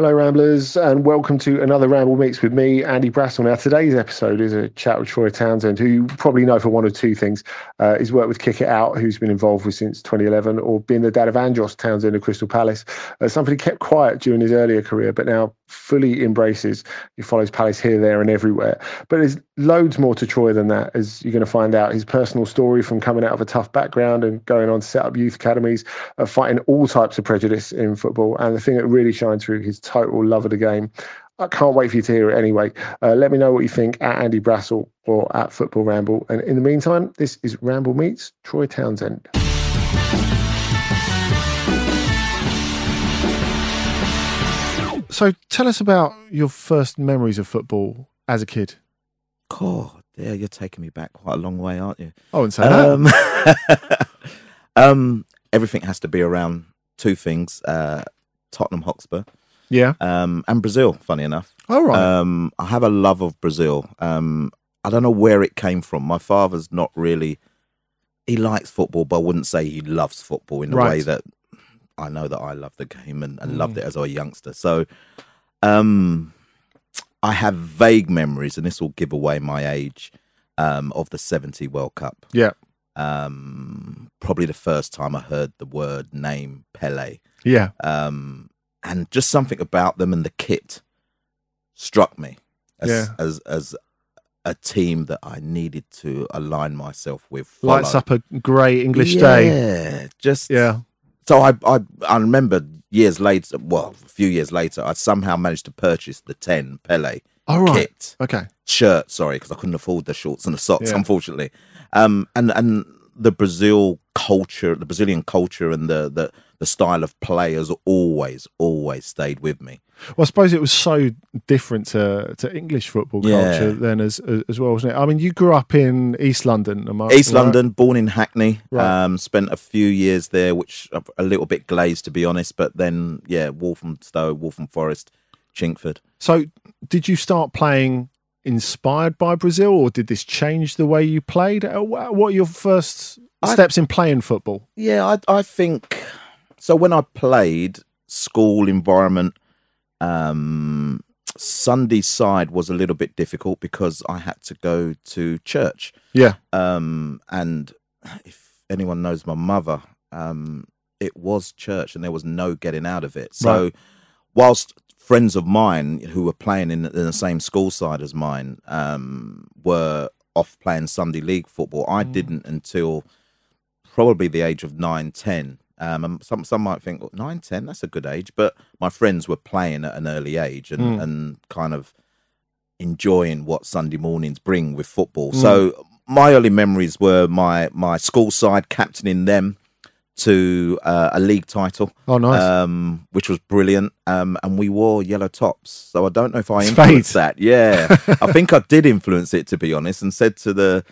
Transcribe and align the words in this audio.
Hello, 0.00 0.14
Ramblers, 0.14 0.78
and 0.78 1.04
welcome 1.04 1.36
to 1.40 1.62
another 1.62 1.86
Ramble 1.86 2.16
Mix 2.16 2.40
with 2.40 2.54
me, 2.54 2.82
Andy 2.82 3.10
Brassell. 3.10 3.44
Now, 3.44 3.56
today's 3.56 3.94
episode 3.94 4.40
is 4.40 4.54
a 4.54 4.70
chat 4.70 4.98
with 4.98 5.08
Troy 5.08 5.28
Townsend, 5.28 5.78
who 5.78 5.84
you 5.84 6.06
probably 6.06 6.46
know 6.46 6.58
for 6.58 6.70
one 6.70 6.86
or 6.86 6.90
two 6.90 7.14
things. 7.14 7.44
Uh, 7.78 7.98
he's 7.98 8.10
worked 8.10 8.28
with 8.28 8.38
Kick 8.38 8.62
It 8.62 8.68
Out, 8.68 8.96
who's 8.96 9.18
been 9.18 9.30
involved 9.30 9.66
with 9.66 9.74
since 9.74 10.00
2011, 10.00 10.58
or 10.58 10.80
been 10.80 11.02
the 11.02 11.10
dad 11.10 11.28
of 11.28 11.36
Andros 11.36 11.76
Townsend 11.76 12.16
of 12.16 12.22
Crystal 12.22 12.48
Palace. 12.48 12.86
Uh, 13.20 13.28
somebody 13.28 13.58
kept 13.58 13.80
quiet 13.80 14.20
during 14.20 14.40
his 14.40 14.52
earlier 14.52 14.80
career, 14.80 15.12
but 15.12 15.26
now 15.26 15.54
fully 15.70 16.24
embraces. 16.24 16.82
He 17.16 17.22
follows 17.22 17.50
Palace 17.50 17.78
here, 17.78 18.00
there, 18.00 18.22
and 18.22 18.30
everywhere. 18.30 18.80
But 19.08 19.18
there's 19.18 19.36
loads 19.58 19.98
more 19.98 20.14
to 20.14 20.26
Troy 20.26 20.52
than 20.52 20.68
that, 20.68 20.90
as 20.94 21.22
you're 21.22 21.32
going 21.32 21.44
to 21.44 21.50
find 21.50 21.74
out. 21.74 21.92
His 21.92 22.04
personal 22.06 22.46
story 22.46 22.82
from 22.82 23.00
coming 23.00 23.22
out 23.22 23.32
of 23.32 23.40
a 23.40 23.44
tough 23.44 23.70
background 23.72 24.24
and 24.24 24.44
going 24.46 24.70
on 24.70 24.80
to 24.80 24.86
set 24.86 25.04
up 25.04 25.16
youth 25.16 25.36
academies, 25.36 25.84
uh, 26.18 26.26
fighting 26.26 26.58
all 26.60 26.88
types 26.88 27.18
of 27.18 27.24
prejudice 27.24 27.70
in 27.70 27.96
football. 27.96 28.36
And 28.38 28.56
the 28.56 28.60
thing 28.60 28.76
that 28.76 28.86
really 28.86 29.12
shines 29.12 29.44
through 29.44 29.60
his 29.60 29.78
total 29.90 30.24
love 30.24 30.44
of 30.44 30.52
the 30.52 30.56
game. 30.56 30.90
I 31.40 31.48
can't 31.48 31.74
wait 31.74 31.90
for 31.90 31.96
you 31.96 32.02
to 32.02 32.12
hear 32.12 32.30
it 32.30 32.38
anyway. 32.38 32.70
Uh, 33.02 33.14
let 33.14 33.32
me 33.32 33.38
know 33.38 33.50
what 33.50 33.60
you 33.60 33.68
think 33.68 33.96
at 34.00 34.22
Andy 34.22 34.40
Brassell 34.40 34.88
or 35.06 35.34
at 35.34 35.52
Football 35.52 35.84
Ramble. 35.84 36.26
And 36.28 36.42
in 36.42 36.54
the 36.54 36.60
meantime, 36.60 37.12
this 37.16 37.38
is 37.42 37.60
Ramble 37.62 37.94
Meets 37.94 38.32
Troy 38.44 38.66
Townsend. 38.66 39.26
So 45.08 45.32
tell 45.48 45.66
us 45.66 45.80
about 45.80 46.12
your 46.30 46.48
first 46.48 46.98
memories 46.98 47.38
of 47.38 47.48
football 47.48 48.08
as 48.28 48.42
a 48.42 48.46
kid. 48.46 48.74
God, 49.48 50.02
yeah, 50.16 50.34
you're 50.34 50.46
taking 50.46 50.82
me 50.82 50.90
back 50.90 51.12
quite 51.14 51.34
a 51.34 51.38
long 51.38 51.58
way, 51.58 51.78
aren't 51.78 51.98
you? 51.98 52.12
I 52.32 52.36
wouldn't 52.36 52.52
say 52.54 52.62
that. 52.62 52.88
Um, 52.88 54.06
um, 54.76 55.24
everything 55.52 55.82
has 55.82 55.98
to 56.00 56.08
be 56.08 56.20
around 56.20 56.66
two 56.96 57.16
things: 57.16 57.60
uh, 57.64 58.04
Tottenham 58.52 58.82
Hotspur 58.82 59.24
Yeah. 59.70 59.94
um, 60.00 60.44
and 60.48 60.60
Brazil. 60.60 60.92
Funny 60.94 61.22
enough, 61.24 61.54
All 61.68 61.82
right. 61.84 61.98
um, 61.98 62.50
I 62.58 62.66
have 62.66 62.82
a 62.82 62.88
love 62.88 63.22
of 63.22 63.40
Brazil. 63.40 63.88
Um, 64.00 64.50
I 64.84 64.90
don't 64.90 65.02
know 65.02 65.10
where 65.10 65.42
it 65.42 65.56
came 65.56 65.80
from. 65.82 66.02
My 66.04 66.18
father's 66.18 66.70
not 66.72 66.90
really. 66.94 67.38
He 68.26 68.36
likes 68.36 68.70
football, 68.70 69.04
but 69.04 69.16
I 69.16 69.20
wouldn't 69.22 69.46
say 69.46 69.64
he 69.68 69.80
loves 69.80 70.22
football 70.22 70.62
in 70.62 70.70
the 70.70 70.76
way 70.76 71.00
that 71.02 71.22
I 71.98 72.08
know 72.08 72.28
that 72.28 72.38
I 72.38 72.52
love 72.52 72.72
the 72.76 72.86
game 72.86 73.22
and, 73.22 73.38
and 73.40 73.58
loved 73.58 73.74
Mm. 73.76 73.78
it 73.78 73.84
as 73.84 73.96
a 73.96 74.08
youngster. 74.08 74.52
So, 74.52 74.86
um, 75.62 76.32
I 77.22 77.32
have 77.32 77.54
vague 77.54 78.08
memories, 78.08 78.56
and 78.56 78.66
this 78.66 78.80
will 78.80 78.90
give 78.96 79.12
away 79.12 79.38
my 79.38 79.68
age 79.70 80.12
um, 80.58 80.92
of 80.94 81.10
the 81.10 81.18
'70 81.18 81.68
World 81.68 81.94
Cup. 81.94 82.26
yeah. 82.32 82.50
Um, 82.96 84.10
probably 84.20 84.46
the 84.46 84.52
first 84.52 84.92
time 84.92 85.14
I 85.16 85.20
heard 85.20 85.52
the 85.58 85.64
word 85.64 86.12
name 86.12 86.64
Pele 86.74 87.18
Yeah. 87.44 87.70
um, 87.84 88.49
and 88.82 89.10
just 89.10 89.30
something 89.30 89.60
about 89.60 89.98
them 89.98 90.12
and 90.12 90.24
the 90.24 90.30
kit 90.30 90.82
struck 91.74 92.18
me 92.18 92.38
as 92.80 92.88
Yeah. 92.90 93.06
as 93.18 93.38
as 93.40 93.74
a 94.44 94.54
team 94.54 95.04
that 95.06 95.18
I 95.22 95.38
needed 95.40 95.84
to 96.00 96.26
align 96.30 96.74
myself 96.74 97.26
with. 97.30 97.58
Lights 97.62 97.94
up 97.94 98.10
a 98.10 98.20
grey 98.40 98.80
English 98.82 99.16
day. 99.16 99.46
Yeah, 99.48 100.06
just 100.18 100.50
Yeah. 100.50 100.80
So 101.28 101.40
I 101.42 101.52
I 101.64 101.80
I 102.08 102.16
remember 102.16 102.64
years 102.90 103.20
later, 103.20 103.58
well, 103.58 103.94
a 104.04 104.08
few 104.08 104.26
years 104.28 104.50
later, 104.50 104.82
I 104.84 104.94
somehow 104.94 105.36
managed 105.36 105.66
to 105.66 105.70
purchase 105.70 106.20
the 106.22 106.34
ten 106.34 106.78
Pele 106.82 107.20
All 107.46 107.60
right. 107.60 107.74
kit 107.76 108.16
Okay. 108.20 108.46
shirt. 108.64 109.10
Sorry, 109.10 109.36
because 109.36 109.52
I 109.52 109.56
couldn't 109.56 109.74
afford 109.74 110.06
the 110.06 110.14
shorts 110.14 110.46
and 110.46 110.54
the 110.54 110.58
socks, 110.58 110.90
Yeah. 110.90 110.96
unfortunately. 110.96 111.50
Um, 111.92 112.26
and 112.34 112.50
and 112.52 112.84
the 113.16 113.32
Brazil 113.32 113.98
culture, 114.14 114.74
the 114.74 114.86
Brazilian 114.86 115.22
culture, 115.22 115.70
and 115.70 115.88
the 115.88 116.10
the 116.10 116.30
the 116.58 116.66
style 116.66 117.02
of 117.02 117.18
play 117.20 117.54
has 117.54 117.70
always 117.84 118.46
always 118.58 119.06
stayed 119.06 119.40
with 119.40 119.60
me. 119.62 119.80
Well, 120.16 120.22
I 120.22 120.26
suppose 120.26 120.52
it 120.54 120.60
was 120.62 120.72
so 120.72 121.10
different 121.46 121.86
to, 121.88 122.34
to 122.38 122.54
English 122.56 122.88
football 122.88 123.20
Yeah. 123.26 123.42
culture 123.50 123.72
then 123.72 124.00
as 124.00 124.20
as 124.48 124.58
well, 124.60 124.72
wasn't 124.72 124.92
it? 124.92 124.96
I 124.96 125.06
mean, 125.06 125.18
you 125.18 125.32
grew 125.32 125.54
up 125.54 125.74
in 125.74 126.16
East 126.20 126.44
London, 126.46 126.86
am 126.88 127.00
I, 127.02 127.08
East 127.12 127.32
right? 127.32 127.42
London, 127.42 127.70
born 127.70 127.96
in 127.96 128.08
Hackney. 128.08 128.60
Right. 128.70 129.04
Um, 129.04 129.16
spent 129.18 129.50
a 129.52 129.56
few 129.56 129.86
years 129.86 130.28
there, 130.28 130.54
which 130.54 130.88
a 131.18 131.22
little 131.22 131.46
bit 131.46 131.66
glazed 131.66 132.04
to 132.06 132.10
be 132.10 132.24
honest. 132.24 132.56
But 132.56 132.76
then, 132.76 133.22
yeah, 133.26 133.48
Walthamstow, 133.50 134.32
Waltham 134.34 134.66
Forest, 134.68 135.10
Chingford. 135.54 135.98
So, 136.18 136.44
did 136.86 137.08
you 137.08 137.16
start 137.16 137.52
playing 137.54 138.09
inspired 138.44 139.18
by 139.18 139.34
Brazil, 139.34 139.70
or 139.72 139.90
did 139.90 140.06
this 140.06 140.24
change 140.24 140.76
the 140.76 140.86
way 140.86 141.02
you 141.04 141.20
played? 141.20 141.64
Uh, 141.64 141.80
What 141.80 142.28
are 142.28 142.30
your 142.30 142.46
first 142.46 143.18
I- 143.42 143.52
steps 143.52 143.76
in 143.78 143.86
playing 143.86 144.22
football? 144.22 144.68
Yeah, 144.76 145.04
I 145.06 145.38
I 145.38 145.42
think 145.42 146.02
so. 146.58 146.74
When 146.76 146.92
I 146.92 147.02
played 147.14 147.78
school 148.06 148.68
environment, 148.68 149.34
um, 150.00 151.00
Sunday 151.36 152.00
side 152.00 152.50
was 152.50 152.68
a 152.70 152.74
little 152.74 152.96
bit 152.96 153.16
difficult 153.16 153.60
because 153.60 154.02
I 154.08 154.18
had 154.18 154.42
to 154.44 154.54
go 154.54 154.94
to 155.04 155.38
church. 155.38 155.92
Yeah, 156.12 156.34
Um, 156.52 157.20
and 157.30 157.72
if 158.24 158.50
anyone 158.68 159.00
knows 159.02 159.26
my 159.26 159.34
mother, 159.34 159.82
um, 160.12 160.64
it 160.98 161.16
was 161.16 161.52
church, 161.52 161.94
and 161.94 162.02
there 162.04 162.12
was 162.12 162.24
no 162.24 162.54
getting 162.54 162.84
out 162.86 163.04
of 163.04 163.16
it. 163.16 163.34
So, 163.34 163.64
Right. 163.64 163.74
whilst 164.34 164.74
friends 165.10 165.34
of 165.34 165.44
mine 165.44 165.98
who 166.12 166.22
were 166.22 166.32
playing 166.32 166.70
in, 166.70 166.84
in 166.86 166.92
the 166.92 167.12
same 167.12 167.40
school 167.40 167.68
side 167.68 168.00
as 168.00 168.14
mine 168.14 168.58
um, 168.68 169.48
were 169.64 170.08
off 170.36 170.56
playing 170.60 170.86
Sunday 170.86 171.20
league 171.20 171.48
football, 171.48 171.84
I 171.88 172.04
Mm. 172.04 172.12
didn't 172.12 172.46
until 172.46 173.02
probably 173.92 174.28
the 174.28 174.42
age 174.42 174.62
of 174.62 174.78
nine, 174.78 175.10
ten. 175.10 175.58
Um, 175.78 176.04
and 176.04 176.22
some 176.22 176.44
some 176.44 176.62
might 176.62 176.80
think 176.80 177.00
well, 177.00 177.10
nine, 177.12 177.40
ten, 177.40 177.66
that's 177.66 177.82
a 177.82 177.88
good 177.88 178.06
age. 178.06 178.30
But 178.36 178.54
my 178.78 178.88
friends 178.88 179.26
were 179.26 179.36
playing 179.52 179.84
at 179.84 179.96
an 179.96 180.06
early 180.06 180.36
age 180.36 180.70
and 180.70 180.82
Mm. 180.82 181.02
and 181.02 181.36
kind 181.48 181.74
of 181.74 181.92
enjoying 182.78 183.44
what 183.44 183.66
Sunday 183.66 183.96
mornings 183.96 184.38
bring 184.38 184.74
with 184.76 184.86
football. 184.86 185.32
Mm. 185.32 185.42
So 185.42 185.86
my 186.06 186.32
early 186.34 186.50
memories 186.50 187.00
were 187.00 187.26
my 187.26 187.68
my 187.72 187.96
school 187.96 188.30
side 188.30 188.68
captaining 188.68 189.24
them 189.24 189.56
to 190.20 190.78
uh, 190.82 191.10
a 191.12 191.20
league 191.20 191.46
title. 191.46 191.92
Oh, 192.08 192.18
nice. 192.18 192.42
Um, 192.42 193.06
which 193.12 193.28
was 193.28 193.38
brilliant. 193.38 193.92
Um, 194.06 194.38
and 194.42 194.58
we 194.58 194.68
wore 194.68 195.02
yellow 195.02 195.28
tops. 195.28 195.70
So 195.70 196.06
I 196.06 196.08
don't 196.08 196.32
know 196.32 196.40
if 196.40 196.50
I 196.50 196.64
influenced 196.64 197.14
that. 197.14 197.38
Yeah, 197.38 197.86
I 198.20 198.32
think 198.32 198.52
I 198.52 198.60
did 198.60 198.86
influence 198.86 199.34
it 199.34 199.46
to 199.48 199.58
be 199.58 199.72
honest, 199.74 200.02
and 200.02 200.12
said 200.12 200.36
to 200.38 200.52
the 200.52 200.84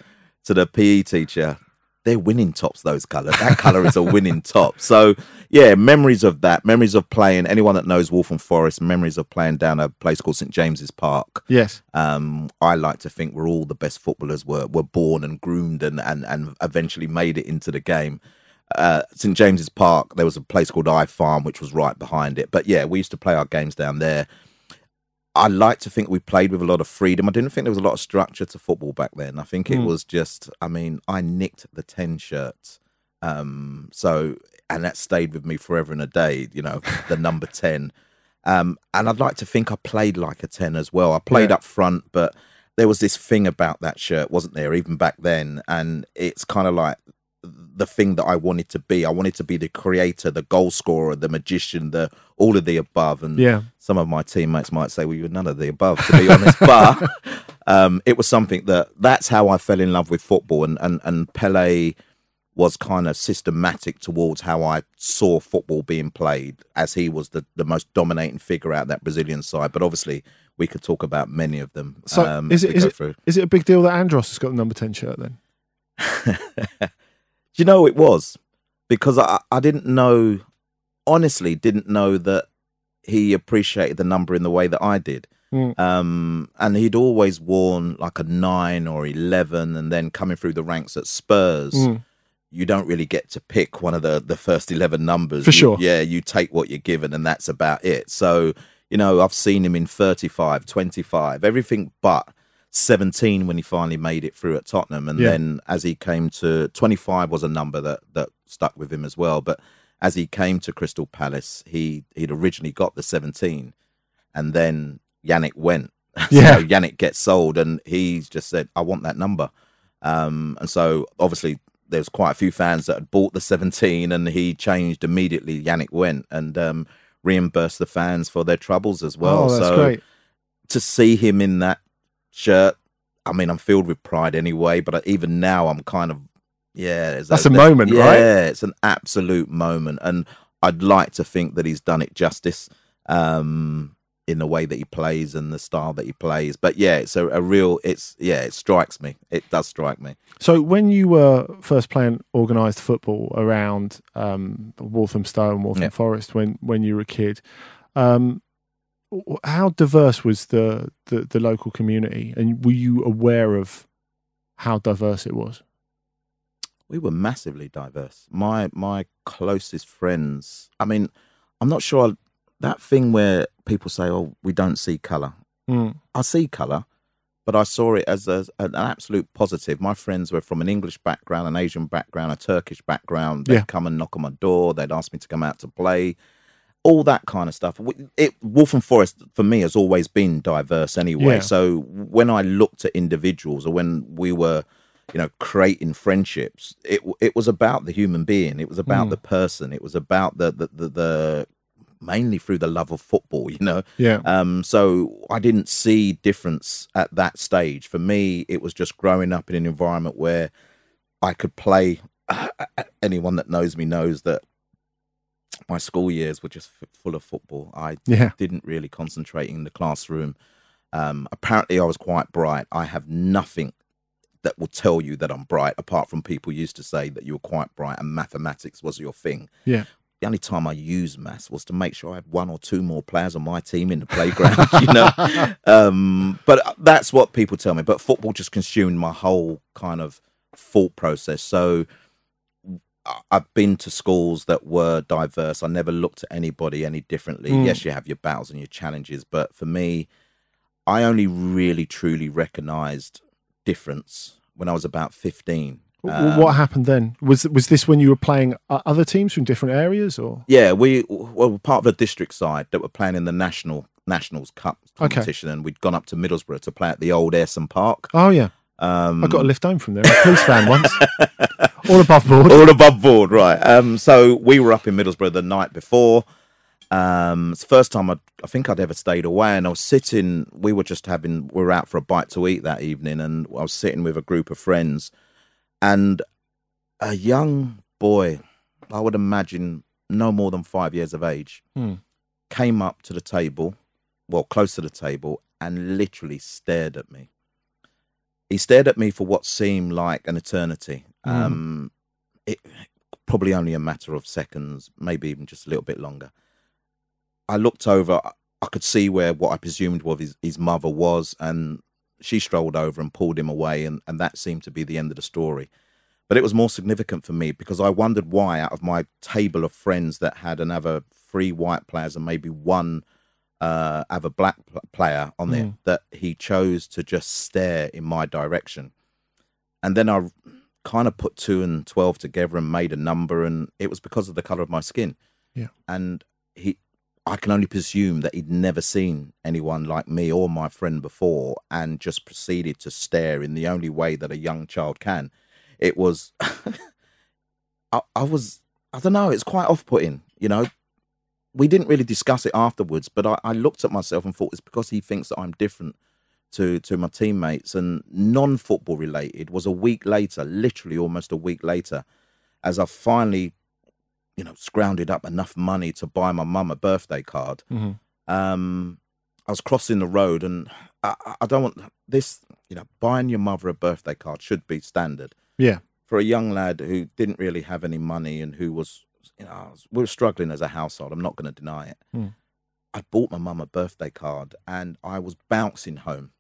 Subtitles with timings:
[0.45, 1.59] to the PE teacher,
[2.05, 2.83] "They're winning tops.
[2.83, 3.39] Those colours.
[3.39, 5.15] That colour is a winning top." So
[5.51, 6.65] yeah, memories of that.
[6.65, 7.47] Memories of playing.
[7.47, 11.45] Anyone that knows Waltham Forest, memories of playing down a place called St James's Park.
[11.49, 11.83] Yes.
[11.95, 15.83] Um, I like to think we're all the best footballers were were born and groomed
[15.83, 18.21] and and, and eventually made it into the game.
[18.77, 22.39] Uh, St James's Park, there was a place called I Farm, which was right behind
[22.39, 22.51] it.
[22.51, 24.27] But yeah, we used to play our games down there.
[25.35, 27.29] I like to think we played with a lot of freedom.
[27.29, 29.39] I didn't think there was a lot of structure to football back then.
[29.39, 29.87] I think it Mm.
[29.87, 32.81] was just, I mean, I nicked the 10 shirts.
[33.23, 34.37] Um, so,
[34.69, 37.93] and that stayed with me forever and a day, you know, the number 10.
[38.45, 41.13] Um, and I'd like to think I played like a 10 as well.
[41.13, 41.57] I played Yeah.
[41.57, 42.35] up front, but
[42.77, 45.63] there was this thing about that shirt, wasn't there, even back then?
[45.69, 46.97] And it's kind of like
[47.43, 49.05] the thing that I wanted to be.
[49.05, 52.77] I wanted to be the creator, the goal scorer, the magician, the all of the
[52.77, 53.23] above.
[53.23, 53.63] And Yeah.
[53.79, 56.59] some of my teammates might say, "Well, you're none of the above," to be honest.
[56.61, 57.03] But
[57.67, 61.01] um, it was something that that's how I fell in love with football, and and
[61.05, 61.93] and Pele
[62.57, 67.45] was kind of systematic towards how I saw football being played, as he was the
[67.55, 69.71] the most dominating figure out of that Brazilian side.
[69.71, 70.25] But obviously,
[70.57, 72.03] we could talk about many of them.
[72.07, 73.15] So um, is it is go it, through.
[73.27, 75.39] is it a big deal that Andros has got the number ten shirt then?
[77.59, 78.39] You know it was
[78.89, 80.41] because I I didn't know
[81.07, 82.47] honestly didn't know that
[83.03, 85.27] he appreciated the number in the way that I did.
[85.53, 85.79] Mm.
[85.79, 90.63] Um, and he'd always worn like a nine or eleven, and then coming through the
[90.63, 92.03] ranks at Spurs, Mm.
[92.51, 95.45] you don't really get to pick one of the the first eleven numbers.
[95.45, 95.77] For You- sure.
[95.81, 98.11] yeah, you take what you're given, and that's about it.
[98.11, 98.53] So
[98.91, 102.27] you know, I've seen him in 35, 25, everything but
[102.71, 105.09] 17 when he finally made it through at Tottenham.
[105.09, 105.31] And Yeah.
[105.31, 109.17] then as he came to 25 was a number that, that stuck with him as
[109.17, 109.41] well.
[109.41, 109.61] But
[110.01, 113.73] as he came to Crystal Palace, he, he'd originally got the 17
[114.35, 115.93] and then Yannick went.
[116.31, 116.57] Yeah.
[116.57, 119.51] so Yannick gets sold and he's just said, I want that number.
[120.03, 124.29] Um, and so obviously there's quite a few fans that had bought the 17 and
[124.29, 125.63] he changed immediately.
[125.63, 126.87] Yannick went and um,
[127.23, 129.45] reimbursed the fans for their troubles as well.
[129.45, 130.03] oh, that's so great.
[130.69, 131.79] to see him in that
[132.39, 132.77] shirt,
[133.27, 134.81] I mean, I'm filled with pride anyway.
[134.81, 136.19] But even now, I'm kind of
[136.75, 137.21] yeah.
[137.23, 138.19] That's a there- moment, yeah, right?
[138.19, 140.27] Yeah, it's an absolute moment, and
[140.63, 142.69] I'd like to think that he's done it justice.
[143.07, 143.95] Um,
[144.27, 147.17] in the way that he plays and the style that he plays, but yeah, it's
[147.17, 147.81] a, a real.
[147.83, 149.17] It's yeah, it strikes me.
[149.31, 150.17] It does strike me.
[150.39, 155.89] So when you were first playing organised football around um, Walthamstow and Waltham Yeah.
[155.89, 157.41] Forest when when you were a kid,
[157.97, 158.43] um,
[159.45, 163.87] how diverse was the, the the local community, and were you aware of
[164.57, 165.63] how diverse it was?
[166.91, 168.27] we were massively diverse.
[168.31, 170.71] My my closest friends.
[170.81, 171.11] I mean,
[171.61, 172.17] I'm not sure
[172.61, 175.35] that thing where people say, "Oh, we don't see color."
[175.71, 175.97] Mm.
[176.15, 176.87] I see color,
[177.45, 179.83] but I saw it as a, an absolute positive.
[179.83, 183.47] My friends were from an English background, an Asian background, a Turkish background.
[183.47, 183.65] They'd Yeah.
[183.67, 184.73] come and knock on my door.
[184.73, 186.17] They'd ask me to come out to play.
[186.85, 187.81] All that kind of stuff.
[188.17, 191.35] It Waltham Forest for me has always been diverse anyway.
[191.35, 191.41] Yeah.
[191.41, 194.65] So when I looked at individuals, or when we were,
[195.13, 198.61] you know, creating friendships, it it was about the human being.
[198.61, 199.11] It was about Mm.
[199.11, 199.73] the person.
[199.73, 201.47] It was about the the, the the
[202.01, 203.51] mainly through the love of football.
[203.51, 207.89] You know, Yeah, um, so I didn't see difference at that stage.
[207.89, 210.51] For me, it was just growing up in an environment where
[211.23, 212.01] I could play.
[213.03, 214.43] Anyone that knows me knows that
[215.69, 217.71] my school years were just f- full of football.
[217.75, 220.37] I yeah, didn't really concentrate in the classroom.
[220.93, 222.67] Um, apparently, I was quite bright.
[222.73, 223.73] I have nothing
[224.43, 227.35] that will tell you that I'm bright, apart from people used to say that you
[227.35, 229.85] were quite bright and mathematics was your thing yeah.
[230.21, 232.83] the only time I used maths was to make sure I had one or two
[232.83, 235.11] more players on my team in the playground, you know.
[235.67, 237.83] Um, but that's what people tell me.
[237.83, 240.21] But football just consumed my whole kind of
[240.57, 241.43] thought process.
[241.43, 241.85] So
[243.31, 245.63] I've been to schools that were diverse.
[245.63, 247.51] I never looked at anybody any differently.
[247.51, 247.65] Mm.
[247.65, 250.09] Yes, you have your battles and your challenges, but for me,
[250.87, 253.21] I only really truly recognized
[253.65, 255.81] difference when I was about 15.
[256.09, 257.17] Um, what happened then?
[257.21, 261.05] Was was this when you were playing other teams from different areas, or Yeah, we
[261.09, 265.15] we're part of the district side that were playing in the national nationals cup Okay.
[265.15, 268.09] competition, and we'd gone up to Middlesbrough to play at the old Ayresome Park.
[268.15, 270.05] oh yeah, Um, I got a lift home from there.
[270.07, 270.93] A police fan once.
[271.89, 272.53] All above board.
[272.53, 273.57] all above board, right?
[273.67, 276.25] Um, so we were up in Middlesbrough the night before.
[276.91, 279.81] Um, it's the first time I'd, I think I'd ever stayed away, and I was
[279.81, 280.47] sitting.
[280.53, 281.49] We were just having.
[281.53, 284.17] We were out for a bite to eat that evening, and I was sitting with
[284.19, 285.11] a group of friends,
[285.81, 286.21] and
[287.01, 288.41] a young boy,
[288.93, 291.95] I would imagine no more than five years of age, Hmm.
[292.51, 293.75] came up to the table,
[294.29, 297.31] well, close to the table, and literally stared at me.
[298.51, 301.05] He stared at me for what seemed like an eternity.
[301.27, 301.31] Mm.
[301.33, 301.91] Um,
[302.47, 302.59] it
[303.27, 306.31] probably only a matter of seconds, maybe even just a little bit longer.
[307.49, 308.21] I looked over.
[308.25, 308.33] I-
[308.73, 311.81] could see where what I presumed was his, his mother was, and
[312.21, 315.11] she strolled over and pulled him away, and, and that seemed to be the end
[315.11, 315.71] of the story.
[316.29, 319.65] But it was more significant for me because I wondered why, out of my table
[319.65, 323.05] of friends that had another three white players and maybe one
[323.61, 328.27] uh, a black pl- player on there, that he chose to just stare in my
[328.27, 328.93] direction.
[329.83, 330.29] And then I
[330.85, 334.29] kind of put two and 12 together and made a number, and it was because
[334.29, 335.17] of the color of my skin.
[335.55, 335.69] Yeah.
[335.87, 336.25] And
[336.55, 336.79] he,
[337.27, 341.57] I can only presume that he'd never seen anyone like me or my friend before
[341.71, 345.31] and just proceeded to stare in the only way that a young child can.
[345.79, 348.63] It was, I, I was,
[348.93, 350.69] I don't know, it's quite off putting, you know.
[351.55, 354.61] We didn't really discuss it afterwards, but I, I looked at myself and thought it's
[354.61, 355.97] because he thinks that I'm different
[356.53, 361.63] to to my teammates and non-football related was a week later literally almost a week
[361.63, 362.05] later
[362.65, 363.53] as i finally
[364.35, 367.99] you know scrounged up enough money to buy my mum a birthday card Mhm.
[368.29, 368.99] um
[369.47, 370.71] i was crossing the road and
[371.03, 372.41] I- I don't want this
[372.71, 375.81] you know buying your mother a birthday card should be standard Yeah.
[376.07, 379.05] for a young lad who didn't really have any money and who was
[379.39, 381.89] you know I was- we were struggling as a household i'm not going to deny
[381.89, 382.27] it Hmm.
[382.95, 386.33] i bought my mum a birthday card and i was bouncing home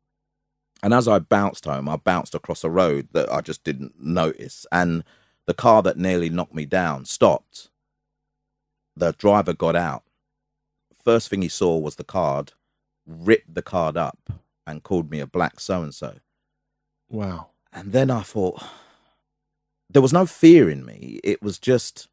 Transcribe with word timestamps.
and 0.81 0.95
as 0.95 1.09
I 1.09 1.19
bounced 1.19 1.65
home, 1.65 1.89
I 1.89 1.97
bounced 1.97 2.37
across 2.37 2.63
a 2.63 2.71
road 2.71 3.09
that 3.11 3.29
I 3.33 3.41
just 3.41 3.65
didn't 3.65 4.01
notice. 4.01 4.65
And 4.71 5.03
the 5.45 5.53
car 5.53 5.83
that 5.83 5.97
nearly 5.99 6.31
knocked 6.31 6.55
me 6.55 6.67
down 6.67 7.05
stopped. 7.05 7.69
The 8.95 9.11
driver 9.11 9.55
got 9.55 9.75
out. 9.75 10.05
First 11.05 11.31
thing 11.31 11.43
he 11.43 11.49
saw 11.49 11.77
was 11.79 11.97
the 11.97 12.05
card, 12.05 12.53
ripped 13.05 13.55
the 13.57 13.61
card 13.61 13.97
up, 13.97 14.31
and 14.69 14.85
called 14.85 15.11
me 15.11 15.19
a 15.19 15.27
black 15.27 15.59
so 15.59 15.83
and 15.83 15.93
so. 15.93 16.19
Wow. 17.09 17.49
And 17.73 17.91
then 17.91 18.09
I 18.09 18.23
thought, 18.23 18.63
there 19.91 20.01
was 20.01 20.13
no 20.13 20.27
fear 20.27 20.71
in 20.71 20.85
me. 20.87 21.19
It 21.25 21.43
was 21.43 21.59
just 21.59 22.07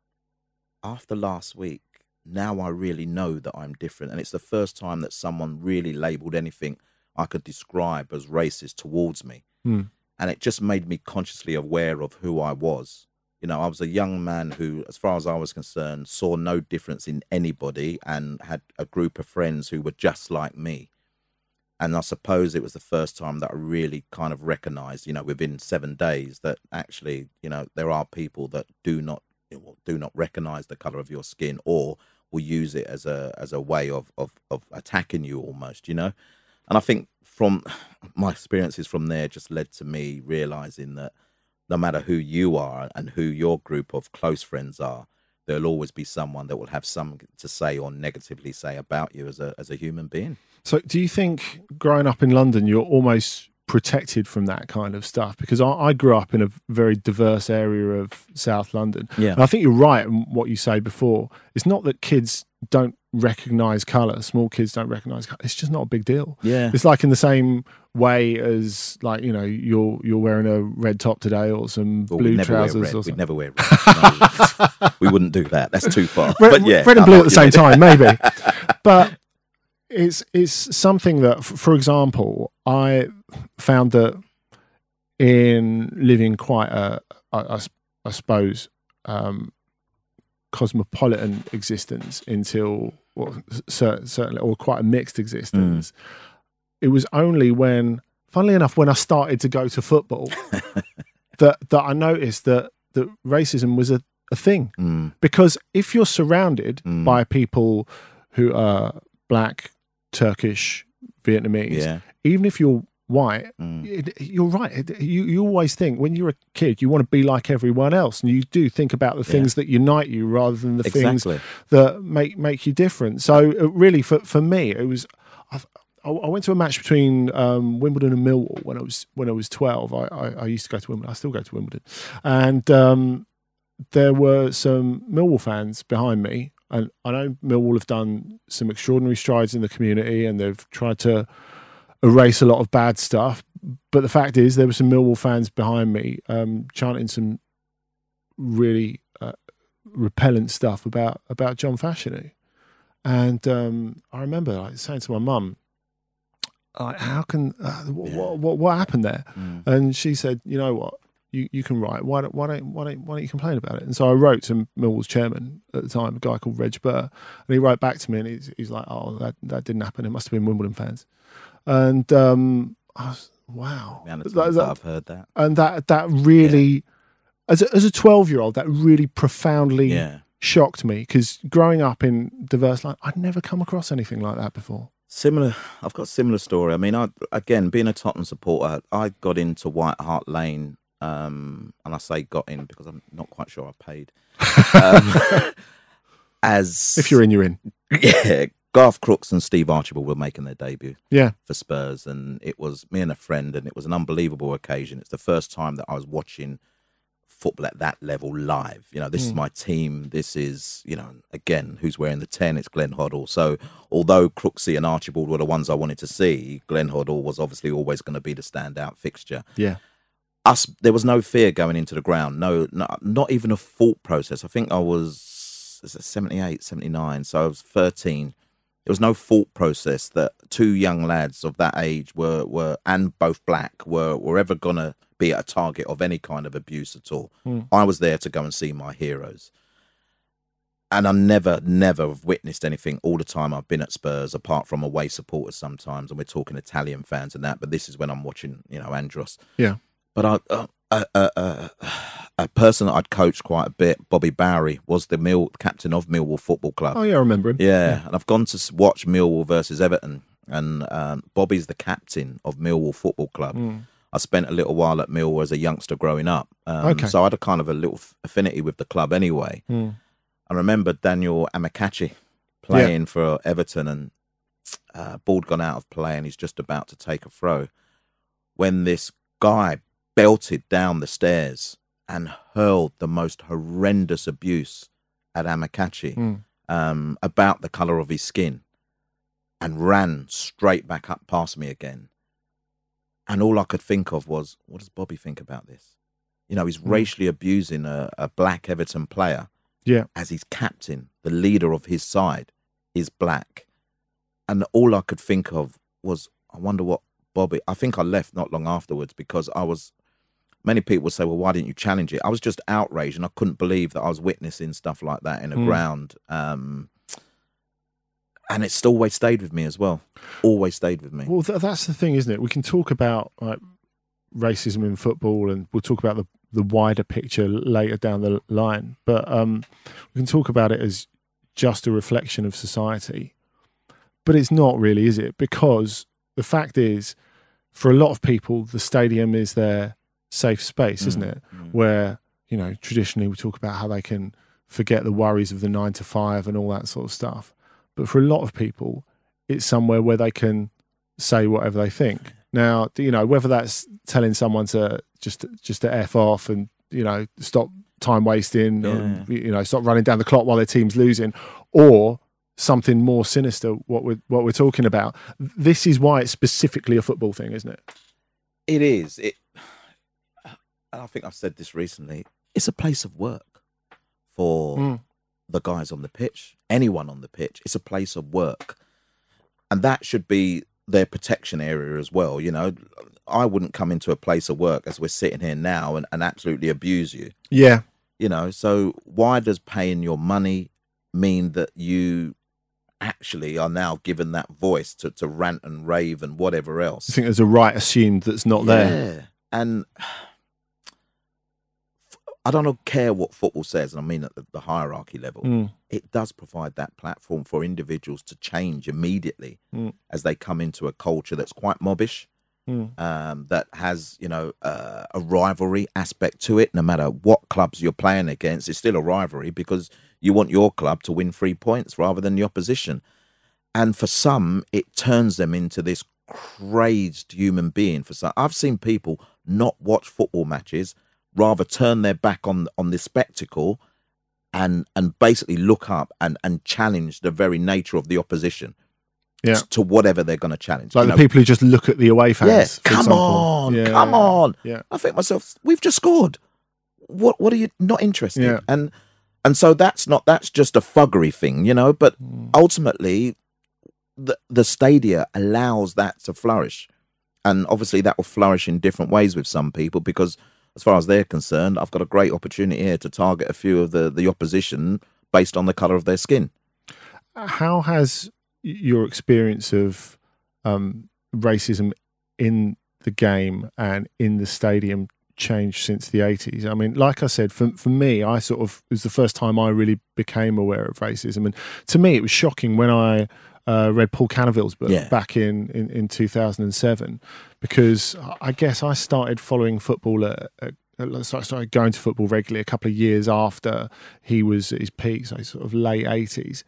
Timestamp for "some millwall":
134.52-135.42, 144.74-145.18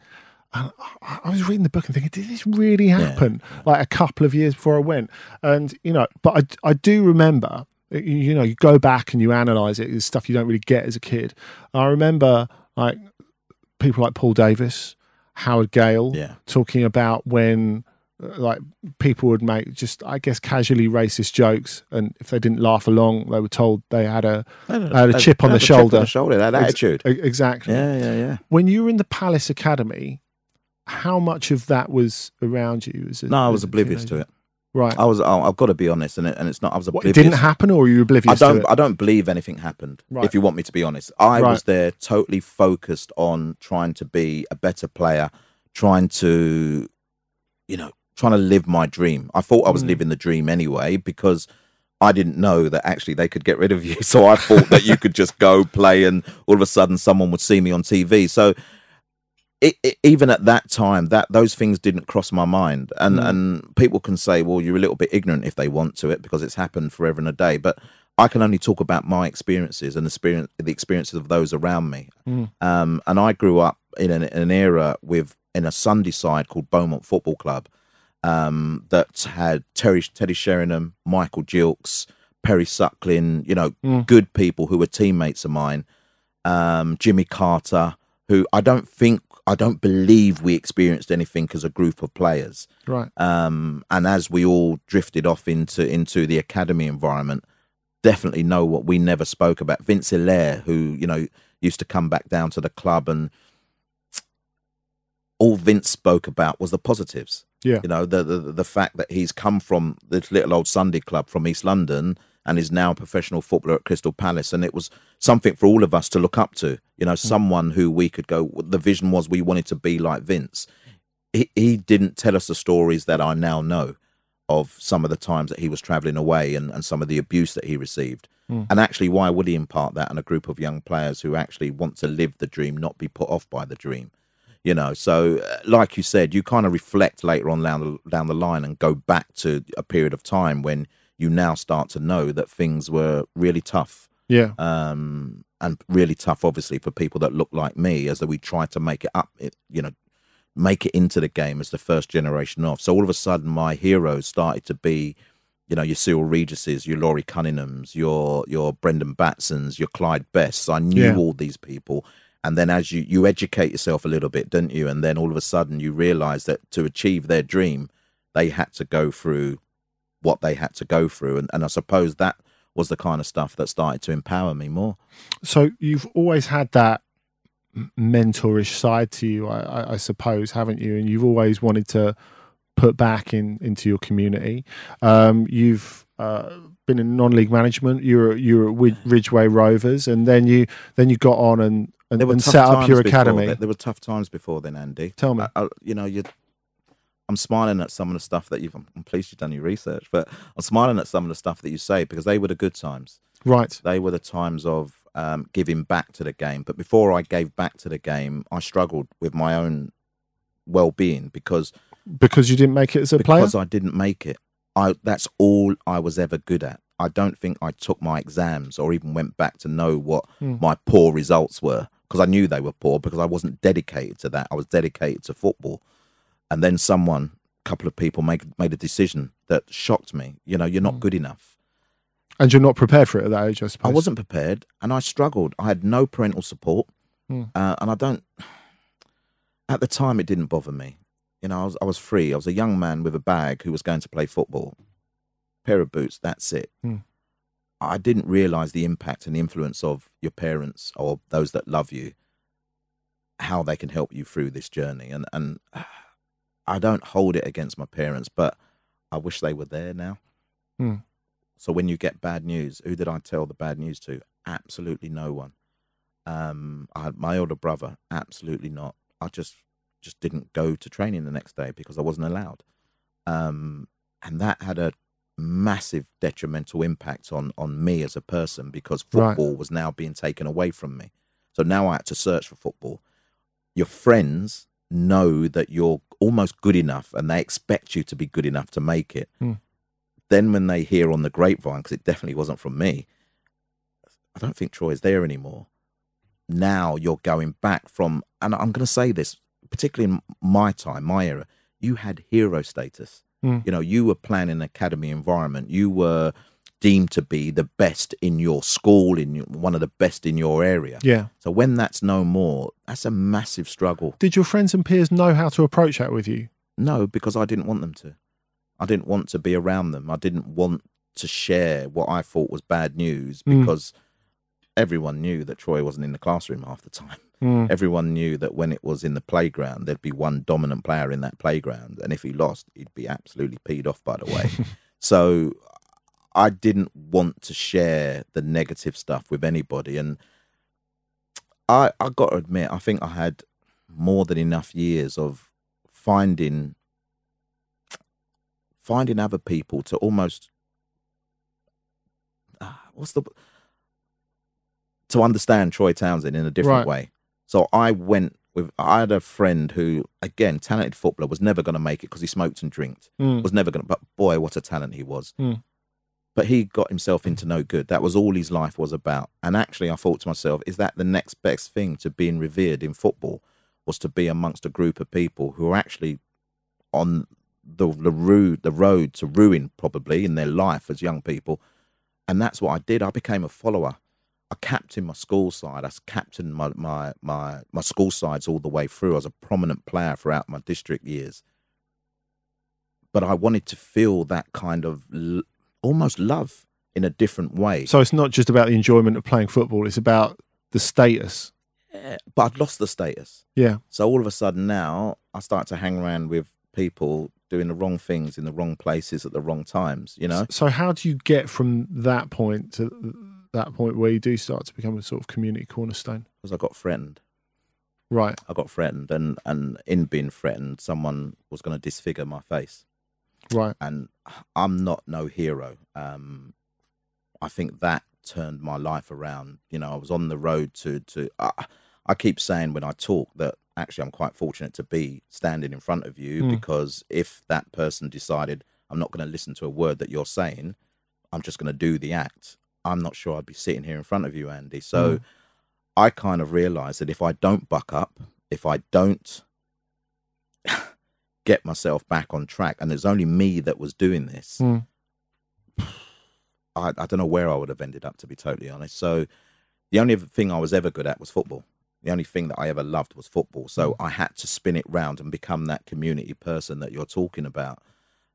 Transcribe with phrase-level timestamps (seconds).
[0.52, 0.70] And
[1.02, 3.40] I was reading the book and thinking, did this really happen?
[3.64, 5.10] Like a couple of years before I went,
[5.42, 9.22] and you know, but I I do remember, you- you know, you go back and
[9.22, 9.88] you analyze it.
[9.94, 11.32] It's stuff you don't really get as a kid.
[11.72, 12.98] I remember like
[13.78, 14.94] people like Paul Davis,
[15.38, 16.34] Howard Gayle, Yeah.
[16.46, 17.84] talking about when
[18.22, 18.58] uh, like
[18.98, 23.30] people would make just I guess casually racist jokes, and if they didn't laugh along,
[23.30, 25.58] they were told they had a had a chip on the Had a chip on
[25.60, 26.00] shoulder.
[26.00, 27.02] the shoulder, that attitude.
[27.06, 27.72] e- exactly.
[27.74, 28.36] Yeah, yeah, yeah.
[28.48, 30.20] When you were in the Palace Academy,
[30.88, 33.06] how much of that was around you?
[33.10, 34.28] As a, No, I as was oblivious to it.
[34.78, 34.96] Right.
[34.98, 35.20] I was.
[35.20, 36.72] I- I've got to be honest, and it, and it's not.
[36.72, 37.16] I was What, oblivious.
[37.18, 38.40] it didn't happen, or were you oblivious?
[38.40, 38.64] I don't.
[38.68, 40.02] I don't believe anything happened.
[40.10, 40.24] Right.
[40.24, 41.50] If you want me to be honest, I Right.
[41.50, 45.30] was there totally focused on trying to be a better player,
[45.74, 46.88] trying to,
[47.66, 49.30] you know, trying to live my dream.
[49.34, 49.88] I thought I was Mm.
[49.88, 51.46] living the dream anyway because
[52.00, 53.96] I didn't know that actually they could get rid of you.
[54.02, 57.30] So I thought that you could just go play, and all of a sudden someone
[57.32, 58.28] would see me on TV.
[58.30, 58.54] So.
[59.60, 63.28] It, it, even at that time, that those things didn't cross my mind, and Mm.
[63.28, 66.22] and people can say, "Well, you're a little bit ignorant if they want to it
[66.22, 67.78] because it's happened forever and a day." But
[68.16, 72.08] I can only talk about my experiences and experience the experiences of those around me.
[72.28, 72.50] Mm.
[72.60, 76.70] Um, and I grew up in an, an era with in a Sunday side called
[76.70, 77.68] Beaumont Football Club
[78.22, 82.06] um, that had Terry Teddy Sheringham, Michael Gilkes,
[82.44, 84.06] Perry Suckling, you know, Mm.
[84.06, 85.84] good people who were teammates of mine.
[86.44, 87.96] Um, Jimmy Carter,
[88.28, 92.68] who I don't think I don't believe we experienced anything as a group of players.
[92.86, 93.08] Right.
[93.16, 97.44] Um, and as we all drifted off into into the academy environment,
[98.02, 99.82] definitely know what we never spoke about.
[99.82, 101.26] Vince Hilaire, who you know
[101.62, 103.30] used to come back down to the club, and
[105.38, 107.46] all Vince spoke about was the positives.
[107.64, 107.80] Yeah.
[107.82, 111.30] You know the the the fact that he's come from this little old Sunday club
[111.30, 114.90] from East London and is now a professional footballer at Crystal Palace, and it was
[115.18, 116.78] something for all of us to look up to.
[116.98, 118.50] You know, someone who we could go.
[118.56, 120.66] The vision was we wanted to be like Vince.
[121.32, 123.94] He he didn't tell us the stories that I now know
[124.48, 127.18] of some of the times that he was travelling away and, and some of the
[127.18, 128.28] abuse that he received.
[128.50, 128.66] Mm.
[128.70, 131.70] And actually, why would he impart that on a group of young players who actually
[131.70, 134.10] want to live the dream, not be put off by the dream?
[134.64, 138.10] You know, so uh, like you said, you kind of reflect later on down the,
[138.10, 140.86] down the line and go back to a period of time when
[141.18, 144.52] you now start to know that things were really tough Yeah.
[144.58, 148.66] um, and really tough, obviously, for people that look like me, as that we try
[148.66, 149.30] to make it up,
[149.70, 149.92] you know,
[150.54, 152.80] make it into the game as the first generation of.
[152.80, 155.16] So all of a sudden, my heroes started to be,
[155.68, 160.68] you know, your Cyril Regises, your Laurie Cunninghams, your your Brendan Batsons, your Clyde Bests.
[160.68, 161.16] I knew Yeah.
[161.16, 162.04] all these people.
[162.44, 164.86] And then as you, you educate yourself a little bit, don't you?
[164.88, 167.90] And then all of a sudden you realize that to achieve their dream,
[168.32, 169.58] they had to go through
[170.22, 171.36] what they had to go through.
[171.38, 172.36] And, and I suppose that
[172.78, 174.96] was the kind of stuff that started to empower me more.
[175.42, 177.02] So you've always had that
[177.98, 180.96] mentorish side to you, I, I, suppose, haven't you?
[180.96, 182.14] And you've always wanted to
[182.76, 184.64] put back in into your community.
[185.02, 188.02] Um, you've uh, been in non-league management.
[188.02, 192.42] You're you're at Ridgeway Rovers, and then you then you got on and and, and
[192.42, 193.46] set up your academy.
[193.46, 195.10] that- There were tough times before then, Andy.
[195.10, 195.44] Tell me.
[195.54, 196.22] I, I- you know, you.
[197.28, 198.74] I'm smiling at some of the stuff that you've.
[198.74, 201.70] I'm pleased you've done your research, but I'm smiling at some of the stuff that
[201.70, 203.20] you say because they were the good times.
[203.44, 203.78] Right.
[203.84, 206.62] They were the times of um, giving back to the game.
[206.62, 209.92] But before I gave back to the game, I struggled with my own
[210.66, 211.72] well-being because
[212.18, 213.40] Because you didn't make it as a player.
[213.42, 214.38] because I didn't make it.
[214.74, 216.80] I that's all I was ever good at.
[216.98, 220.56] I don't think I took my exams or even went back to know what Hmm.
[220.60, 224.28] my poor results were because I knew they were poor because I wasn't dedicated to
[224.30, 224.46] that.
[224.50, 225.82] I was dedicated to football.
[226.50, 227.32] And then someone,
[227.64, 230.36] a couple of people made made a decision that shocked me.
[230.44, 231.00] You know, you're not Hmm.
[231.00, 231.56] good enough.
[232.40, 233.90] and you're not prepared for it at that age, I suppose.
[233.90, 235.54] I wasn't prepared and I struggled.
[235.58, 236.86] I had no parental support.
[237.28, 237.44] Hmm.
[237.54, 238.22] Uh, and I don't,
[239.68, 240.98] at the time, it didn't bother me.
[241.42, 242.32] You know, I was, I was free.
[242.32, 244.74] I was a young man with a bag who was going to play football,
[245.64, 246.70] pair of boots, that's it.
[246.82, 246.96] Hmm.
[247.80, 251.90] I didn't realize the impact and the influence of your parents or those that love
[251.92, 252.12] you,
[253.40, 255.10] how they can help you through this journey.
[255.10, 255.58] And, and
[256.68, 258.56] I don't hold it against my parents, but
[259.10, 260.18] I wish they were there now.
[260.78, 260.96] Hmm.
[261.56, 264.20] So when you get bad news, who did I tell the bad news to?
[264.46, 265.52] Absolutely no one.
[266.26, 267.96] Um, I had my older brother.
[268.10, 268.94] Absolutely not.
[269.20, 269.56] I just
[270.00, 272.62] just didn't go to training the next day because I wasn't allowed.
[273.26, 273.88] Um,
[274.22, 274.92] and that had a
[275.36, 279.28] massive detrimental impact on on me as a person because Right.
[279.30, 281.10] football was now being taken away from me.
[281.52, 283.02] So now I had to search for football.
[283.74, 288.46] Your friends know that you're almost good enough and they expect you to be good
[288.46, 289.28] enough to make it.
[289.38, 289.54] Hmm.
[290.30, 293.06] Then when they hear on the grapevine, because it definitely wasn't from me,
[294.36, 295.66] I don't think Troy is there anymore.
[296.48, 299.36] Now you're going back from, and I'm going to say this,
[299.70, 301.46] particularly in my time, my era,
[301.80, 303.22] you had hero status.
[303.44, 303.64] Mm.
[303.64, 305.70] You know, you were playing in an academy environment.
[305.70, 306.32] You were
[306.80, 310.38] deemed to be the best in your school, in your, one of the best in
[310.38, 310.98] your area.
[311.02, 311.26] Yeah.
[311.40, 314.14] So when that's no more, that's a massive struggle.
[314.18, 316.48] Did your friends and peers know how to approach that with you?
[316.76, 318.14] No, because I didn't want them to.
[318.78, 320.08] I didn't want to be around them.
[320.10, 320.82] I didn't want
[321.16, 323.60] to share what I thought was bad news Mm.
[323.60, 323.92] because
[324.76, 327.16] everyone knew that Troy wasn't in the classroom half the time.
[327.40, 327.70] Mm.
[327.70, 331.20] Everyone knew that when it was in the playground, there'd be one dominant player in
[331.20, 332.00] that playground.
[332.02, 334.50] And if he lost, he'd be absolutely peed off, by the way.
[334.98, 335.52] so
[336.38, 339.96] I didn't want to share the negative stuff with anybody.
[339.96, 340.18] And
[341.68, 343.42] I, I got to admit, I think I had
[343.88, 345.50] more than enough years of
[345.90, 346.76] finding
[348.80, 350.50] finding other people to almost
[352.60, 353.22] ah, what's the
[355.08, 356.86] to understand Troy Townsend in a different Right.
[356.86, 357.10] way.
[357.46, 361.74] So I went with I had a friend who again talented footballer was never going
[361.74, 363.42] to make it because he smoked and drinked Mm.
[363.42, 365.62] was never going to but boy what a talent he was Mm.
[366.38, 369.56] But he got himself into no good that was all his life was about and
[369.56, 372.94] actually I thought to myself is that the next best thing to being revered in
[372.94, 373.42] football
[373.86, 376.20] was to be amongst a group of people who are actually
[376.92, 377.26] on
[377.64, 381.60] the the road the road to ruin probably in their life as young people
[382.28, 383.96] and that's what I did I became a follower
[384.48, 385.84] I captained my school side.
[385.84, 389.12] I captained my, my my my school sides all the way through.
[389.12, 391.42] I was a prominent player throughout my district years.
[393.12, 395.02] But I wanted to feel that kind of
[395.82, 396.64] almost love
[396.94, 397.86] in a different way.
[397.86, 400.38] So it's not just about the enjoyment of playing football; it's about
[400.72, 401.52] the status.
[401.92, 403.44] Yeah, but I'd lost the status.
[403.56, 403.78] Yeah.
[403.88, 407.74] So all of a sudden now I start to hang around with people doing the
[407.74, 410.16] wrong things in the wrong places at the wrong times.
[410.20, 413.14] You know, So how do you get from that point to
[413.54, 416.26] that point where you do start to become a sort of community cornerstone?
[416.36, 417.20] because I got threatened.
[418.10, 418.38] Right.
[418.48, 422.84] I got threatened, and and in being threatened, someone was going to disfigure my face.
[423.52, 423.76] Right.
[423.80, 424.08] and
[424.56, 425.78] I'm not no hero.
[425.94, 426.54] Um,
[427.42, 429.58] I think that turned my life around.
[429.70, 431.30] You know, I was on the road to to.
[431.38, 431.52] I,
[432.06, 435.80] I keep saying when I talk that actually I'm quite fortunate to be standing in
[435.80, 436.50] front of you Mm.
[436.50, 440.26] because if that person decided I'm not going to listen to a word that you're
[440.26, 440.74] saying,
[441.32, 442.56] I'm just going to do the act.
[442.84, 444.80] I'm not sure I'd be sitting here in front of you, Andy.
[444.80, 445.22] So Mm.
[445.96, 448.20] I kind of realized that if I don't buck up,
[448.50, 449.42] if I don't
[451.48, 454.86] get myself back on track, and there's only me that was doing this, Mm.
[456.76, 458.96] I, I don't know where I would have ended up, to be totally honest.
[458.96, 459.26] So
[459.90, 461.64] the only thing I was ever good at was football.
[462.02, 463.66] The only thing that I ever loved was football.
[463.66, 467.46] So I had to spin it round and become that community person that you're talking
[467.46, 467.78] about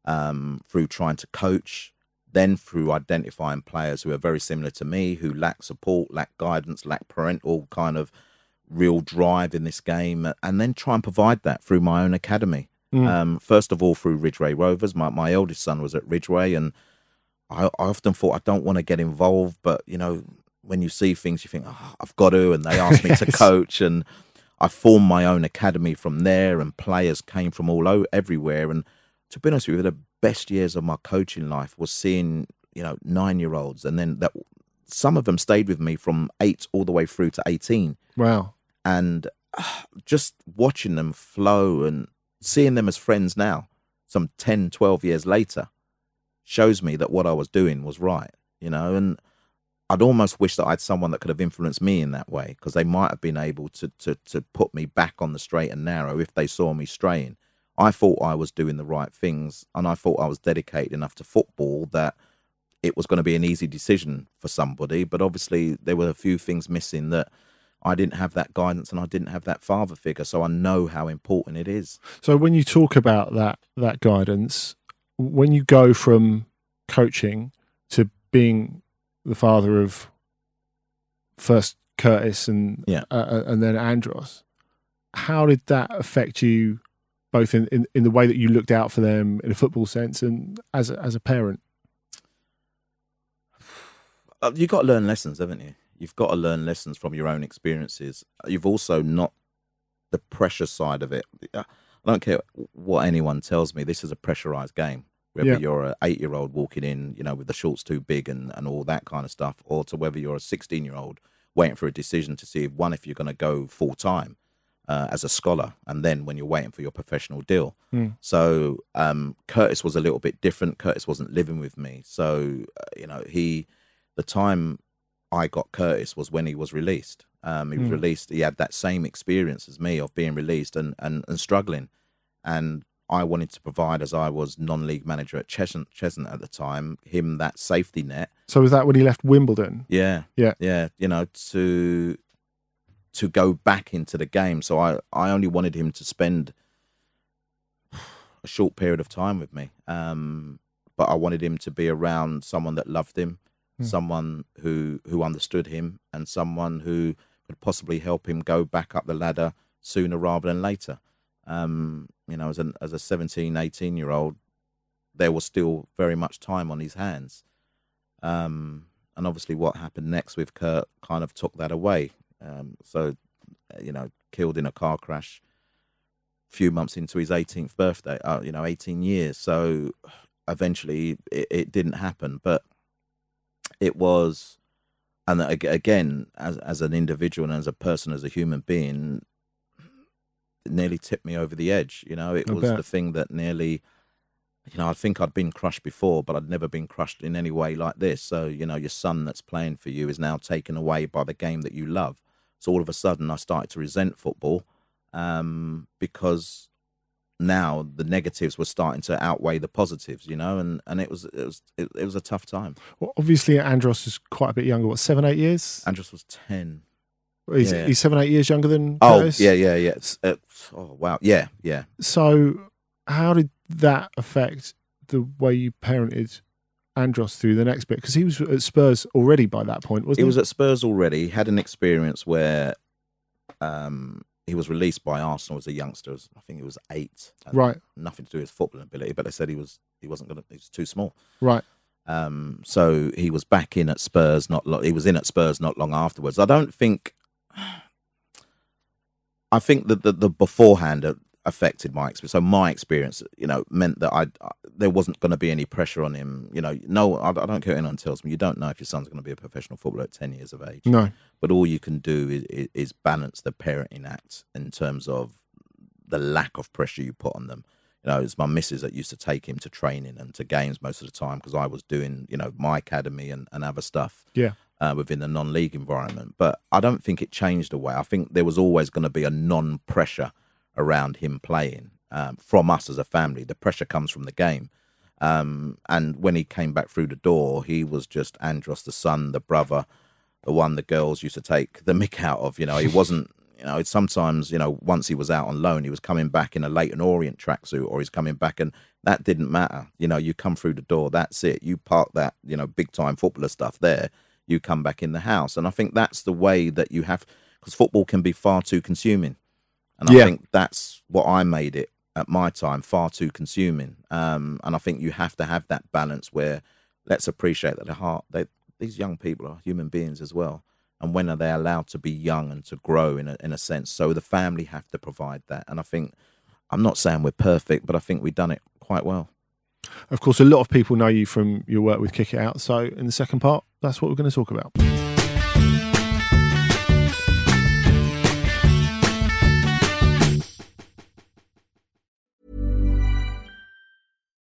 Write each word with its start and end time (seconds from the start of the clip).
um, 0.04 0.60
through 0.68 0.88
trying 0.88 1.16
to 1.18 1.28
coach, 1.28 1.94
then 2.30 2.58
through 2.58 2.92
identifying 2.92 3.62
players 3.62 4.02
who 4.02 4.12
are 4.12 4.18
very 4.18 4.40
similar 4.40 4.72
to 4.72 4.84
me, 4.84 5.16
who 5.16 5.32
lack 5.34 5.64
support, 5.64 6.12
lack 6.12 6.36
guidance, 6.38 6.86
lack 6.86 7.08
parental 7.08 7.68
kind 7.70 7.96
of 7.96 8.12
real 8.70 9.00
drive 9.00 9.54
in 9.54 9.64
this 9.64 9.80
game, 9.80 10.34
and 10.42 10.60
then 10.60 10.74
try 10.74 10.96
and 10.96 11.04
provide 11.04 11.44
that 11.44 11.64
through 11.64 11.80
my 11.80 12.04
own 12.04 12.14
academy. 12.14 12.68
Mm. 12.94 13.08
Um, 13.08 13.40
first 13.40 13.72
of 13.72 13.82
all, 13.84 13.96
through 13.96 14.18
Ridgeway 14.18 14.54
Rovers. 14.54 14.94
My, 14.96 15.10
my 15.10 15.34
eldest 15.34 15.62
son 15.62 15.82
was 15.82 15.96
at 15.96 16.08
Ridgeway, 16.08 16.54
and 16.54 16.72
I, 17.50 17.66
I 17.66 17.70
often 17.86 18.14
thought 18.14 18.36
I 18.36 18.42
don't 18.46 18.64
want 18.64 18.78
to 18.78 18.84
get 18.84 19.00
involved, 19.00 19.58
but 19.64 19.82
you 19.86 19.98
know, 19.98 20.24
when 20.62 20.82
you 20.82 20.90
see 20.90 21.14
things, 21.14 21.44
you 21.44 21.50
think, 21.50 21.66
oh, 21.68 21.96
I've 22.00 22.16
got 22.16 22.30
to, 22.30 22.54
and 22.54 22.64
they 22.64 22.80
asked 22.80 23.04
me 23.04 23.16
to 23.16 23.26
coach, 23.32 23.82
and 23.82 24.06
I 24.60 24.68
formed 24.70 25.08
my 25.08 25.26
own 25.26 25.44
academy 25.44 25.94
from 25.94 26.20
there, 26.22 26.62
and 26.62 26.76
players 26.78 27.20
came 27.22 27.52
from 27.52 27.70
all 27.70 27.88
over 27.88 28.06
everywhere. 28.14 28.72
And 28.72 28.86
to 29.32 29.40
be 29.40 29.50
honest 29.50 29.68
with 29.68 29.78
you, 29.78 29.84
the 29.84 29.98
best 30.22 30.50
years 30.52 30.76
of 30.76 30.84
my 30.84 30.96
coaching 31.04 31.50
life 31.50 31.78
was 31.78 31.92
seeing, 31.92 32.48
you 32.74 32.84
know, 32.84 32.98
nine 33.04 33.40
year 33.40 33.56
olds, 33.56 33.84
and 33.84 33.98
then 34.00 34.20
that 34.20 34.32
some 34.86 35.18
of 35.18 35.26
them 35.26 35.38
stayed 35.38 35.68
with 35.68 35.80
me 35.80 35.96
from 35.96 36.30
eight 36.40 36.68
all 36.72 36.86
the 36.86 36.92
way 36.92 37.06
through 37.06 37.32
to 37.32 37.44
eighteen 37.48 37.98
Wow. 38.16 38.54
and 38.86 39.28
ah, 39.58 39.86
just 40.06 40.36
watching 40.56 40.96
them 40.96 41.14
flow 41.14 41.84
and 41.84 42.08
seeing 42.46 42.76
them 42.76 42.88
as 42.88 42.98
friends 42.98 43.38
now 43.38 43.68
some 44.06 44.30
10 44.38 44.70
12 44.70 45.04
years 45.04 45.26
later 45.26 45.70
shows 46.44 46.82
me 46.84 46.96
that 46.96 47.12
what 47.12 47.26
i 47.28 47.34
was 47.34 47.48
doing 47.48 47.84
was 47.84 48.00
right 48.00 48.32
you 48.60 48.70
know? 48.70 48.96
And 48.96 49.20
i'd 49.90 50.02
almost 50.02 50.40
wish 50.40 50.56
that 50.56 50.66
i 50.66 50.72
had 50.72 50.82
someone 50.82 51.12
that 51.12 51.22
could 51.22 51.30
have 51.30 51.42
influenced 51.42 51.82
me 51.82 52.02
in 52.02 52.12
that 52.12 52.32
way 52.32 52.56
because 52.58 52.74
they 52.74 52.84
might 52.84 53.12
have 53.12 53.22
been 53.22 53.38
able 53.38 53.70
to 53.70 53.92
to 54.00 54.16
to 54.26 54.42
put 54.54 54.74
me 54.74 54.86
back 54.86 55.16
on 55.20 55.34
the 55.34 55.40
straight 55.40 55.72
and 55.72 55.86
narrow 55.86 56.20
if 56.20 56.34
they 56.34 56.48
saw 56.48 56.74
me 56.74 56.86
straying. 56.86 57.38
I 57.78 57.92
thought 57.92 58.22
i 58.22 58.36
was 58.36 58.52
doing 58.52 58.78
the 58.78 58.86
right 58.86 59.12
things 59.12 59.66
and 59.74 59.88
i 59.88 59.96
thought 59.96 60.20
i 60.20 60.28
was 60.28 60.38
dedicated 60.40 60.94
enough 60.94 61.16
to 61.16 61.24
football 61.24 61.88
that 61.92 62.16
it 62.84 62.96
was 62.96 63.08
going 63.08 63.18
to 63.18 63.24
be 63.24 63.36
an 63.36 63.44
easy 63.44 63.68
decision 63.68 64.28
for 64.38 64.48
somebody 64.48 65.04
but 65.04 65.22
obviously 65.22 65.78
there 65.82 65.96
were 65.96 66.10
a 66.10 66.14
few 66.14 66.38
things 66.38 66.70
missing 66.70 67.10
that 67.10 67.30
I 67.84 67.96
didn't 67.96 68.16
have 68.16 68.34
that 68.34 68.54
guidance 68.54 68.92
and 68.92 69.00
I 69.00 69.06
didn't 69.06 69.28
have 69.28 69.44
that 69.44 69.62
father 69.62 69.96
figure, 69.96 70.26
so 70.26 70.42
I 70.44 70.48
know 70.48 70.88
how 70.88 71.08
important 71.08 71.58
it 71.58 71.68
is. 71.68 72.00
So 72.22 72.38
when 72.38 72.54
you 72.54 72.64
talk 72.64 72.96
about 72.96 73.34
that 73.34 73.60
that 73.78 74.00
guidance, 74.00 74.76
when 75.18 75.52
you 75.52 75.64
go 75.64 75.94
from 75.94 76.46
coaching 76.88 77.52
to 77.92 78.10
being 78.32 78.82
the 79.26 79.36
father 79.36 79.82
of 79.82 80.10
first 81.38 81.76
Curtis 81.98 82.48
and 82.48 82.84
Yeah. 82.88 83.04
uh, 83.12 83.16
uh, 83.16 83.44
and 83.48 83.62
then 83.62 83.76
Andros, 83.78 84.44
how 85.14 85.46
did 85.46 85.62
that 85.68 85.90
affect 85.94 86.42
you 86.42 86.80
both 87.32 87.54
in, 87.54 87.68
in, 87.72 87.86
in 87.96 88.04
the 88.04 88.12
way 88.12 88.28
that 88.28 88.38
you 88.38 88.48
looked 88.48 88.72
out 88.72 88.92
for 88.92 89.02
them 89.02 89.40
in 89.44 89.52
a 89.52 89.56
football 89.56 89.86
sense 89.86 90.22
and 90.22 90.60
as 90.74 90.90
a, 90.90 91.00
as 91.00 91.16
a 91.16 91.20
parent? 91.20 91.62
Uh, 94.42 94.52
You've 94.56 94.70
got 94.70 94.82
to 94.82 94.88
learn 94.88 95.08
lessons, 95.08 95.38
haven't 95.40 95.62
you? 95.62 95.74
You've 96.04 96.18
got 96.18 96.32
to 96.32 96.36
learn 96.36 96.66
lessons 96.66 96.98
from 96.98 97.14
your 97.14 97.30
own 97.30 97.44
experiences. 97.44 98.26
You've 98.46 98.66
also 98.66 99.02
not 99.02 99.32
the 100.12 100.20
pressure 100.20 100.66
side 100.66 101.02
of 101.02 101.14
it. 101.14 101.24
I 101.56 101.64
don't 102.06 102.22
care 102.22 102.42
what 102.74 103.06
anyone 103.06 103.40
tells 103.40 103.74
me. 103.74 103.86
This 103.86 104.04
is 104.04 104.12
a 104.12 104.18
pressurized 104.18 104.76
game. 104.76 105.06
Whether 105.32 105.52
Yeah. 105.54 105.60
you're 105.60 105.86
an 105.86 105.96
eight-year-old 106.04 106.52
walking 106.54 106.84
in, 106.84 107.16
you 107.18 107.24
know, 107.24 107.36
with 107.36 107.48
the 107.48 107.54
shorts 107.54 107.84
too 107.84 108.02
big 108.02 108.28
and, 108.28 108.52
and 108.56 108.68
all 108.68 108.84
that 108.84 109.06
kind 109.06 109.24
of 109.24 109.32
stuff, 109.32 109.56
or 109.64 109.86
to 109.86 109.96
whether 109.96 110.20
you're 110.20 110.36
a 110.36 110.40
16-year-old 110.40 111.22
waiting 111.56 111.78
for 111.78 111.88
a 111.88 111.92
decision 111.94 112.36
to 112.36 112.46
see 112.46 112.66
if, 112.66 112.74
one 112.74 112.92
if 112.92 113.08
you're 113.08 113.14
going 113.16 113.28
to 113.28 113.34
go 113.34 113.66
full 113.66 113.96
time 113.96 114.36
uh, 114.90 115.08
as 115.10 115.24
a 115.24 115.30
scholar, 115.30 115.74
and 115.88 116.04
then 116.04 116.26
when 116.26 116.36
you're 116.36 116.46
waiting 116.46 116.72
for 116.72 116.82
your 116.82 116.92
professional 116.92 117.40
deal. 117.42 117.78
Mm. 117.94 118.18
So 118.20 118.80
um, 118.94 119.38
Curtis 119.48 119.84
was 119.86 119.96
a 119.96 120.02
little 120.02 120.20
bit 120.20 120.42
different. 120.42 120.78
Curtis 120.80 121.08
wasn't 121.08 121.32
living 121.32 121.60
with 121.62 121.78
me, 121.78 122.02
so 122.06 122.66
uh, 122.78 122.84
you 122.98 123.08
know 123.08 123.24
he, 123.30 123.68
the 124.18 124.24
time 124.24 124.80
I 125.42 125.48
got 125.48 125.72
Curtis 125.72 126.16
was 126.16 126.32
when 126.32 126.46
he 126.46 126.56
was 126.56 126.72
released. 126.74 127.26
Um, 127.44 127.72
he 127.72 127.78
was 127.80 127.90
Mm. 127.90 127.98
released. 128.00 128.30
He 128.30 128.42
had 128.42 128.58
that 128.58 128.74
same 128.74 129.04
experience 129.06 129.68
as 129.68 129.80
me 129.80 130.00
of 130.00 130.14
being 130.16 130.36
released 130.36 130.76
and 130.76 130.94
and, 131.00 131.26
and 131.28 131.40
struggling, 131.40 131.90
and 132.44 132.84
I 133.10 133.24
wanted 133.24 133.52
to 133.52 133.62
provide, 133.62 134.02
as 134.02 134.14
I 134.14 134.30
was 134.30 134.58
non-league 134.58 135.06
manager 135.06 135.38
at 135.38 135.48
Cheshunt, 135.48 135.88
Cheshunt 135.94 136.32
at 136.34 136.40
the 136.40 136.48
time, 136.48 136.98
him 137.06 137.38
that 137.40 137.60
safety 137.60 138.02
net. 138.04 138.30
So 138.48 138.62
was 138.62 138.72
that 138.72 138.86
when 138.88 138.96
he 138.96 139.04
left 139.04 139.24
Wimbledon? 139.24 139.86
Yeah, 139.90 140.24
Yeah. 140.38 140.54
yeah. 140.60 140.88
You 140.98 141.08
know, 141.10 141.26
to 141.52 142.18
to 143.20 143.28
go 143.30 143.54
back 143.54 143.94
into 143.94 144.18
the 144.18 144.26
game. 144.26 144.62
So 144.62 144.80
I 144.80 145.00
I 145.12 145.30
only 145.32 145.48
wanted 145.48 145.76
him 145.76 145.92
to 145.92 146.04
spend 146.06 146.54
a 148.44 148.48
short 148.48 148.76
period 148.76 149.00
of 149.00 149.10
time 149.10 149.40
with 149.40 149.54
me. 149.54 149.70
Um, 149.88 150.60
but 150.98 151.10
I 151.10 151.16
wanted 151.16 151.42
him 151.42 151.58
to 151.60 151.72
be 151.72 151.88
around 151.90 152.44
someone 152.44 152.76
that 152.76 152.88
loved 152.88 153.18
him, 153.18 153.40
Hmm. 153.84 153.90
someone 153.90 154.46
who 154.62 155.00
who 155.08 155.24
understood 155.24 155.68
him, 155.68 156.00
and 156.12 156.28
someone 156.28 156.82
who 156.82 157.16
could 157.46 157.60
possibly 157.60 158.00
help 158.00 158.28
him 158.28 158.40
go 158.40 158.66
back 158.66 158.96
up 158.96 159.06
the 159.06 159.14
ladder 159.14 159.54
sooner 159.82 160.18
rather 160.18 160.48
than 160.48 160.62
later. 160.62 161.00
Um, 161.46 162.10
you 162.28 162.38
know, 162.38 162.50
as 162.50 162.60
an 162.60 162.74
as 162.82 162.94
a 162.94 163.00
17, 163.00 163.56
18 163.58 163.98
year 163.98 164.10
old, 164.10 164.36
there 165.14 165.32
was 165.32 165.46
still 165.46 165.88
very 165.98 166.16
much 166.16 166.40
time 166.40 166.72
on 166.72 166.80
his 166.80 166.96
hands. 166.96 167.44
Um, 168.22 168.88
and 169.16 169.28
obviously, 169.28 169.56
what 169.56 169.78
happened 169.78 170.10
next 170.10 170.38
with 170.38 170.54
Kurt 170.54 170.86
kind 171.02 171.24
of 171.24 171.34
took 171.34 171.54
that 171.58 171.72
away. 171.72 172.12
Um, 172.42 172.76
so, 172.84 173.16
you 173.82 173.92
know, 173.92 174.10
killed 174.32 174.58
in 174.58 174.66
a 174.66 174.72
car 174.72 174.98
crash. 174.98 175.42
A 176.52 176.56
few 176.56 176.72
months 176.72 176.98
into 176.98 177.18
his 177.18 177.30
18th 177.30 177.76
birthday, 177.76 178.18
uh, 178.24 178.42
you 178.42 178.52
know, 178.52 178.66
18 178.66 179.04
years. 179.04 179.38
So, 179.38 179.92
eventually, 180.48 181.18
it, 181.32 181.48
it 181.52 181.72
didn't 181.72 181.94
happen. 181.94 182.40
But 182.44 182.64
it 183.84 183.96
was, 183.96 184.58
and 185.28 185.42
again, 185.42 186.28
as 186.38 186.58
as 186.60 186.82
an 186.82 186.94
individual 186.94 187.50
and 187.50 187.58
as 187.58 187.68
a 187.68 187.74
person, 187.74 188.14
as 188.14 188.24
a 188.24 188.30
human 188.30 188.62
being, 188.62 189.26
it 190.66 190.72
nearly 190.72 190.98
tipped 190.98 191.26
me 191.26 191.38
over 191.38 191.56
the 191.56 191.72
edge. 191.72 192.04
You 192.08 192.16
know, 192.16 192.36
it 192.36 192.50
I 192.50 192.54
was 192.54 192.64
bet. 192.64 192.78
the 192.78 192.84
thing 192.84 193.12
that 193.14 193.32
nearly 193.32 193.82
you 194.72 194.78
know, 194.78 194.88
I 194.88 194.94
think 194.94 195.20
I'd 195.20 195.34
been 195.34 195.52
crushed 195.52 195.84
before, 195.84 196.24
but 196.24 196.36
I'd 196.36 196.50
never 196.50 196.68
been 196.68 196.88
crushed 196.88 197.22
in 197.22 197.36
any 197.36 197.52
way 197.52 197.76
like 197.76 197.96
this. 197.98 198.22
So, 198.22 198.46
you 198.46 198.66
know, 198.66 198.76
your 198.76 198.90
son 198.90 199.26
that's 199.26 199.42
playing 199.42 199.78
for 199.78 199.90
you 199.90 200.08
is 200.08 200.20
now 200.20 200.38
taken 200.38 200.78
away 200.78 201.06
by 201.06 201.24
the 201.26 201.34
game 201.34 201.64
that 201.64 201.74
you 201.74 201.86
love. 201.86 202.22
So 202.60 202.72
all 202.72 202.82
of 202.82 202.88
a 202.88 202.94
sudden, 202.94 203.30
I 203.30 203.36
started 203.36 203.70
to 203.72 203.80
resent 203.80 204.18
football 204.18 204.64
um, 205.12 205.88
because 206.00 206.70
now 207.48 207.88
the 207.96 208.04
negatives 208.04 208.58
were 208.58 208.66
starting 208.66 209.02
to 209.04 209.24
outweigh 209.24 209.58
the 209.60 209.68
positives, 209.68 210.26
you 210.28 210.36
know, 210.36 210.58
and, 210.60 210.82
and 210.88 211.00
it 211.02 211.10
was 211.10 211.26
it 211.26 211.46
was 211.46 211.62
it, 211.78 211.90
it 211.96 212.06
was 212.06 212.16
a 212.16 212.22
tough 212.22 212.46
time. 212.46 212.76
Well, 213.00 213.14
obviously, 213.18 213.60
Andros 213.60 214.08
is 214.08 214.18
quite 214.32 214.50
a 214.52 214.54
bit 214.54 214.66
younger. 214.66 214.88
What, 214.88 215.00
seven, 215.00 215.26
eight 215.26 215.38
years? 215.38 215.84
Andros 215.86 216.12
was 216.12 216.24
ten. 216.24 216.84
He's, 217.54 217.74
yeah. 217.74 217.86
he's 217.88 218.00
seven, 218.00 218.20
eight 218.20 218.30
years 218.30 218.48
younger 218.48 218.70
than 218.70 218.98
Oh 219.02 219.20
Curtis? 219.20 219.40
yeah, 219.40 219.52
yeah, 219.52 219.76
yeah. 219.76 219.96
Uh, 220.24 220.36
oh 220.74 220.96
wow, 220.98 221.20
yeah, 221.22 221.48
yeah. 221.62 221.84
So, 222.00 222.56
how 223.08 223.34
did 223.34 223.50
that 223.70 224.12
affect 224.16 224.76
the 225.08 225.28
way 225.40 225.54
you 225.54 225.74
parented 225.84 226.40
Andros 226.96 227.36
through 227.36 227.56
the 227.56 227.66
next 227.66 227.86
bit? 227.86 227.98
Because 227.98 228.14
he 228.14 228.24
was 228.24 228.40
at 228.40 228.62
Spurs 228.62 229.06
already 229.14 229.46
by 229.46 229.64
that 229.64 229.84
point, 229.84 230.06
wasn't 230.06 230.20
he 230.20 230.24
he? 230.24 230.28
was 230.28 230.38
at 230.38 230.48
Spurs 230.48 230.84
already. 230.86 231.28
Had 231.28 231.50
an 231.50 231.60
experience 231.60 232.26
where 232.26 232.76
um, 233.60 234.22
he 234.48 234.56
was 234.56 234.70
released 234.70 235.04
by 235.04 235.22
Arsenal 235.22 235.58
as 235.58 235.68
a 235.68 235.72
youngster. 235.72 236.14
I 236.14 236.40
think 236.46 236.60
he 236.60 236.64
was 236.64 236.78
eight. 236.92 237.32
Right. 237.52 237.78
Nothing 237.96 238.26
to 238.26 238.32
do 238.32 238.40
with 238.40 238.52
football 238.52 238.82
ability, 238.82 239.14
but 239.14 239.26
they 239.26 239.32
said 239.32 239.50
he 239.50 239.56
was 239.56 239.80
he 240.02 240.08
wasn't 240.08 240.30
going 240.30 240.42
to. 240.42 240.46
He 240.50 240.56
was 240.56 240.70
too 240.70 240.86
small. 240.86 241.16
right. 241.42 241.64
Um, 242.06 242.60
so 242.66 243.12
he 243.16 243.32
was 243.32 243.46
back 243.46 243.78
in 243.78 243.88
at 243.88 244.02
Spurs. 244.02 244.50
Not 244.50 244.68
lo- 244.68 244.82
he 244.82 244.92
was 244.92 245.06
in 245.06 245.16
at 245.16 245.26
Spurs 245.26 245.62
not 245.62 245.78
long 245.78 245.94
afterwards. 245.94 246.38
I 246.38 246.46
don't 246.46 246.74
think. 246.74 247.14
I 249.52 249.60
think 249.60 249.88
that 249.88 250.02
the, 250.02 250.12
the 250.12 250.30
beforehand 250.30 251.06
uh, 251.06 251.14
affected 251.46 251.94
my 251.94 252.10
experience. 252.10 252.32
So 252.32 252.42
my 252.42 252.72
experience, 252.72 253.22
you 253.38 253.48
know, 253.48 253.64
meant 253.70 254.00
that 254.00 254.14
I 254.14 254.28
there 254.76 254.90
wasn't 254.90 255.20
going 255.20 255.32
to 255.32 255.38
be 255.38 255.52
any 255.52 255.66
pressure 255.66 256.04
on 256.04 256.14
him. 256.14 256.50
You 256.54 256.62
know, 256.62 256.80
no, 256.88 257.18
I, 257.18 257.30
I 257.30 257.34
don't 257.46 257.62
care 257.62 257.74
what 257.74 257.80
anyone 257.80 257.98
tells 257.98 258.24
me. 258.24 258.32
You 258.32 258.38
don't 258.38 258.58
know 258.58 258.70
if 258.70 258.80
your 258.80 258.86
son's 258.86 259.08
going 259.08 259.18
to 259.18 259.24
be 259.24 259.32
a 259.32 259.36
professional 259.36 259.78
footballer 259.78 260.06
at 260.06 260.12
ten 260.14 260.34
years 260.34 260.54
of 260.54 260.64
age. 260.68 260.86
No. 260.86 261.12
But 261.42 261.52
all 261.52 261.66
you 261.68 261.80
can 261.80 262.00
do 262.00 262.30
is, 262.30 262.44
is, 262.46 262.68
is 262.74 262.92
balance 262.94 263.42
the 263.42 263.52
parenting 263.52 264.08
act 264.08 264.46
in 264.56 264.72
terms 264.72 265.08
of 265.08 265.34
the 266.08 266.18
lack 266.18 266.58
of 266.58 266.72
pressure 266.74 267.02
you 267.04 267.14
put 267.14 267.36
on 267.36 267.48
them. 267.48 267.66
You 268.06 268.12
know, 268.12 268.20
it's 268.22 268.38
my 268.38 268.46
missus 268.46 268.82
that 268.82 268.94
used 268.94 269.10
to 269.12 269.18
take 269.18 269.48
him 269.48 269.58
to 269.60 269.70
training 269.70 270.16
and 270.18 270.34
to 270.36 270.44
games 270.44 270.82
most 270.82 271.02
of 271.02 271.08
the 271.08 271.14
time 271.18 271.38
because 271.38 271.56
I 271.56 271.66
was 271.68 271.84
doing, 271.84 272.28
you 272.30 272.36
know, 272.38 272.52
my 272.58 272.78
academy 272.80 273.30
and, 273.30 273.48
and 273.54 273.64
other 273.64 273.82
stuff 273.82 274.26
Yeah. 274.34 274.52
uh, 274.82 274.94
within 274.96 275.20
the 275.20 275.28
non-league 275.28 275.74
environment. 275.76 276.36
But 276.38 276.60
I 276.72 276.82
don't 276.82 277.02
think 277.04 277.22
it 277.22 277.32
changed 277.32 277.72
the 277.72 277.78
way. 277.78 277.94
I 277.94 278.04
think 278.04 278.34
there 278.34 278.44
was 278.44 278.58
always 278.58 278.90
going 278.90 279.04
to 279.04 279.10
be 279.10 279.24
a 279.24 279.30
non-pressure 279.30 280.32
around 280.78 281.18
him 281.18 281.40
playing 281.40 281.92
um, 282.12 282.38
from 282.38 282.70
us 282.70 282.90
as 282.90 282.98
a 282.98 283.04
family. 283.04 283.44
The 283.44 283.56
pressure 283.56 283.86
comes 283.86 284.12
from 284.12 284.24
the 284.24 284.32
game. 284.32 284.70
Um, 285.22 285.78
and 285.88 286.18
when 286.18 286.36
he 286.36 286.44
came 286.44 286.74
back 286.74 286.90
through 286.90 287.08
the 287.08 287.16
door, 287.16 287.64
he 287.64 287.84
was 287.84 288.06
just 288.06 288.38
Andros, 288.42 288.84
the 288.84 288.92
son, 288.92 289.32
the 289.32 289.40
brother, 289.40 289.86
the 290.44 290.52
one 290.52 290.76
the 290.76 290.82
girls 290.82 291.24
used 291.24 291.36
to 291.36 291.42
take 291.42 291.86
the 291.86 291.94
mick 291.94 292.22
out 292.22 292.40
of. 292.40 292.60
You 292.60 292.66
know, 292.66 292.78
he 292.78 292.88
wasn't. 293.00 293.30
You 293.58 293.68
know, 293.68 293.82
sometimes 293.84 294.52
you 294.52 294.58
know 294.58 294.78
once 294.82 295.08
he 295.08 295.16
was 295.16 295.32
out 295.32 295.48
on 295.48 295.62
loan, 295.62 295.86
he 295.86 295.90
was 295.90 296.02
coming 296.02 296.28
back 296.28 296.58
in 296.58 296.66
a 296.66 296.70
Leyton 296.70 297.00
Orient 297.00 297.38
tracksuit, 297.38 297.90
or 297.90 298.00
he's 298.00 298.10
coming 298.10 298.34
back, 298.34 298.60
and 298.60 298.74
that 299.06 299.24
didn't 299.24 299.50
matter. 299.50 299.88
You 299.98 300.08
know, 300.08 300.18
you 300.18 300.34
come 300.34 300.58
through 300.58 300.74
the 300.74 300.82
door, 300.82 301.10
that's 301.10 301.44
it. 301.46 301.64
You 301.64 301.78
park 301.78 302.10
that, 302.14 302.34
you 302.44 302.58
know, 302.58 302.68
big 302.68 302.92
time 302.92 303.16
footballer 303.16 303.48
stuff 303.48 303.80
there. 303.80 304.10
You 304.48 304.60
come 304.60 304.84
back 304.84 305.02
in 305.02 305.14
the 305.14 305.22
house, 305.22 305.56
and 305.56 305.66
I 305.66 305.70
think 305.70 305.94
that's 305.94 306.24
the 306.24 306.34
way 306.34 306.70
that 306.72 306.92
you 306.92 307.04
have 307.04 307.26
because 307.62 307.74
football 307.74 308.04
can 308.04 308.22
be 308.22 308.34
far 308.34 308.62
too 308.62 308.82
consuming, 308.82 309.38
and 310.00 310.10
I 310.10 310.14
Yeah. 310.14 310.26
think 310.26 310.48
that's 310.52 311.02
what 311.08 311.26
I 311.26 311.44
made 311.44 311.76
it 311.76 311.90
at 312.16 312.30
my 312.30 312.50
time 312.50 312.82
far 312.82 313.10
too 313.10 313.32
consuming. 313.32 313.98
Um, 314.12 314.60
and 314.64 314.76
I 314.76 314.78
think 314.80 315.02
you 315.02 315.12
have 315.12 315.36
to 315.38 315.46
have 315.46 315.68
that 315.68 315.92
balance 315.92 316.32
where 316.32 316.62
let's 317.06 317.28
appreciate 317.28 317.78
that 317.78 317.88
the 317.88 317.96
heart 317.96 318.26
they 318.30 318.46
these 318.80 318.98
young 319.00 319.18
people 319.18 319.48
are 319.48 319.60
human 319.64 319.88
beings 319.88 320.22
as 320.22 320.34
well. 320.34 320.64
And 321.02 321.14
when 321.14 321.30
are 321.30 321.36
they 321.36 321.52
allowed 321.52 321.88
to 321.88 321.98
be 321.98 322.12
young 322.12 322.52
and 322.52 322.64
to 322.66 322.76
grow 322.78 323.18
in 323.18 323.28
a, 323.28 323.36
in 323.44 323.52
a 323.54 323.58
sense? 323.58 323.90
So 323.92 324.14
the 324.14 324.22
family 324.22 324.66
have 324.66 324.88
to 324.90 324.98
provide 325.00 325.42
that. 325.48 325.64
And 325.68 325.80
I 325.80 325.84
think 325.84 326.14
I'm 326.70 326.82
not 326.82 326.98
saying 326.98 327.24
we're 327.24 327.32
perfect, 327.32 327.86
but 327.86 327.96
I 327.96 328.00
think 328.00 328.24
we've 328.24 328.36
done 328.36 328.52
it 328.52 328.62
quite 328.80 329.06
well. 329.06 329.30
Of 330.10 330.22
course, 330.22 330.40
a 330.40 330.46
lot 330.46 330.60
of 330.60 330.70
people 330.70 330.96
know 330.96 331.08
you 331.08 331.26
from 331.26 331.64
your 331.68 331.82
work 331.82 332.00
with 332.00 332.14
Kick 332.14 332.34
It 332.34 332.40
Out. 332.40 332.62
So, 332.62 332.80
in 332.80 333.06
the 333.06 333.12
second 333.12 333.40
part, 333.42 333.64
that's 333.82 334.02
what 334.02 334.10
we're 334.10 334.16
going 334.16 334.30
to 334.30 334.34
talk 334.36 334.50
about. 334.52 334.72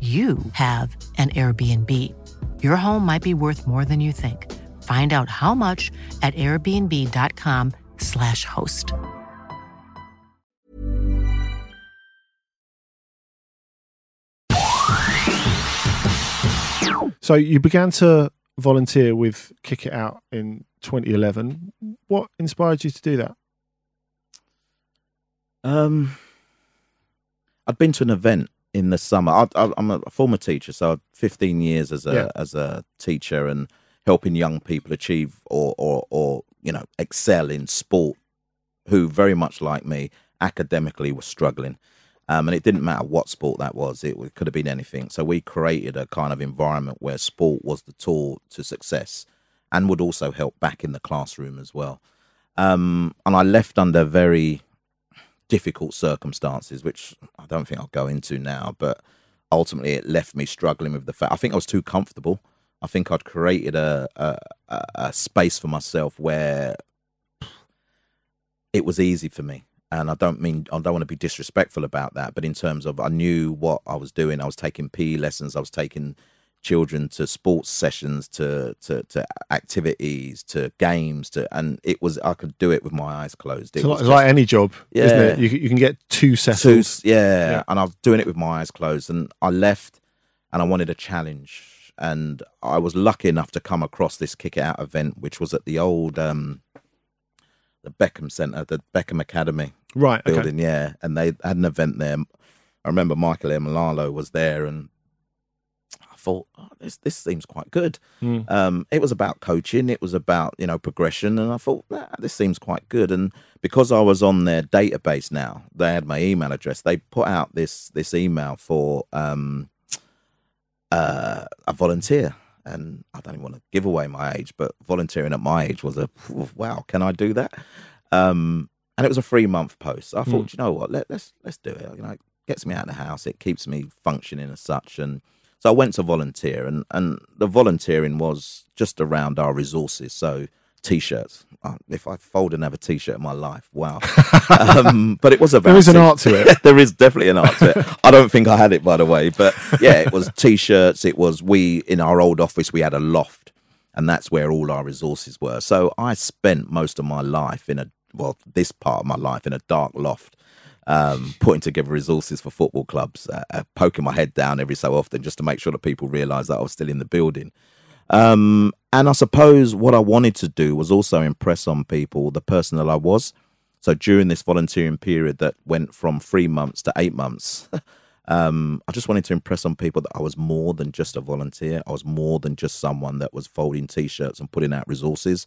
you 0.00 0.38
have 0.52 0.96
an 1.16 1.30
Airbnb. 1.30 2.14
Your 2.62 2.76
home 2.76 3.04
might 3.04 3.22
be 3.22 3.34
worth 3.34 3.66
more 3.66 3.84
than 3.84 4.00
you 4.00 4.12
think. 4.12 4.46
Find 4.84 5.12
out 5.12 5.28
how 5.28 5.56
much 5.56 5.90
at 6.22 6.36
airbnb.com/slash 6.36 8.44
host. 8.44 8.92
So 17.20 17.34
you 17.34 17.58
began 17.60 17.90
to 17.90 18.30
volunteer 18.56 19.14
with 19.14 19.52
Kick 19.62 19.84
It 19.84 19.92
Out 19.92 20.22
in 20.32 20.64
2011. 20.80 21.74
What 22.06 22.30
inspired 22.38 22.84
you 22.84 22.90
to 22.90 23.02
do 23.02 23.18
that? 23.18 23.34
Um, 25.62 26.16
I'd 27.66 27.76
been 27.76 27.92
to 27.92 28.04
an 28.04 28.08
event 28.08 28.48
in 28.78 28.90
the 28.90 28.98
summer. 28.98 29.32
I, 29.32 29.48
I, 29.54 29.72
I'm 29.76 29.90
a 29.90 30.00
former 30.10 30.36
teacher, 30.38 30.72
so 30.72 31.00
15 31.14 31.60
years 31.60 31.92
as 31.92 32.06
a 32.06 32.14
Yeah. 32.14 32.28
as 32.34 32.54
a 32.54 32.84
teacher 32.98 33.46
and 33.46 33.68
helping 34.06 34.34
young 34.36 34.60
people 34.60 34.92
achieve 34.92 35.40
or 35.46 35.74
or 35.76 36.06
or 36.10 36.44
you 36.62 36.72
know 36.72 36.84
excel 36.98 37.50
in 37.50 37.66
sport, 37.66 38.16
who 38.88 39.08
very 39.08 39.34
much 39.34 39.60
like 39.60 39.84
me 39.84 40.10
academically 40.40 41.12
were 41.12 41.22
struggling. 41.22 41.76
Um, 42.30 42.46
and 42.46 42.54
it 42.54 42.62
didn't 42.62 42.84
matter 42.84 43.04
what 43.06 43.28
sport 43.28 43.58
that 43.58 43.74
was; 43.74 44.04
it, 44.04 44.16
could 44.34 44.46
have 44.46 44.54
been 44.54 44.68
anything. 44.68 45.10
So 45.10 45.24
we 45.24 45.40
created 45.40 45.96
a 45.96 46.06
kind 46.06 46.32
of 46.32 46.40
environment 46.40 46.98
where 47.00 47.18
sport 47.18 47.64
was 47.64 47.82
the 47.82 47.94
tool 47.94 48.40
to 48.50 48.62
success, 48.62 49.26
and 49.72 49.88
would 49.88 50.00
also 50.00 50.30
help 50.30 50.58
back 50.60 50.84
in 50.84 50.92
the 50.92 51.00
classroom 51.00 51.58
as 51.58 51.72
well. 51.74 52.00
Um, 52.56 53.14
and 53.24 53.34
I 53.36 53.42
left 53.42 53.78
under 53.78 54.04
very 54.04 54.60
difficult 55.48 55.94
circumstances, 55.94 56.84
which 56.84 57.14
I 57.38 57.46
don't 57.46 57.66
think 57.66 57.80
I'll 57.80 57.88
go 57.88 58.06
into 58.06 58.38
now, 58.38 58.74
but 58.78 59.02
ultimately 59.50 59.92
it 59.92 60.06
left 60.06 60.34
me 60.34 60.46
struggling 60.46 60.92
with 60.92 61.06
the 61.06 61.12
fact 61.12 61.32
I 61.32 61.36
think 61.36 61.54
I 61.54 61.56
was 61.56 61.66
too 61.66 61.82
comfortable. 61.82 62.40
I 62.82 62.86
think 62.86 63.10
I'd 63.10 63.24
created 63.24 63.74
a 63.74 64.08
a, 64.16 64.38
a, 64.94 65.12
space 65.12 65.58
for 65.58 65.68
myself 65.68 66.18
where 66.18 66.76
it 68.72 68.84
was 68.84 69.00
easy 69.00 69.28
for 69.28 69.42
me. 69.42 69.64
And 69.90 70.10
I 70.10 70.14
don't 70.14 70.40
mean 70.40 70.66
I 70.70 70.78
don't 70.78 70.92
want 70.92 71.02
to 71.02 71.06
be 71.06 71.16
disrespectful 71.16 71.84
about 71.84 72.14
that, 72.14 72.34
but 72.34 72.44
in 72.44 72.54
terms 72.54 72.84
of 72.86 73.00
I 73.00 73.08
knew 73.08 73.52
what 73.52 73.82
I 73.86 73.96
was 73.96 74.12
doing. 74.12 74.40
I 74.40 74.46
was 74.46 74.56
taking 74.56 74.90
PE 74.90 75.16
lessons, 75.16 75.56
I 75.56 75.60
was 75.60 75.70
taking 75.70 76.14
children 76.62 77.08
to 77.08 77.26
sports 77.26 77.70
sessions, 77.70 78.28
to 78.28 78.74
to, 78.82 79.02
to 79.04 79.24
activities, 79.50 80.42
to 80.44 80.72
games, 80.78 81.30
to 81.30 81.48
and 81.56 81.78
it 81.84 82.00
was 82.02 82.18
I 82.18 82.34
could 82.34 82.56
do 82.58 82.70
it 82.72 82.82
with 82.84 82.92
my 82.92 83.04
eyes 83.22 83.34
closed. 83.34 83.76
It 83.76 83.80
It's 83.80 83.84
like, 83.86 83.92
was 83.92 84.00
it's 84.02 84.08
like 84.10 84.24
just- 84.24 84.30
any 84.30 84.44
job, 84.44 84.72
isn't 84.92 85.18
it? 85.20 85.38
You, 85.38 85.48
can- 85.50 85.60
you 85.60 85.68
can 85.68 85.78
get 85.78 85.96
two, 86.08 86.36
settled. 86.36 86.86
yeah, 87.04 87.50
Yeah. 87.50 87.62
and 87.68 87.78
I 87.78 87.84
was 87.84 87.94
doing 88.02 88.20
it 88.20 88.26
with 88.26 88.36
my 88.36 88.60
eyes 88.60 88.70
closed, 88.70 89.08
and 89.10 89.30
I 89.40 89.50
left, 89.50 90.00
and 90.52 90.60
I 90.62 90.64
wanted 90.64 90.90
a 90.90 90.94
challenge, 90.94 91.92
and 91.98 92.42
I 92.62 92.78
was 92.78 92.94
lucky 92.96 93.28
enough 93.28 93.50
to 93.52 93.60
come 93.60 93.82
across 93.82 94.16
this 94.16 94.34
kick 94.34 94.56
it 94.56 94.62
out 94.62 94.80
event, 94.80 95.18
which 95.18 95.40
was 95.40 95.54
at 95.54 95.64
the 95.64 95.78
old 95.78 96.18
um, 96.18 96.62
the 97.84 97.90
Beckham 97.90 98.30
Centre, 98.30 98.64
the 98.64 98.80
Beckham 98.94 99.20
Academy 99.20 99.72
Right. 99.94 100.20
Okay. 100.26 100.32
building, 100.34 100.58
yeah, 100.58 100.94
and 101.02 101.16
they 101.16 101.26
had 101.44 101.56
an 101.56 101.64
event 101.64 101.98
there. 101.98 102.16
I 102.84 102.88
remember 102.88 103.16
Michael 103.16 103.50
Emalalo 103.50 104.12
was 104.12 104.30
there, 104.30 104.66
and 104.66 104.88
thought, 106.28 106.46
oh, 106.58 106.68
this 106.78 106.96
this 106.98 107.16
seems 107.16 107.46
quite 107.46 107.70
good. 107.70 107.98
Mm. 108.22 108.50
Um, 108.50 108.86
it 108.90 109.00
was 109.00 109.12
about 109.12 109.40
coaching, 109.40 109.88
it 109.88 110.02
was 110.02 110.14
about 110.14 110.54
you 110.58 110.66
know 110.66 110.78
progression, 110.78 111.38
and 111.38 111.50
I 111.52 111.56
thought 111.56 111.84
nah, 111.90 112.06
this 112.18 112.34
seems 112.34 112.58
quite 112.58 112.88
good. 112.88 113.10
And 113.10 113.32
because 113.62 113.90
I 113.92 114.00
was 114.00 114.22
on 114.22 114.44
their 114.44 114.62
database 114.62 115.32
now, 115.32 115.62
they 115.74 115.92
had 115.94 116.04
my 116.06 116.20
email 116.20 116.52
address. 116.52 116.82
They 116.82 116.98
put 116.98 117.26
out 117.28 117.54
this 117.54 117.88
this 117.94 118.12
email 118.14 118.56
for 118.56 119.04
um, 119.12 119.70
uh, 120.92 121.44
a 121.66 121.72
volunteer. 121.72 122.34
And 122.64 123.04
I 123.14 123.20
don't 123.20 123.34
even 123.34 123.42
want 123.42 123.54
to 123.54 123.62
give 123.72 123.86
away 123.86 124.08
my 124.08 124.34
age, 124.34 124.52
but 124.58 124.72
volunteering 124.86 125.32
at 125.32 125.40
my 125.40 125.64
age 125.64 125.82
was 125.82 125.96
a 125.96 126.10
wow. 126.54 126.84
Can 126.86 127.00
I 127.00 127.12
do 127.12 127.32
that? 127.32 127.54
Um, 128.12 128.68
and 128.98 129.06
it 129.06 129.08
was 129.08 129.16
a 129.16 129.22
three 129.22 129.46
month 129.46 129.78
post. 129.78 130.14
I 130.14 130.24
thought, 130.24 130.46
Mm. 130.46 130.52
you 130.52 130.56
know 130.58 130.72
what, 130.72 130.90
Let, 130.90 131.06
let's 131.08 131.32
let's 131.44 131.56
do 131.56 131.70
it. 131.70 131.88
You 131.96 132.02
know, 132.02 132.10
it 132.10 132.20
gets 132.46 132.66
me 132.66 132.74
out 132.74 132.82
of 132.88 132.94
the 132.94 133.02
house. 133.02 133.26
It 133.26 133.38
keeps 133.40 133.66
me 133.66 133.86
functioning 134.04 134.50
as 134.50 134.60
such. 134.60 134.98
And 134.98 135.22
so 135.60 135.70
I 135.70 135.72
went 135.72 135.94
to 135.94 136.02
volunteer, 136.02 136.66
and 136.66 136.84
and 136.90 137.18
the 137.36 137.46
volunteering 137.46 138.18
was 138.18 138.64
just 138.76 139.00
around 139.00 139.38
our 139.38 139.52
resources. 139.52 140.12
So 140.12 140.46
t-shirts. 140.82 141.44
Uh, 141.62 141.74
if 141.88 142.06
I 142.06 142.16
fold 142.16 142.54
and 142.54 142.62
have 142.62 142.72
a 142.72 142.78
t-shirt 142.78 143.16
in 143.16 143.22
my 143.22 143.32
life, 143.32 143.68
wow. 143.72 143.98
um, 144.58 145.18
but 145.20 145.32
it 145.32 145.40
was 145.40 145.52
about 145.52 145.70
There 145.70 145.78
is 145.78 145.88
an 145.88 145.96
art 145.96 146.18
to 146.20 146.40
it. 146.40 146.58
there 146.62 146.78
is 146.78 146.92
definitely 146.92 147.30
an 147.30 147.38
art 147.38 147.56
to 147.58 147.78
it. 147.78 147.86
I 148.04 148.10
don't 148.10 148.30
think 148.30 148.46
I 148.46 148.56
had 148.56 148.72
it, 148.72 148.84
by 148.84 148.96
the 148.96 149.04
way, 149.04 149.30
but 149.30 149.54
yeah, 149.80 150.00
it 150.00 150.12
was 150.12 150.30
t-shirts. 150.36 151.04
It 151.04 151.18
was 151.18 151.42
we 151.42 151.78
in 151.88 152.00
our 152.00 152.20
old 152.20 152.40
office 152.40 152.72
we 152.72 152.80
had 152.80 152.94
a 152.94 153.00
loft, 153.00 153.52
and 153.94 154.08
that's 154.08 154.30
where 154.30 154.50
all 154.50 154.70
our 154.70 154.84
resources 154.84 155.40
were. 155.40 155.60
So 155.60 155.92
I 155.98 156.14
spent 156.14 156.70
most 156.70 156.98
of 156.98 157.04
my 157.04 157.20
life 157.20 157.68
in 157.68 157.78
a 157.78 157.90
well, 158.14 158.38
this 158.54 158.72
part 158.72 159.00
of 159.00 159.06
my 159.06 159.16
life 159.16 159.46
in 159.46 159.52
a 159.52 159.60
dark 159.68 159.92
loft, 159.94 160.36
um, 160.88 161.34
putting 161.38 161.60
together 161.60 161.90
resources 161.92 162.40
for 162.40 162.50
football 162.50 162.84
clubs, 162.84 163.28
uh, 163.28 163.44
uh, 163.54 163.62
poking 163.76 164.04
my 164.04 164.12
head 164.12 164.34
down 164.34 164.58
every 164.58 164.74
so 164.74 164.94
often 164.94 165.22
just 165.22 165.38
to 165.38 165.44
make 165.44 165.60
sure 165.60 165.70
that 165.70 165.82
people 165.82 166.08
realised 166.08 166.48
that 166.48 166.58
I 166.58 166.62
was 166.62 166.72
still 166.72 166.88
in 166.88 166.98
the 166.98 167.04
building. 167.04 167.52
Um, 168.10 168.72
and 168.92 169.08
I 169.08 169.12
suppose 169.12 169.74
what 169.74 169.94
I 169.94 169.98
wanted 169.98 170.34
to 170.36 170.48
do 170.48 170.74
was 170.74 170.90
also 170.90 171.20
impress 171.20 171.68
on 171.68 171.84
people 171.84 172.30
the 172.30 172.40
person 172.40 172.78
that 172.78 172.88
I 172.88 172.96
was. 172.96 173.32
So 173.80 173.94
during 173.94 174.28
this 174.28 174.42
volunteering 174.42 174.96
period 174.98 175.38
that 175.38 175.54
went 175.66 175.94
from 175.94 176.18
three 176.18 176.48
months 176.48 176.82
to 176.82 176.92
eight 176.96 177.14
months, 177.14 177.68
um, 178.28 178.82
I 178.88 178.92
just 178.92 179.08
wanted 179.08 179.24
to 179.26 179.34
impress 179.34 179.64
on 179.66 179.76
people 179.76 180.02
that 180.02 180.12
I 180.14 180.22
was 180.22 180.36
more 180.36 180.72
than 180.74 180.90
just 180.90 181.16
a 181.16 181.20
volunteer. 181.20 181.82
I 181.86 181.92
was 181.92 182.04
more 182.04 182.38
than 182.40 182.56
just 182.56 182.80
someone 182.80 183.18
that 183.18 183.34
was 183.34 183.46
folding 183.46 183.86
t-shirts 183.86 184.40
and 184.40 184.50
putting 184.50 184.72
out 184.72 184.88
resources. 184.88 185.46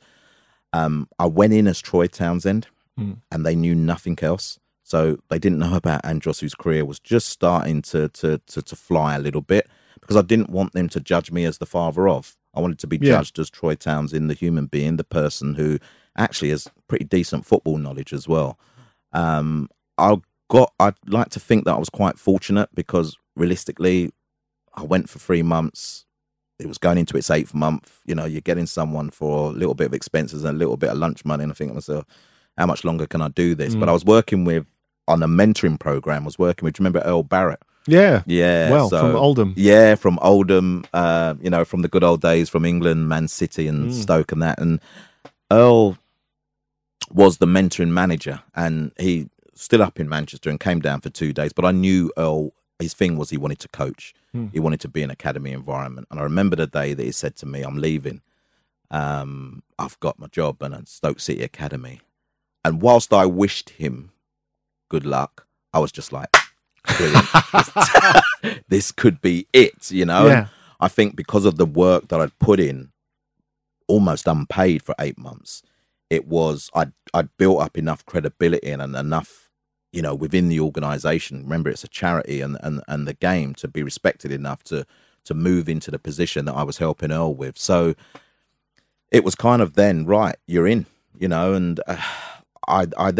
Um, 0.71 1.09
I 1.19 1.25
went 1.25 1.53
in 1.53 1.67
as 1.67 1.81
Troy 1.81 2.07
Townsend, 2.07 2.67
Mm. 2.99 3.19
and 3.31 3.45
they 3.45 3.55
knew 3.55 3.73
nothing 3.73 4.19
else. 4.21 4.59
So 4.91 5.17
they 5.29 5.39
didn't 5.39 5.59
know 5.59 5.75
about 5.75 6.03
Andros, 6.03 6.41
whose 6.41 6.53
career 6.53 6.83
was 6.83 6.99
just 6.99 7.29
starting 7.29 7.81
to 7.83 8.09
to 8.09 8.29
to, 8.47 8.61
to 8.61 8.75
fly 8.75 9.15
a 9.15 9.19
little 9.19 9.41
bit, 9.41 9.65
because 10.01 10.17
I 10.17 10.21
didn't 10.21 10.49
want 10.49 10.73
them 10.73 10.89
to 10.89 10.99
judge 10.99 11.31
me 11.31 11.45
as 11.45 11.57
the 11.59 11.65
father 11.65 12.09
of. 12.09 12.35
I 12.53 12.59
wanted 12.59 12.79
to 12.79 12.87
be 12.87 12.97
Yeah. 12.97 13.13
judged 13.15 13.39
as 13.39 13.49
Troy 13.49 13.75
Townsend, 13.75 14.29
the 14.29 14.33
human 14.45 14.65
being, 14.65 14.97
the 14.97 15.05
person 15.21 15.55
who 15.55 15.79
actually 16.17 16.49
has 16.49 16.67
pretty 16.89 17.05
decent 17.05 17.45
football 17.45 17.77
knowledge 17.77 18.11
as 18.11 18.27
well. 18.27 18.59
Um, 19.13 19.69
I 19.97 20.17
got. 20.49 20.73
I'd 20.77 20.95
like 21.07 21.29
to 21.29 21.39
think 21.39 21.63
that 21.65 21.75
I 21.75 21.79
was 21.79 21.89
quite 21.89 22.19
fortunate 22.19 22.67
because 22.75 23.17
realistically, 23.37 24.11
I 24.73 24.83
went 24.83 25.09
for 25.09 25.19
three 25.19 25.41
months. 25.43 26.05
It 26.59 26.67
was 26.67 26.77
going 26.77 26.97
into 26.97 27.15
its 27.17 27.31
eighth 27.31 27.53
month. 27.53 28.01
You 28.05 28.15
know, 28.15 28.25
you're 28.25 28.41
getting 28.51 28.67
someone 28.67 29.09
for 29.09 29.51
a 29.51 29.53
little 29.53 29.73
bit 29.73 29.87
of 29.87 29.93
expenses 29.93 30.43
and 30.43 30.55
a 30.55 30.59
little 30.59 30.75
bit 30.77 30.89
of 30.91 30.97
lunch 30.97 31.23
money, 31.23 31.43
and 31.43 31.51
I 31.53 31.55
think 31.55 31.71
to 31.71 31.75
myself, 31.75 32.03
how 32.57 32.65
much 32.65 32.83
longer 32.83 33.07
can 33.07 33.21
I 33.21 33.29
do 33.29 33.55
this? 33.55 33.73
But 33.75 33.85
Mm. 33.85 33.89
I 33.89 33.93
was 33.93 34.03
working 34.05 34.43
with 34.43 34.65
on 35.11 35.23
a 35.23 35.27
mentoring 35.27 35.79
program. 35.79 36.25
Was 36.25 36.39
working 36.39 36.65
with. 36.65 36.79
Remember 36.79 36.99
Earl 37.01 37.23
Barrett? 37.23 37.61
Yeah. 37.87 38.21
Yeah. 38.27 38.69
Well, 38.71 38.89
so- 38.89 38.99
from 39.01 39.15
Oldham. 39.15 39.53
Yeah, 39.57 39.95
from 39.95 40.19
Oldham. 40.21 40.85
Uh, 40.93 41.35
you 41.41 41.49
know, 41.49 41.65
from 41.65 41.81
the 41.81 41.87
good 41.87 42.03
old 42.03 42.21
days, 42.21 42.49
from 42.49 42.65
England, 42.65 43.09
Man 43.09 43.27
City, 43.27 43.67
and 43.67 43.89
Mm. 43.91 43.93
Stoke, 43.93 44.31
and 44.31 44.41
that. 44.41 44.59
And 44.59 44.79
Earl 45.51 45.97
was 47.11 47.37
the 47.37 47.45
mentoring 47.47 47.89
manager, 47.89 48.41
and 48.55 48.91
he 48.99 49.29
still 49.55 49.81
up 49.81 49.99
in 49.99 50.07
Manchester 50.09 50.49
and 50.49 50.59
came 50.59 50.79
down 50.79 51.01
for 51.01 51.09
two 51.09 51.33
days. 51.33 51.53
But 51.53 51.65
I 51.65 51.71
knew 51.71 52.11
Earl 52.17 52.51
his 52.79 52.93
thing 52.95 53.15
was 53.17 53.29
he 53.29 53.37
wanted 53.37 53.59
to 53.59 53.67
coach. 53.67 54.13
Hmm. 54.31 54.47
He 54.53 54.59
wanted 54.59 54.79
to 54.81 54.87
be 54.87 55.03
in 55.03 55.11
academy 55.11 55.51
environment. 55.51 56.07
And 56.09 56.19
I 56.19 56.23
remember 56.23 56.55
the 56.55 56.65
day 56.65 56.95
that 56.95 57.03
he 57.03 57.11
said 57.11 57.35
to 57.37 57.45
me, 57.45 57.61
"I'm 57.61 57.77
leaving. 57.77 58.21
Um, 58.89 59.61
I've 59.77 59.99
got 59.99 60.17
my 60.19 60.27
job 60.27 60.61
and 60.63 60.73
at 60.73 60.87
Stoke 60.87 61.19
City 61.19 61.43
Academy." 61.43 62.01
And 62.65 62.81
whilst 62.81 63.13
I 63.13 63.25
wished 63.25 63.71
him 63.71 64.11
good 64.91 65.05
luck, 65.05 65.47
I 65.73 65.79
was 65.79 65.91
just 65.91 66.11
like, 66.11 66.29
"Brilliant. 66.97 67.27
this 68.67 68.91
could 68.91 69.21
be 69.21 69.47
it," 69.53 69.89
you 69.89 70.05
know. 70.05 70.27
Yeah. 70.27 70.47
I 70.81 70.89
think 70.89 71.15
because 71.15 71.45
of 71.45 71.55
the 71.55 71.65
work 71.65 72.09
that 72.09 72.19
I'd 72.19 72.37
put 72.39 72.59
in, 72.59 72.91
almost 73.87 74.27
unpaid 74.27 74.83
for 74.83 74.93
eight 74.99 75.17
months, 75.17 75.63
it 76.09 76.27
was 76.27 76.69
I'd 76.75 76.91
I'd 77.13 77.29
built 77.37 77.61
up 77.61 77.77
enough 77.77 78.05
credibility 78.05 78.69
and, 78.69 78.81
and 78.81 78.95
enough, 78.97 79.49
you 79.93 80.01
know, 80.01 80.13
within 80.13 80.49
the 80.49 80.59
organisation. 80.59 81.43
Remember, 81.43 81.69
it's 81.69 81.85
a 81.85 81.87
charity 82.01 82.41
and, 82.41 82.57
and 82.61 82.81
and 82.89 83.07
the 83.07 83.13
game 83.13 83.55
to 83.55 83.69
be 83.69 83.81
respected 83.81 84.31
enough 84.31 84.61
to 84.65 84.85
to 85.23 85.33
move 85.33 85.69
into 85.69 85.89
the 85.89 85.99
position 85.99 86.43
that 86.45 86.55
I 86.55 86.63
was 86.63 86.79
helping 86.79 87.13
Earl 87.13 87.33
with. 87.35 87.57
So 87.57 87.95
it 89.09 89.23
was 89.23 89.35
kind 89.35 89.61
of 89.61 89.75
then 89.75 90.05
right, 90.05 90.35
you're 90.47 90.67
in, 90.67 90.85
you 91.17 91.29
know, 91.29 91.53
and 91.53 91.79
uh, 91.87 91.95
I 92.67 92.87
I 92.97 93.11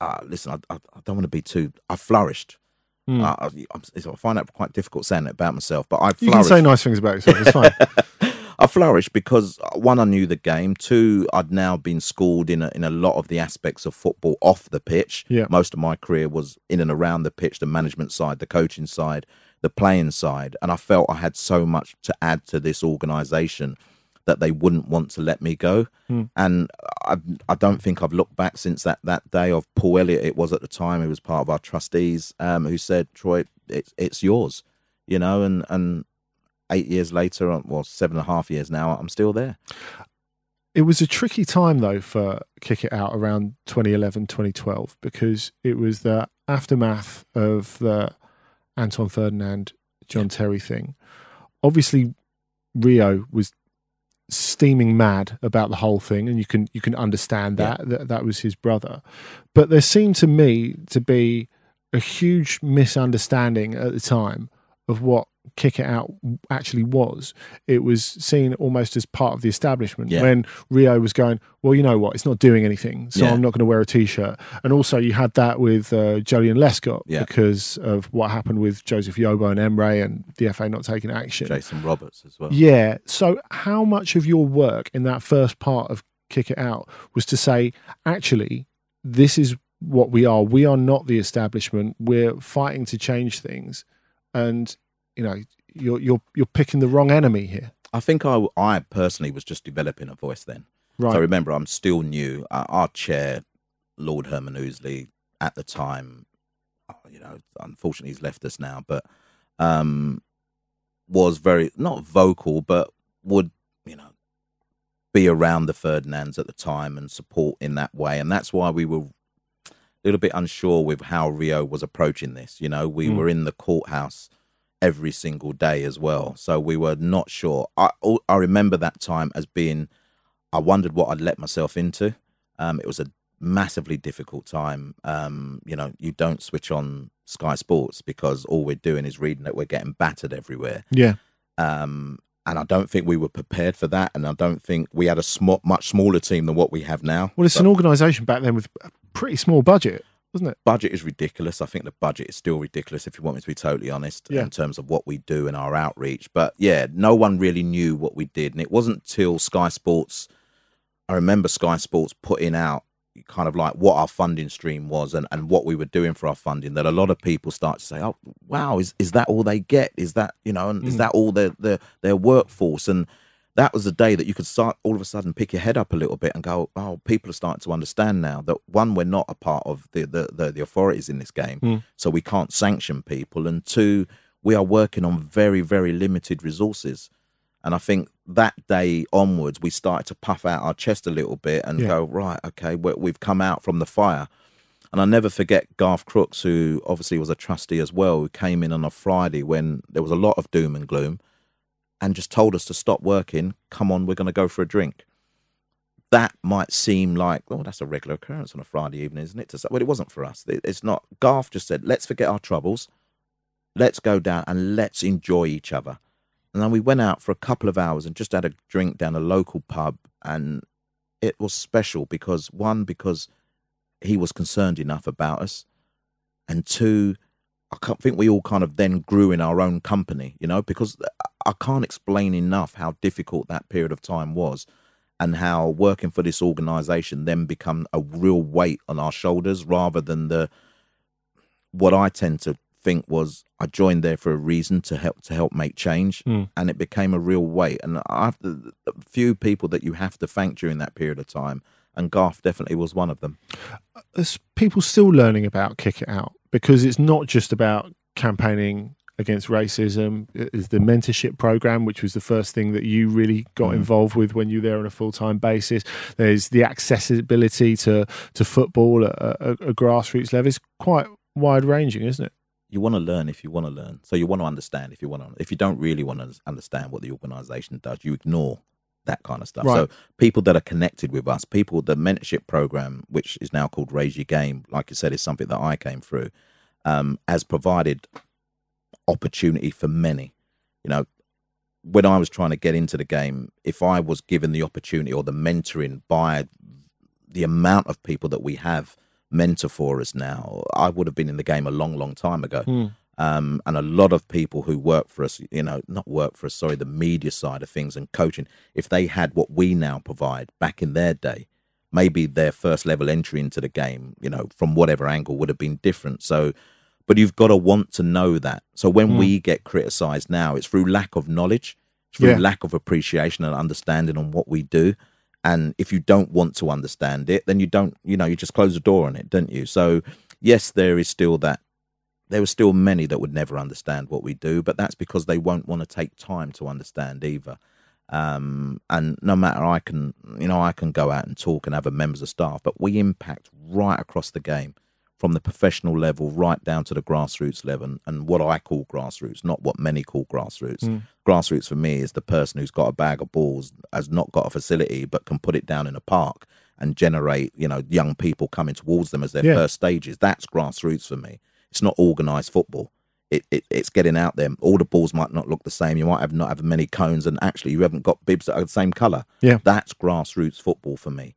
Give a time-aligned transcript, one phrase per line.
[0.00, 1.72] uh, listen, I, I, I don't want to be too.
[1.88, 2.58] I flourished.
[3.06, 3.22] Hmm.
[3.22, 6.44] Uh, I, I find that quite difficult saying it about myself, but I You can
[6.44, 7.40] say nice things about yourself.
[7.40, 7.72] It's fine.
[8.60, 10.76] I flourished because uh, one, I knew the game.
[10.76, 14.36] Two, I'd now been schooled in a, in a lot of the aspects of football
[14.42, 15.24] off the pitch.
[15.28, 15.46] Yeah.
[15.48, 18.86] Most of my career was in and around the pitch, the management side, the coaching
[18.86, 19.24] side,
[19.62, 23.76] the playing side, and I felt I had so much to add to this organisation
[24.26, 25.86] that they wouldn't want to let me go.
[26.08, 26.24] Hmm.
[26.36, 26.70] And
[27.04, 27.16] I,
[27.48, 30.24] I don't think I've looked back since that, that day of Paul Elliott.
[30.24, 31.00] It was at the time.
[31.02, 34.62] He was part of our trustees um, who said, "Troy, it's it's yours,"
[35.06, 36.04] you know, and and
[36.70, 39.58] eight years later, uh, well, seven and a half years now, I'm still there.
[40.74, 45.76] it was a tricky time though for kick it out around 2011 2012 because it
[45.76, 48.10] was the aftermath of the
[48.76, 49.72] anton ferdinand
[50.06, 50.94] john terry thing
[51.62, 52.14] obviously
[52.74, 53.52] rio was
[54.32, 58.24] steaming mad about the whole thing and you can you can understand that that, that
[58.24, 59.02] was his brother.
[59.54, 61.48] But there seemed to me to be
[61.92, 64.48] a huge misunderstanding at the time
[64.88, 66.12] of what kick it out
[66.50, 67.34] actually was
[67.66, 70.22] it was seen almost as part of the establishment Yeah.
[70.22, 73.32] when rio was going well you know what it's not doing anything so Yeah.
[73.32, 76.56] i'm not going to wear a t-shirt and also you had that with uh, Joleon
[76.58, 77.20] lescott Yeah.
[77.20, 81.46] because of what happened with joseph yobo and emre and the fa not taking action
[81.48, 82.50] Jason Roberts as well.
[82.52, 82.98] yeah.
[83.06, 87.26] So, how much of your work in that first part of Kick It Out was
[87.26, 87.72] to say,
[88.06, 88.66] actually,
[89.02, 90.42] this is what we are.
[90.42, 91.96] We are not the establishment.
[91.98, 93.84] We're fighting to change things,
[94.32, 94.76] and
[95.20, 95.36] you know,
[95.74, 97.72] you're you're you're picking the wrong enemy here.
[97.92, 100.64] I think I, I personally was just developing a voice then.
[100.98, 101.12] Right.
[101.12, 102.46] So remember, I'm still new.
[102.50, 103.42] Uh, our chair,
[103.98, 105.08] Lord Herman Ouseley,
[105.38, 106.24] at the time,
[106.88, 109.04] uh, you know, unfortunately he's left us now, but
[109.58, 110.22] um,
[111.06, 112.88] was very not vocal, but
[113.22, 113.50] would
[113.84, 114.12] you know
[115.12, 118.70] be around the Ferdinands at the time and support in that way, and that's why
[118.70, 119.00] we were
[119.68, 122.58] a little bit unsure with how Rio was approaching this.
[122.58, 123.16] You know, we Mm.
[123.16, 124.30] were in the courthouse
[124.82, 127.68] every single day as well, so we were not sure.
[127.76, 127.90] I
[128.28, 129.88] I remember that time as being,
[130.52, 132.14] I wondered what I'd let myself into.
[132.58, 133.06] Um, it was a
[133.40, 134.94] massively difficult time.
[135.04, 139.44] Um, you know, you don't switch on Sky Sports because all we're doing is reading
[139.44, 140.84] that we're getting battered everywhere.
[140.90, 141.14] Yeah.
[141.56, 144.10] Um, and I don't think we were prepared for that.
[144.14, 147.02] And I don't think we had a small, much smaller team than what we have
[147.02, 147.32] now.
[147.36, 150.58] Well, it's So an organisation back then with a pretty small budget, wasn't it?
[150.64, 151.60] budget is ridiculous.
[151.60, 154.28] I think the budget is still ridiculous, if you want me to be totally honest,
[154.30, 154.42] Yeah.
[154.42, 156.28] in terms of what we do and our outreach.
[156.32, 158.52] But yeah, no one really knew what we did.
[158.52, 160.28] And it wasn't till Sky Sports,
[161.08, 162.84] I remember Sky Sports putting out
[163.26, 166.28] kind of like what our funding stream was and, and what we were doing for
[166.28, 168.16] our funding that a lot of people start to say, oh,
[168.46, 169.92] wow, is, is that all they get?
[169.96, 170.98] Is that, you know, and is Mm.
[170.98, 172.86] that all their, their, their workforce?
[172.86, 173.06] And
[173.60, 175.76] that was the day that you could start all of a sudden pick your head
[175.76, 178.94] up a little bit and go, oh, people are starting to understand now that one,
[178.94, 181.82] we're not a part of the the, the, the authorities in this game, Mm.
[181.96, 184.06] so we can't sanction people, and two,
[184.42, 187.10] we are working on very very limited resources.
[187.62, 188.08] And I think
[188.40, 191.88] that day onwards, we started to puff out our chest a little bit and Yeah.
[191.88, 194.26] go, right, okay, we we've come out from the fire.
[194.92, 198.60] And I never forget Garth Crooks, who obviously was a trustee as well, who came
[198.64, 201.20] in on a Friday when there was a lot of doom and gloom
[202.00, 203.54] and just told us to stop working.
[203.70, 205.04] Come on, we're going to go for a drink.
[206.10, 209.54] That might seem like, oh, that's a regular occurrence on a Friday evening, isn't it?
[209.70, 210.44] Well, it wasn't for us.
[210.48, 211.04] It's not.
[211.20, 212.88] Garth just said, let's forget our troubles.
[213.76, 215.98] Let's go down and let's enjoy each other.
[216.52, 218.98] And then we went out for a couple of hours and just had a drink
[218.98, 219.98] down a local pub.
[220.24, 220.64] And
[221.22, 223.28] it was special because, one, because
[224.00, 225.64] he was concerned enough about us.
[226.48, 227.14] And two,
[227.70, 230.96] I think we all kind of then grew in our own company, you know, because
[231.00, 234.66] uh, I can't explain enough how difficult that period of time was
[235.18, 240.00] and how working for this organization then become a real weight on our shoulders rather
[240.00, 240.48] than the
[241.72, 245.34] what I tend to think was I joined there for a reason to help to
[245.34, 246.48] help make change Mm.
[246.56, 249.92] and it became a real weight and I have the, the few people that you
[249.92, 251.62] have to thank during that period of time
[251.94, 253.36] and Garth definitely was one of them.
[254.14, 259.46] There's people still learning about Kick It Out because it's not just about campaigning against
[259.48, 263.76] racism is the mentorship program which was the first thing that you really got Mm.
[263.82, 265.82] involved with when you were there on a full-time basis
[266.16, 268.04] there's the accessibility to
[268.34, 272.32] to football at a, a grassroots level it's quite wide ranging isn't it
[272.72, 273.98] you want to learn if you want to learn.
[274.04, 275.30] So you want to understand if you want to.
[275.42, 278.60] If you don't really want to understand what the organisation does, you ignore
[279.06, 279.64] that kind of stuff.
[279.64, 279.74] Right.
[279.74, 283.90] So people that are connected with us, people, the mentorship program, which is now called
[283.90, 286.30] Raise Your Game, like you said, is something that I came through,
[286.84, 288.06] um, has provided
[289.10, 290.32] opportunity for many.
[290.84, 291.04] You know,
[291.82, 295.12] when I was trying to get into the game, if I was given the opportunity
[295.12, 296.48] or the mentoring by
[297.28, 298.96] the amount of people that we have
[299.30, 302.44] mentor for us now, I would have been in the game a long, long time
[302.44, 302.62] ago.
[302.62, 302.86] Hmm.
[303.18, 306.46] Um, and a lot of people who work for us, you know, not work for
[306.46, 309.98] us, sorry, the media side of things and coaching, if they had what we now
[309.98, 311.46] provide back in their day,
[311.92, 315.58] maybe their first level entry into the game, you know, from whatever angle would have
[315.58, 316.22] been different.
[316.22, 316.54] So,
[317.10, 318.62] but you've got to want to know that.
[318.76, 319.18] So when Mm.
[319.18, 321.76] we get criticized now, it's through lack of knowledge,
[322.12, 322.38] it's through Yeah.
[322.38, 324.94] lack of appreciation and understanding on what we do.
[325.42, 328.54] And if you don't want to understand it, then you don't, you know, you just
[328.54, 329.66] close the door on it, don't you?
[329.66, 330.02] So,
[330.40, 331.58] yes, there is still that.
[332.28, 335.36] There are still many that would never understand what we do, but that's because they
[335.36, 337.58] won't want to take time to understand either.
[338.10, 341.74] Um, and no matter I can, you know, I can go out and talk and
[341.74, 344.76] have a members of staff, but we impact right across the game,
[345.20, 349.44] from the professional level right down to the grassroots level, and, what I call grassroots,
[349.44, 350.78] not what many call grassroots.
[350.84, 351.02] Mm.
[351.28, 354.46] Grassroots for me is the person who's got a bag of balls, has not got
[354.46, 356.46] a facility, but can put it down in a park
[356.78, 359.54] and generate, you know, young people coming towards them as their Yeah.
[359.56, 360.16] first stages.
[360.16, 361.38] That's grassroots for me.
[361.70, 362.90] It's not organised football.
[363.30, 364.48] It, it it's getting out there.
[364.62, 365.98] All the balls might not look the same.
[365.98, 368.62] You might have not have many cones, and actually you haven't got bibs that are
[368.62, 369.24] the same colour.
[369.42, 369.58] Yeah.
[369.62, 371.34] that's grassroots football for me.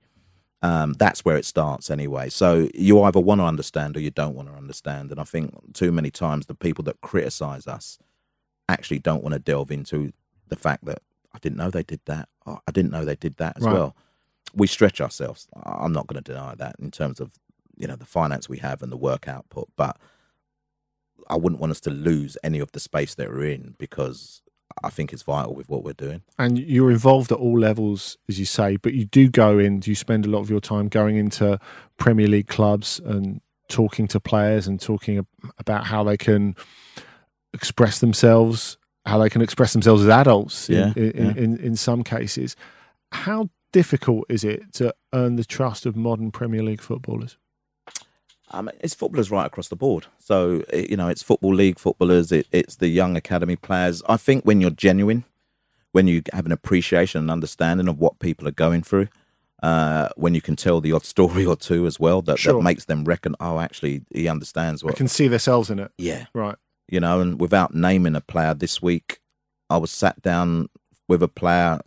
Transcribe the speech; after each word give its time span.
Um, 0.63 0.93
that's 0.95 1.25
where 1.25 1.37
it 1.37 1.45
starts 1.45 1.91
anyway. 1.91 2.29
So 2.29 2.69
you 2.75 3.03
either 3.03 3.21
want 3.21 3.41
to 3.41 3.45
understand 3.45 3.97
or 3.97 4.01
you 4.01 4.11
don't 4.11 4.35
want 4.35 4.49
to 4.49 4.55
understand. 4.55 5.11
And 5.11 5.21
I 5.21 5.25
think 5.25 5.75
too 5.75 5.91
many 5.93 6.11
times 6.11 6.47
the 6.47 6.55
people 6.55 6.83
that 6.85 7.01
criticise 7.01 7.67
us 7.67 7.99
actually 8.69 8.99
don't 8.99 9.23
want 9.23 9.33
to 9.33 9.39
delve 9.39 9.71
into 9.71 10.13
the 10.49 10.55
fact 10.57 10.85
that 10.85 10.99
I 11.33 11.39
didn't 11.39 11.57
know 11.57 11.71
they 11.71 11.83
did 11.83 12.01
that. 12.05 12.29
Oh, 12.47 12.59
I 12.67 12.71
didn't 12.71 12.91
know 12.91 13.05
they 13.05 13.15
did 13.17 13.37
that 13.37 13.57
as 13.57 13.63
Right. 13.65 13.71
well. 13.71 13.95
We 14.55 14.67
stretch 14.67 15.01
ourselves. 15.01 15.47
I'm 15.63 15.93
not 15.93 16.07
going 16.07 16.23
to 16.23 16.31
deny 16.33 16.55
that 16.55 16.77
in 16.79 16.91
terms 16.91 17.19
of 17.21 17.33
you 17.77 17.87
know 17.87 17.97
the 17.97 18.05
finance 18.05 18.49
we 18.49 18.59
have 18.59 18.83
and 18.83 18.91
the 18.91 18.97
work 18.97 19.27
output, 19.27 19.69
but 19.77 19.97
I 21.29 21.37
wouldn't 21.37 21.61
want 21.61 21.71
us 21.71 21.81
to 21.81 21.91
lose 21.91 22.37
any 22.43 22.59
of 22.59 22.73
the 22.73 22.81
space 22.81 23.15
that 23.15 23.29
we're 23.29 23.45
in 23.47 23.75
because 23.79 24.42
I 24.83 24.89
think 24.89 25.13
it's 25.13 25.23
vital 25.23 25.53
with 25.53 25.69
what 25.69 25.83
we're 25.83 25.93
doing. 25.93 26.23
and 26.39 26.57
you're 26.57 26.91
involved 26.91 27.31
at 27.31 27.37
all 27.37 27.59
levels, 27.59 28.17
as 28.29 28.39
you 28.39 28.45
say, 28.45 28.77
but 28.77 28.93
you 28.93 29.05
do 29.05 29.29
go 29.29 29.59
in, 29.59 29.79
do 29.79 29.91
you 29.91 29.95
spend 29.95 30.25
a 30.25 30.29
lot 30.29 30.39
of 30.39 30.49
your 30.49 30.59
time 30.59 30.87
going 30.87 31.17
into 31.17 31.59
Premier 31.97 32.27
League 32.27 32.47
clubs 32.47 32.99
and 33.03 33.41
talking 33.69 34.07
to 34.07 34.19
players 34.19 34.67
and 34.67 34.79
talking 34.79 35.25
about 35.57 35.85
how 35.85 36.03
they 36.03 36.17
can 36.17 36.55
express 37.53 37.99
themselves, 37.99 38.77
how 39.05 39.17
they 39.17 39.29
can 39.29 39.41
express 39.41 39.73
themselves 39.73 40.03
as 40.03 40.09
adults 40.09 40.69
in, 40.69 40.75
Yeah, 40.75 40.93
in, 40.95 41.11
yeah. 41.15 41.43
In, 41.43 41.57
in 41.57 41.75
some 41.75 42.03
cases. 42.03 42.55
How 43.11 43.49
difficult 43.71 44.25
is 44.29 44.43
it 44.43 44.73
to 44.73 44.93
earn 45.13 45.35
the 45.35 45.45
trust 45.45 45.85
of 45.85 45.95
modern 45.95 46.31
Premier 46.31 46.63
League 46.63 46.81
footballers? 46.81 47.37
Um, 48.53 48.69
it's 48.81 48.93
footballers 48.93 49.31
right 49.31 49.45
across 49.47 49.67
the 49.67 49.75
board. 49.75 50.05
So 50.19 50.63
you 50.73 50.95
know, 50.95 51.07
it's 51.09 51.23
football 51.23 51.53
league 51.53 51.79
footballers. 51.79 52.31
It, 52.31 52.47
it's 52.51 52.75
the 52.77 52.87
young 52.87 53.17
academy 53.17 53.55
players. 53.55 54.01
I 54.07 54.17
think 54.17 54.45
when 54.45 54.61
you're 54.61 54.69
genuine, 54.69 55.25
when 55.91 56.07
you 56.07 56.21
have 56.33 56.45
an 56.45 56.51
appreciation 56.51 57.19
and 57.21 57.31
understanding 57.31 57.87
of 57.87 57.99
what 57.99 58.19
people 58.19 58.47
are 58.47 58.51
going 58.51 58.83
through, 58.83 59.07
uh, 59.63 60.09
when 60.15 60.35
you 60.35 60.41
can 60.41 60.55
tell 60.55 60.81
the 60.81 60.91
odd 60.91 61.03
story 61.15 61.45
or 61.45 61.55
two 61.55 61.85
as 61.87 61.99
well, 61.99 62.21
that, 62.21 62.37
Sure. 62.39 62.53
that 62.53 62.61
makes 62.61 62.85
them 62.85 63.03
reckon, 63.05 63.35
oh, 63.39 63.59
actually, 63.59 64.01
he 64.13 64.27
understands 64.27 64.83
what. 64.83 64.95
can 64.95 65.07
see 65.07 65.27
themselves 65.27 65.69
in 65.69 65.79
it. 65.79 65.91
yeah, 65.97 66.25
Right. 66.33 66.55
you 66.87 66.99
know, 66.99 67.19
and 67.21 67.39
without 67.39 67.73
naming 67.73 68.15
a 68.15 68.21
player 68.21 68.53
this 68.53 68.81
week, 68.81 69.19
I 69.69 69.77
was 69.77 69.89
sat 69.91 70.21
down 70.21 70.69
with 71.07 71.23
a 71.23 71.27
player 71.27 71.79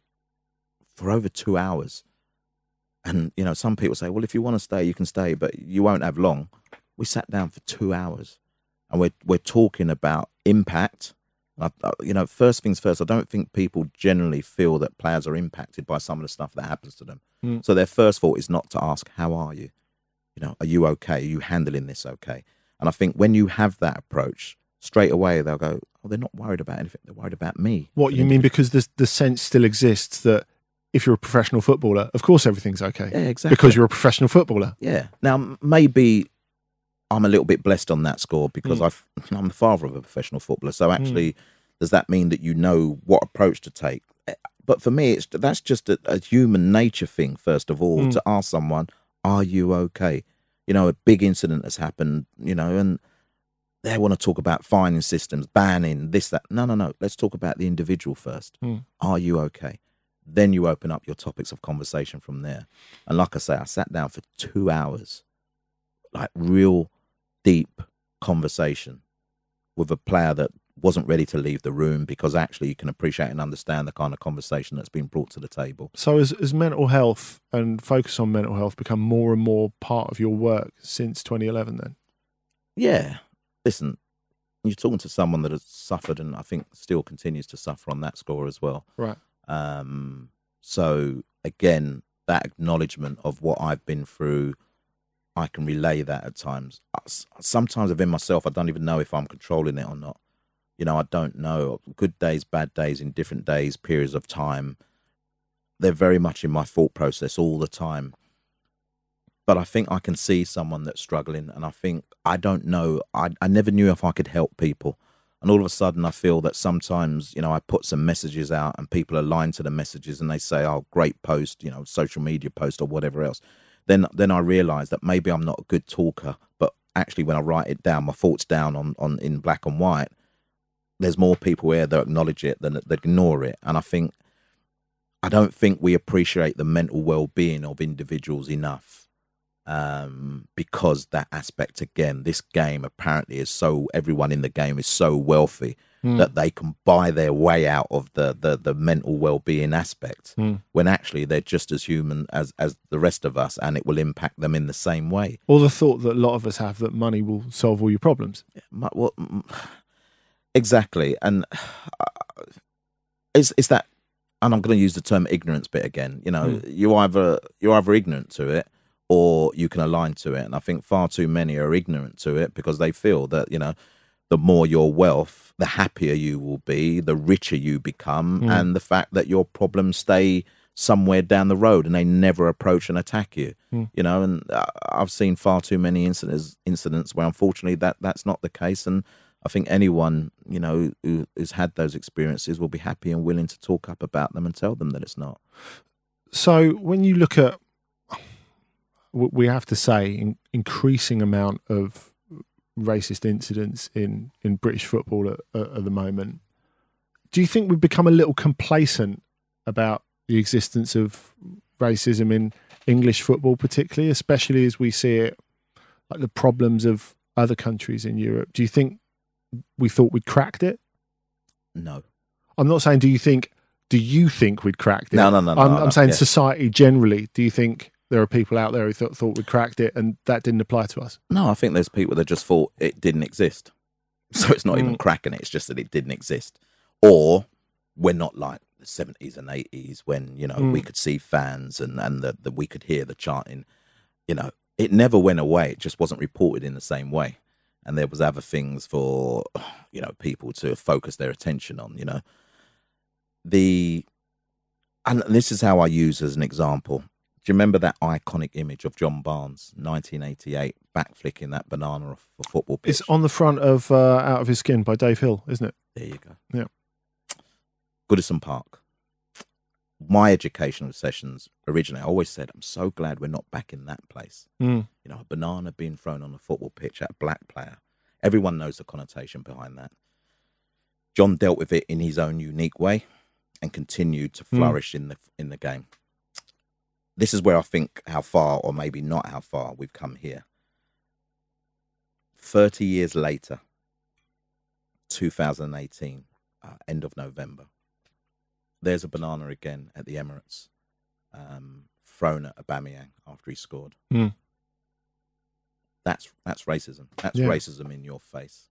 for 0.97 1.11
over 1.11 1.29
two 1.29 1.57
hours. 1.57 2.03
And, 3.07 3.31
you 3.37 3.45
know, 3.45 3.55
some 3.55 3.77
people 3.77 3.95
say, 3.95 4.09
well, 4.09 4.25
if 4.25 4.35
you 4.35 4.43
want 4.43 4.57
to 4.57 4.61
stay, 4.61 4.83
you 4.83 4.93
can 4.93 5.07
stay, 5.07 5.35
but 5.35 5.59
you 5.59 5.83
won't 5.83 6.03
have 6.03 6.19
long. 6.19 6.49
We 6.97 7.05
sat 7.05 7.31
down 7.31 7.51
for 7.51 7.61
two 7.61 7.95
hours 7.95 8.39
and 8.91 9.01
we're, 9.01 9.13
we're 9.25 9.39
talking 9.39 9.91
about 9.91 10.29
impact. 10.45 11.15
I, 11.61 11.71
you 12.03 12.13
know, 12.13 12.27
first 12.27 12.63
things 12.63 12.81
first, 12.81 13.01
I 13.01 13.05
don't 13.05 13.31
think 13.31 13.53
people 13.53 13.87
generally 13.95 14.43
feel 14.43 14.79
that 14.81 14.99
players 14.99 15.27
are 15.27 15.37
impacted 15.37 15.87
by 15.87 15.99
some 15.99 16.19
of 16.19 16.23
the 16.23 16.29
stuff 16.29 16.53
that 16.55 16.65
happens 16.65 16.97
to 16.97 17.05
them. 17.05 17.21
Mm. 17.45 17.65
So 17.65 17.75
their 17.75 17.87
first 17.87 18.21
thought 18.21 18.39
is 18.39 18.51
not 18.51 18.71
to 18.71 18.83
ask, 18.83 19.09
how 19.17 19.33
are 19.35 19.55
you? 19.55 19.71
You 20.35 20.47
know, 20.47 20.57
are 20.61 20.67
you 20.67 20.87
okay? 20.89 21.19
Are 21.19 21.19
you 21.21 21.39
handling 21.39 21.87
this 21.87 22.05
okay? 22.05 22.43
And 22.81 22.89
I 22.89 22.93
think 22.93 23.15
when 23.15 23.35
you 23.35 23.47
have 23.47 23.79
that 23.79 23.99
approach, 23.99 24.59
straight 24.81 25.13
away 25.13 25.43
they'll 25.43 25.57
go, 25.57 25.81
oh, 26.05 26.09
they're 26.09 26.19
not 26.19 26.35
worried 26.35 26.61
about 26.61 26.79
anything. 26.79 27.01
They're 27.05 27.15
worried 27.15 27.33
about 27.33 27.59
me. 27.59 27.91
What 27.95 28.15
you 28.15 28.25
mean? 28.25 28.41
Because 28.41 28.71
the 28.71 28.87
the 28.97 29.07
sense 29.07 29.41
still 29.43 29.65
exists 29.65 30.21
that 30.23 30.47
if 30.97 31.07
you're 31.07 31.15
a 31.15 31.19
professional 31.29 31.61
footballer, 31.63 32.11
of 32.15 32.23
course 32.23 32.47
everything's 32.47 32.83
okay. 32.83 33.09
Yeah, 33.13 33.29
exactly. 33.35 33.55
Because 33.57 33.77
you're 33.77 33.85
a 33.85 33.89
professional 33.97 34.29
footballer. 34.29 34.75
Yeah. 34.81 35.07
Now 35.23 35.57
maybe 35.63 36.27
I'm 37.11 37.25
a 37.25 37.29
little 37.29 37.45
bit 37.45 37.63
blessed 37.63 37.91
on 37.91 38.03
that 38.03 38.19
score 38.21 38.49
because 38.49 38.81
Mm. 38.81 38.87
I've 38.87 39.07
I'm 39.39 39.49
the 39.49 39.55
father 39.55 39.87
of 39.87 39.95
a 39.97 40.01
professional 40.03 40.41
footballer. 40.41 40.73
So 40.73 40.91
actually, 40.91 41.37
does 41.81 41.91
that 41.91 42.09
mean 42.09 42.31
that 42.31 42.41
you 42.41 42.55
know 42.55 42.99
what 43.05 43.23
approach 43.23 43.61
to 43.63 43.71
take? 43.71 44.03
Eh, 44.27 44.35
But 44.65 44.83
for 44.83 44.91
me, 44.91 45.13
it's 45.13 45.27
that's 45.31 45.61
just 45.61 45.89
a, 45.89 45.99
a 46.07 46.19
human 46.19 46.73
nature 46.73 47.07
thing. 47.19 47.37
First 47.37 47.71
of 47.71 47.81
all, 47.83 48.01
Mm. 48.01 48.13
to 48.13 48.23
ask 48.27 48.51
someone, 48.51 48.87
"Are 49.23 49.45
you 49.45 49.73
okay?" 49.87 50.25
You 50.67 50.75
know, 50.75 50.89
a 50.89 50.95
big 51.05 51.23
incident 51.23 51.63
has 51.65 51.77
happened. 51.77 52.27
You 52.43 52.55
know, 52.57 52.77
and 52.81 52.99
they 53.85 53.99
want 53.99 54.13
to 54.19 54.19
talk 54.19 54.39
about 54.39 54.65
fining 54.65 55.03
systems, 55.03 55.47
banning 55.47 56.11
this, 56.11 56.29
that. 56.31 56.43
No, 56.51 56.65
no, 56.67 56.75
no. 56.75 56.93
Let's 57.01 57.15
talk 57.17 57.35
about 57.35 57.59
the 57.59 57.67
individual 57.69 58.17
first. 58.17 58.59
Mm. 58.61 58.85
Are 59.01 59.19
you 59.27 59.39
okay? 59.49 59.79
Then 60.27 60.53
you 60.53 60.67
open 60.67 60.91
up 60.91 61.07
your 61.07 61.15
topics 61.15 61.53
of 61.53 61.63
conversation 61.63 62.21
from 62.21 62.43
there. 62.43 62.67
And 63.07 63.17
like 63.17 63.37
I 63.37 63.39
say, 63.39 63.55
I 63.55 63.65
sat 63.65 63.93
down 63.93 64.09
for 64.09 64.23
two 64.37 64.71
hours, 64.71 65.23
like 66.13 66.31
real 66.35 66.91
deep 67.45 67.81
conversation 68.21 69.03
with 69.77 69.91
a 69.91 69.97
player 69.97 70.35
that 70.35 70.51
wasn't 70.81 71.07
ready 71.07 71.25
to 71.25 71.39
leave 71.39 71.63
the 71.63 71.73
room 71.73 72.05
because 72.05 72.35
actually 72.35 72.69
you 72.69 72.75
can 72.75 72.89
appreciate 72.89 73.31
and 73.31 73.41
understand 73.41 73.89
the 73.89 73.93
kind 73.93 74.13
of 74.13 74.21
conversation 74.21 74.77
that's 74.77 74.89
been 74.89 75.07
brought 75.07 75.31
to 75.31 75.41
the 75.41 75.49
table. 75.49 75.91
So 75.95 76.19
as 76.19 76.33
as 76.33 76.53
mental 76.53 76.89
health 76.89 77.41
and 77.53 77.81
focus 77.81 78.21
on 78.21 78.33
mental 78.33 78.57
health 78.57 78.77
become 78.77 79.01
more 79.01 79.33
and 79.33 79.41
more 79.41 79.73
part 79.81 80.11
of 80.11 80.21
your 80.21 80.35
work 80.35 80.73
since 80.81 81.23
2011, 81.23 81.79
then 81.79 81.97
Yeah. 82.75 83.19
Listen, 83.65 83.97
you're 84.65 84.75
talking 84.75 84.99
to 84.99 85.09
someone 85.09 85.43
that 85.43 85.53
has 85.53 85.63
suffered 85.63 86.21
and 86.21 86.37
I 86.37 86.43
think 86.43 86.67
still 86.75 87.03
continues 87.03 87.47
to 87.49 87.57
suffer 87.57 87.91
on 87.91 88.01
that 88.03 88.19
score 88.19 88.47
as 88.47 88.61
well. 88.61 88.85
right? 88.97 89.17
Um, 89.49 90.31
so 90.61 91.23
again, 91.45 92.03
that 92.29 92.47
acknowledgement 92.47 93.19
of 93.25 93.43
what 93.43 93.59
I've 93.61 93.85
been 93.87 94.05
through, 94.07 94.55
I 95.37 95.49
can 95.49 95.67
relay 95.67 96.03
that 96.03 96.25
at 96.25 96.37
times. 96.37 96.81
Sometimes 97.41 97.91
within 97.91 98.09
myself, 98.11 98.47
I 98.47 98.51
don't 98.51 98.69
even 98.71 98.85
know 98.85 99.01
if 99.01 99.15
I'm 99.15 99.27
controlling 99.27 99.79
it 99.79 99.89
or 99.89 99.97
not. 99.97 100.19
You 100.79 100.87
know, 100.87 100.99
I 100.99 101.05
don't 101.05 101.37
know. 101.37 101.81
Good 101.97 102.19
days, 102.19 102.45
bad 102.45 102.75
days, 102.75 103.01
in 103.01 103.13
different 103.13 103.45
days, 103.47 103.77
periods 103.77 104.15
of 104.15 104.27
time. 104.27 104.79
They're 105.81 105.93
very 105.93 106.19
much 106.19 106.45
in 106.45 106.51
my 106.53 106.65
thought 106.65 106.95
process 106.95 107.39
all 107.39 107.59
the 107.59 107.69
time. 107.69 108.15
but 109.47 109.59
I 109.59 109.65
think 109.65 109.89
I 109.91 109.99
can 109.99 110.17
see 110.17 110.45
someone 110.45 110.85
that's 110.85 111.01
struggling, 111.01 111.51
and 111.55 111.65
I 111.67 111.71
think 111.71 112.05
I 112.25 112.39
don't 112.39 112.65
know. 112.67 113.03
I 113.15 113.31
I 113.41 113.49
never 113.49 113.71
knew 113.73 113.91
if 113.91 114.05
I 114.05 114.13
could 114.13 114.29
help 114.29 114.57
people, 114.57 114.99
and 115.43 115.51
all 115.51 115.61
of 115.61 115.67
a 115.67 115.71
sudden 115.71 116.05
I 116.05 116.11
feel 116.11 116.41
that 116.43 116.57
sometimes 116.57 117.35
you 117.37 117.43
know 117.43 117.53
I 117.53 117.61
put 117.61 117.85
some 117.85 118.05
messages 118.05 118.51
out, 118.53 118.75
and 118.79 118.91
people 118.91 119.19
align 119.19 119.53
to 119.53 119.63
the 119.63 119.71
messages, 119.71 120.21
and 120.21 120.31
they 120.31 120.39
say, 120.39 120.65
"Oh, 120.65 120.87
great 120.91 121.21
post," 121.23 121.63
you 121.65 121.71
know, 121.71 121.85
social 121.85 122.23
media 122.23 122.51
post 122.51 122.81
or 122.83 122.89
whatever 122.89 123.23
else. 123.23 123.41
Then 123.87 124.07
then 124.15 124.31
I 124.31 124.39
realise 124.41 124.89
that 124.91 125.03
maybe 125.03 125.31
I'm 125.31 125.43
not 125.45 125.61
a 125.61 125.65
good 125.69 125.87
talker, 125.87 126.37
but 126.59 126.73
actually 126.95 127.25
when 127.25 127.37
I 127.37 127.41
write 127.41 127.69
it 127.69 127.83
down, 127.83 128.05
my 128.05 128.13
thoughts 128.13 128.45
down 128.45 128.77
on 128.77 128.95
on 128.99 129.19
in 129.21 129.39
black 129.39 129.67
and 129.67 129.79
white, 129.81 130.09
there's 131.01 131.19
more 131.19 131.37
people 131.37 131.73
here 131.73 131.87
that 131.87 132.01
acknowledge 132.03 132.45
it 132.45 132.61
than 132.63 132.75
that 132.75 132.91
ignore 132.93 133.45
it, 133.45 133.59
and 133.63 133.77
I 133.79 133.83
think. 133.83 134.13
I 135.23 135.29
don't 135.29 135.55
think 135.55 135.79
we 135.81 135.95
appreciate 135.95 136.57
the 136.57 136.65
mental 136.65 137.03
well-being 137.03 137.65
of 137.65 137.81
individuals 137.81 138.49
enough 138.49 139.06
um, 139.67 140.47
because 140.57 141.07
that 141.07 141.29
aspect 141.33 141.81
again, 141.81 142.23
this 142.23 142.41
game 142.41 142.85
apparently 142.85 143.39
is 143.39 143.51
so 143.51 143.89
everyone 143.93 144.31
in 144.33 144.43
the 144.43 144.49
game 144.49 144.79
is 144.79 144.87
so 144.87 145.17
wealthy 145.17 145.77
Mm. 146.05 146.19
that 146.19 146.35
they 146.37 146.51
can 146.51 146.77
buy 146.85 147.11
their 147.11 147.33
way 147.33 147.67
out 147.67 147.89
of 147.91 148.13
the 148.13 148.37
the, 148.39 148.57
the 148.57 148.75
mental 148.75 149.17
well 149.17 149.41
being 149.41 149.73
aspect 149.75 150.35
Mm. 150.37 150.61
when 150.71 150.87
actually 150.87 151.25
they're 151.25 151.41
just 151.41 151.73
as 151.73 151.85
human 151.85 152.27
as 152.33 152.53
as 152.59 152.77
the 152.91 152.99
rest 153.01 153.25
of 153.25 153.37
us, 153.37 153.59
and 153.59 153.77
it 153.77 153.85
will 153.87 153.99
impact 153.99 154.39
them 154.39 154.55
in 154.55 154.67
the 154.67 154.73
same 154.75 155.11
way. 155.11 155.41
Or 155.49 155.59
the 155.59 155.71
thought 155.71 156.03
that 156.03 156.13
a 156.13 156.21
lot 156.27 156.35
of 156.35 156.47
us 156.47 156.59
have 156.59 156.79
that 156.79 156.93
money 156.95 157.23
will 157.23 157.45
solve 157.51 157.83
all 157.83 157.91
your 157.91 157.99
problems. 157.99 158.45
Mu- 158.71 158.89
Well, 158.95 159.15
mm, 159.19 159.43
exactly, 160.55 161.17
and 161.23 161.45
uh, 161.99 162.45
is 163.35 163.53
is 163.57 163.69
that? 163.69 163.87
And 164.43 164.53
I'm 164.55 164.61
going 164.61 164.77
to 164.77 164.83
use 164.83 164.95
the 164.95 165.01
term 165.01 165.27
ignorance 165.31 165.67
bit 165.67 165.85
again. 165.85 166.23
You 166.25 166.31
know, 166.31 166.61
you 166.67 166.95
either 166.95 167.41
you're 167.61 167.75
either 167.75 167.95
ignorant 167.95 168.31
to 168.33 168.49
it 168.49 168.69
or 169.09 169.53
you 169.55 169.69
can 169.69 169.81
align 169.81 170.15
to 170.15 170.35
it, 170.35 170.45
and 170.45 170.55
I 170.55 170.59
think 170.59 170.85
far 170.85 171.09
too 171.09 171.29
many 171.29 171.57
are 171.57 171.75
ignorant 171.75 172.19
to 172.19 172.37
it 172.37 172.55
because 172.55 172.79
they 172.79 172.93
feel 172.93 173.27
that 173.29 173.51
you 173.53 173.59
know 173.59 173.75
the 174.29 174.39
more 174.39 174.67
your 174.67 174.93
wealth, 174.93 175.53
the 175.59 175.67
happier 175.67 176.13
you 176.15 176.39
will 176.41 176.59
be, 176.59 176.99
the 177.01 177.15
richer 177.15 177.57
you 177.57 177.79
become, 177.79 178.41
Mm. 178.41 178.51
and 178.51 178.75
the 178.77 178.81
fact 178.81 179.15
that 179.15 179.29
your 179.29 179.45
problems 179.45 179.97
stay 179.97 180.45
somewhere 180.75 181.23
down 181.23 181.49
the 181.49 181.57
road 181.57 181.87
and 181.87 181.95
they 181.95 182.05
never 182.05 182.49
approach 182.49 182.89
and 182.91 182.99
attack 182.99 183.37
you. 183.37 183.55
Mm. 183.73 183.89
You 183.95 184.03
know, 184.03 184.23
and 184.23 184.43
uh, 184.51 184.67
I've 184.91 185.11
seen 185.13 185.37
far 185.37 185.61
too 185.61 185.79
many 185.79 186.05
incidents 186.05 186.57
incidents 186.67 187.15
where 187.15 187.27
unfortunately 187.27 187.77
that 187.77 187.97
that's 188.01 188.27
not 188.27 188.43
the 188.43 188.51
case, 188.51 188.87
and 188.87 189.05
I 189.45 189.49
think 189.49 189.69
anyone 189.71 190.33
you 190.49 190.59
know 190.59 190.91
who, 191.05 191.27
who's 191.37 191.53
had 191.53 191.77
those 191.77 191.95
experiences 191.95 192.59
will 192.59 192.69
be 192.69 192.79
happy 192.79 193.13
and 193.13 193.23
willing 193.25 193.47
to 193.47 193.61
talk 193.61 193.89
up 193.89 194.03
about 194.03 194.35
them 194.35 194.45
and 194.45 194.55
tell 194.57 194.75
them 194.75 194.91
that 194.91 195.03
it's 195.03 195.17
not. 195.17 195.41
So 196.33 196.71
when 196.73 197.05
you 197.05 197.15
look 197.15 197.39
at, 197.39 197.59
we 199.13 199.47
have 199.47 199.65
to 199.67 199.77
say, 199.77 200.11
in, 200.11 200.37
increasing 200.53 201.23
amount 201.23 201.61
of 201.69 202.13
racist 202.79 203.25
incidents 203.25 203.89
in 203.95 204.31
in 204.43 204.57
British 204.57 204.85
football 204.85 205.31
at, 205.31 205.41
at, 205.55 205.85
the 205.85 205.91
moment. 205.91 206.41
Do 207.33 207.41
you 207.41 207.47
think 207.47 207.71
we've 207.71 207.81
become 207.81 208.07
a 208.07 208.11
little 208.11 208.35
complacent 208.35 209.23
about 209.67 210.03
the 210.29 210.37
existence 210.39 210.95
of 210.95 211.35
racism 211.81 212.33
in 212.33 212.53
English 212.87 213.23
football, 213.23 213.57
particularly, 213.57 214.11
especially 214.11 214.65
as 214.65 214.79
we 214.79 214.91
see 214.91 215.17
it, 215.17 215.39
like 216.11 216.21
the 216.21 216.29
problems 216.29 216.85
of 216.85 217.15
other 217.37 217.55
countries 217.55 218.05
in 218.05 218.19
Europe? 218.19 218.51
Do 218.53 218.63
you 218.63 218.69
think 218.69 218.99
we 219.79 219.89
thought 219.89 220.13
we'd 220.13 220.27
cracked 220.27 220.63
it? 220.63 220.79
No. 221.75 222.03
I'm 222.59 222.69
not 222.69 222.83
saying. 222.83 223.01
Do 223.01 223.09
you 223.09 223.19
think? 223.19 223.51
Do 223.89 223.99
you 223.99 224.29
think 224.29 224.65
we'd 224.65 224.79
cracked 224.79 225.13
it? 225.13 225.17
No, 225.17 225.31
no, 225.31 225.41
no, 225.41 225.55
no, 225.55 225.61
I'm, 225.61 225.71
no, 225.71 225.85
I'm 225.85 225.91
saying 225.91 226.09
yeah. 226.11 226.15
society 226.15 226.69
generally. 226.69 227.29
Do 227.35 227.43
you 227.43 227.51
think 227.51 227.93
there 228.11 228.23
are 228.23 228.27
people 228.27 228.57
out 228.59 228.73
there 228.73 228.87
who 228.87 228.93
thought, 228.93 229.17
thought 229.17 229.37
we'd 229.37 229.47
cracked 229.47 229.81
it 229.81 229.93
and 229.97 230.17
that 230.27 230.43
didn't 230.43 230.61
apply 230.61 230.87
to 230.87 231.01
us? 231.01 231.19
No, 231.31 231.49
I 231.49 231.55
think 231.55 231.75
there's 231.75 231.89
people 231.89 232.15
that 232.17 232.27
just 232.27 232.47
thought 232.47 232.73
it 232.79 233.01
didn't 233.01 233.23
exist. 233.25 233.73
So 234.33 234.53
it's 234.53 234.65
not 234.65 234.79
even 234.79 234.95
Mm. 234.95 234.99
cracking 234.99 235.35
it, 235.35 235.41
it's 235.41 235.51
just 235.51 235.69
that 235.69 235.79
it 235.79 235.91
didn't 235.91 236.11
exist. 236.11 236.59
Or 237.01 237.47
we're 237.97 238.13
not 238.13 238.37
like 238.37 238.61
the 238.79 238.85
70s 238.85 239.37
and 239.37 239.49
80s 239.49 240.01
when, 240.05 240.37
you 240.37 240.49
know, 240.49 240.69
we 240.73 240.83
Mm. 240.83 240.87
could 240.87 240.97
see 240.97 241.17
fans 241.19 241.81
and, 241.81 242.01
and 242.01 242.23
the, 242.23 242.37
the, 242.43 242.51
we 242.51 242.67
could 242.67 242.85
hear 242.85 243.05
the 243.05 243.15
chanting. 243.15 243.65
You 244.27 244.35
know, 244.35 244.51
it 244.79 244.93
never 244.93 245.17
went 245.19 245.39
away. 245.39 245.71
It 245.71 245.79
just 245.79 246.01
wasn't 246.01 246.21
reported 246.21 246.65
in 246.65 246.75
the 246.75 246.81
same 246.81 247.11
way. 247.13 247.39
And 247.85 247.97
there 247.97 248.09
was 248.09 248.21
other 248.21 248.41
things 248.41 248.85
for, 248.85 249.45
you 249.93 250.01
know, 250.01 250.13
people 250.19 250.53
to 250.55 250.75
focus 250.75 251.15
their 251.17 251.31
attention 251.31 251.79
on, 251.79 251.97
you 251.97 252.05
know. 252.05 252.21
The, 253.45 254.05
and 255.05 255.23
this 255.29 255.53
is 255.53 255.61
how 255.61 255.79
I 255.79 255.87
use 255.87 256.21
as 256.21 256.35
an 256.35 256.43
example. 256.43 257.05
Do 257.47 257.53
you 257.53 257.55
remember 257.55 257.79
that 257.79 257.95
iconic 258.01 258.51
image 258.55 258.85
of 258.85 258.97
John 258.97 259.23
Barnes, 259.23 259.73
1988, 259.77 260.75
backflicking 260.93 261.53
that 261.53 261.69
banana 261.69 262.11
off 262.11 262.27
a 262.41 262.49
football 262.49 262.77
pitch? 262.77 262.91
It's 262.91 263.09
on 263.09 263.23
the 263.23 263.29
front 263.29 263.61
of 263.61 263.89
uh, 263.93 264.17
Out 264.17 264.41
of 264.41 264.49
His 264.49 264.59
Skin 264.59 264.83
by 264.83 264.97
Dave 264.97 265.21
Hill, 265.21 265.45
isn't 265.47 265.65
it? 265.69 265.75
There 265.95 266.07
you 266.09 266.19
go. 266.19 266.35
Yeah. 266.53 266.65
Goodison 268.11 268.43
Park. 268.43 268.83
My 270.05 270.33
educational 270.33 270.93
sessions 270.93 271.49
originally, 271.69 272.03
I 272.03 272.07
always 272.07 272.29
said, 272.29 272.51
I'm 272.53 272.63
so 272.63 272.91
glad 272.91 273.21
we're 273.21 273.29
not 273.29 273.49
back 273.53 273.73
in 273.73 273.87
that 273.87 274.09
place. 274.09 274.49
Mm. 274.61 274.89
You 275.05 275.11
know, 275.13 275.19
a 275.21 275.25
banana 275.25 275.71
being 275.71 275.97
thrown 275.97 276.23
on 276.25 276.35
a 276.35 276.39
football 276.39 276.71
pitch 276.71 277.01
at 277.01 277.11
a 277.13 277.15
black 277.21 277.47
player. 277.47 277.77
Everyone 278.25 278.59
knows 278.59 278.79
the 278.79 278.85
connotation 278.85 279.43
behind 279.43 279.79
that. 279.79 279.93
John 281.15 281.37
dealt 281.37 281.59
with 281.59 281.73
it 281.73 281.85
in 281.89 282.01
his 282.01 282.19
own 282.19 282.41
unique 282.41 282.81
way 282.81 283.05
and 283.63 283.73
continued 283.73 284.35
to 284.35 284.45
Mm. 284.45 284.49
flourish 284.59 284.97
in 284.97 285.07
the 285.09 285.17
in 285.39 285.49
the 285.51 285.57
game. 285.57 285.87
This 287.17 287.33
is 287.33 287.43
where 287.43 287.57
I 287.57 287.63
think 287.63 288.03
how 288.07 288.21
far, 288.23 288.61
or 288.63 288.73
maybe 288.73 289.01
not 289.01 289.27
how 289.29 289.41
far, 289.41 289.75
we've 289.75 289.93
come 289.93 290.17
here. 290.17 290.45
30 292.39 292.85
years 292.85 293.15
later, 293.15 293.61
2018, 295.09 296.25
uh, 296.63 296.69
end 296.87 297.05
of 297.05 297.17
November, 297.17 297.67
there's 298.83 299.05
a 299.05 299.09
banana 299.09 299.49
again 299.49 299.91
at 299.97 300.05
the 300.05 300.17
Emirates, 300.17 300.69
um, 301.33 301.85
thrown 302.07 302.47
at 302.47 302.57
Aubameyang 302.57 303.11
after 303.27 303.51
he 303.51 303.55
scored. 303.55 303.95
Mm. 304.13 304.35
That's 306.05 306.31
that's 306.45 306.65
racism. 306.65 307.09
That's 307.17 307.39
Yeah. 307.39 307.47
racism 307.47 307.93
in 307.93 308.05
your 308.05 308.21
face. 308.21 308.69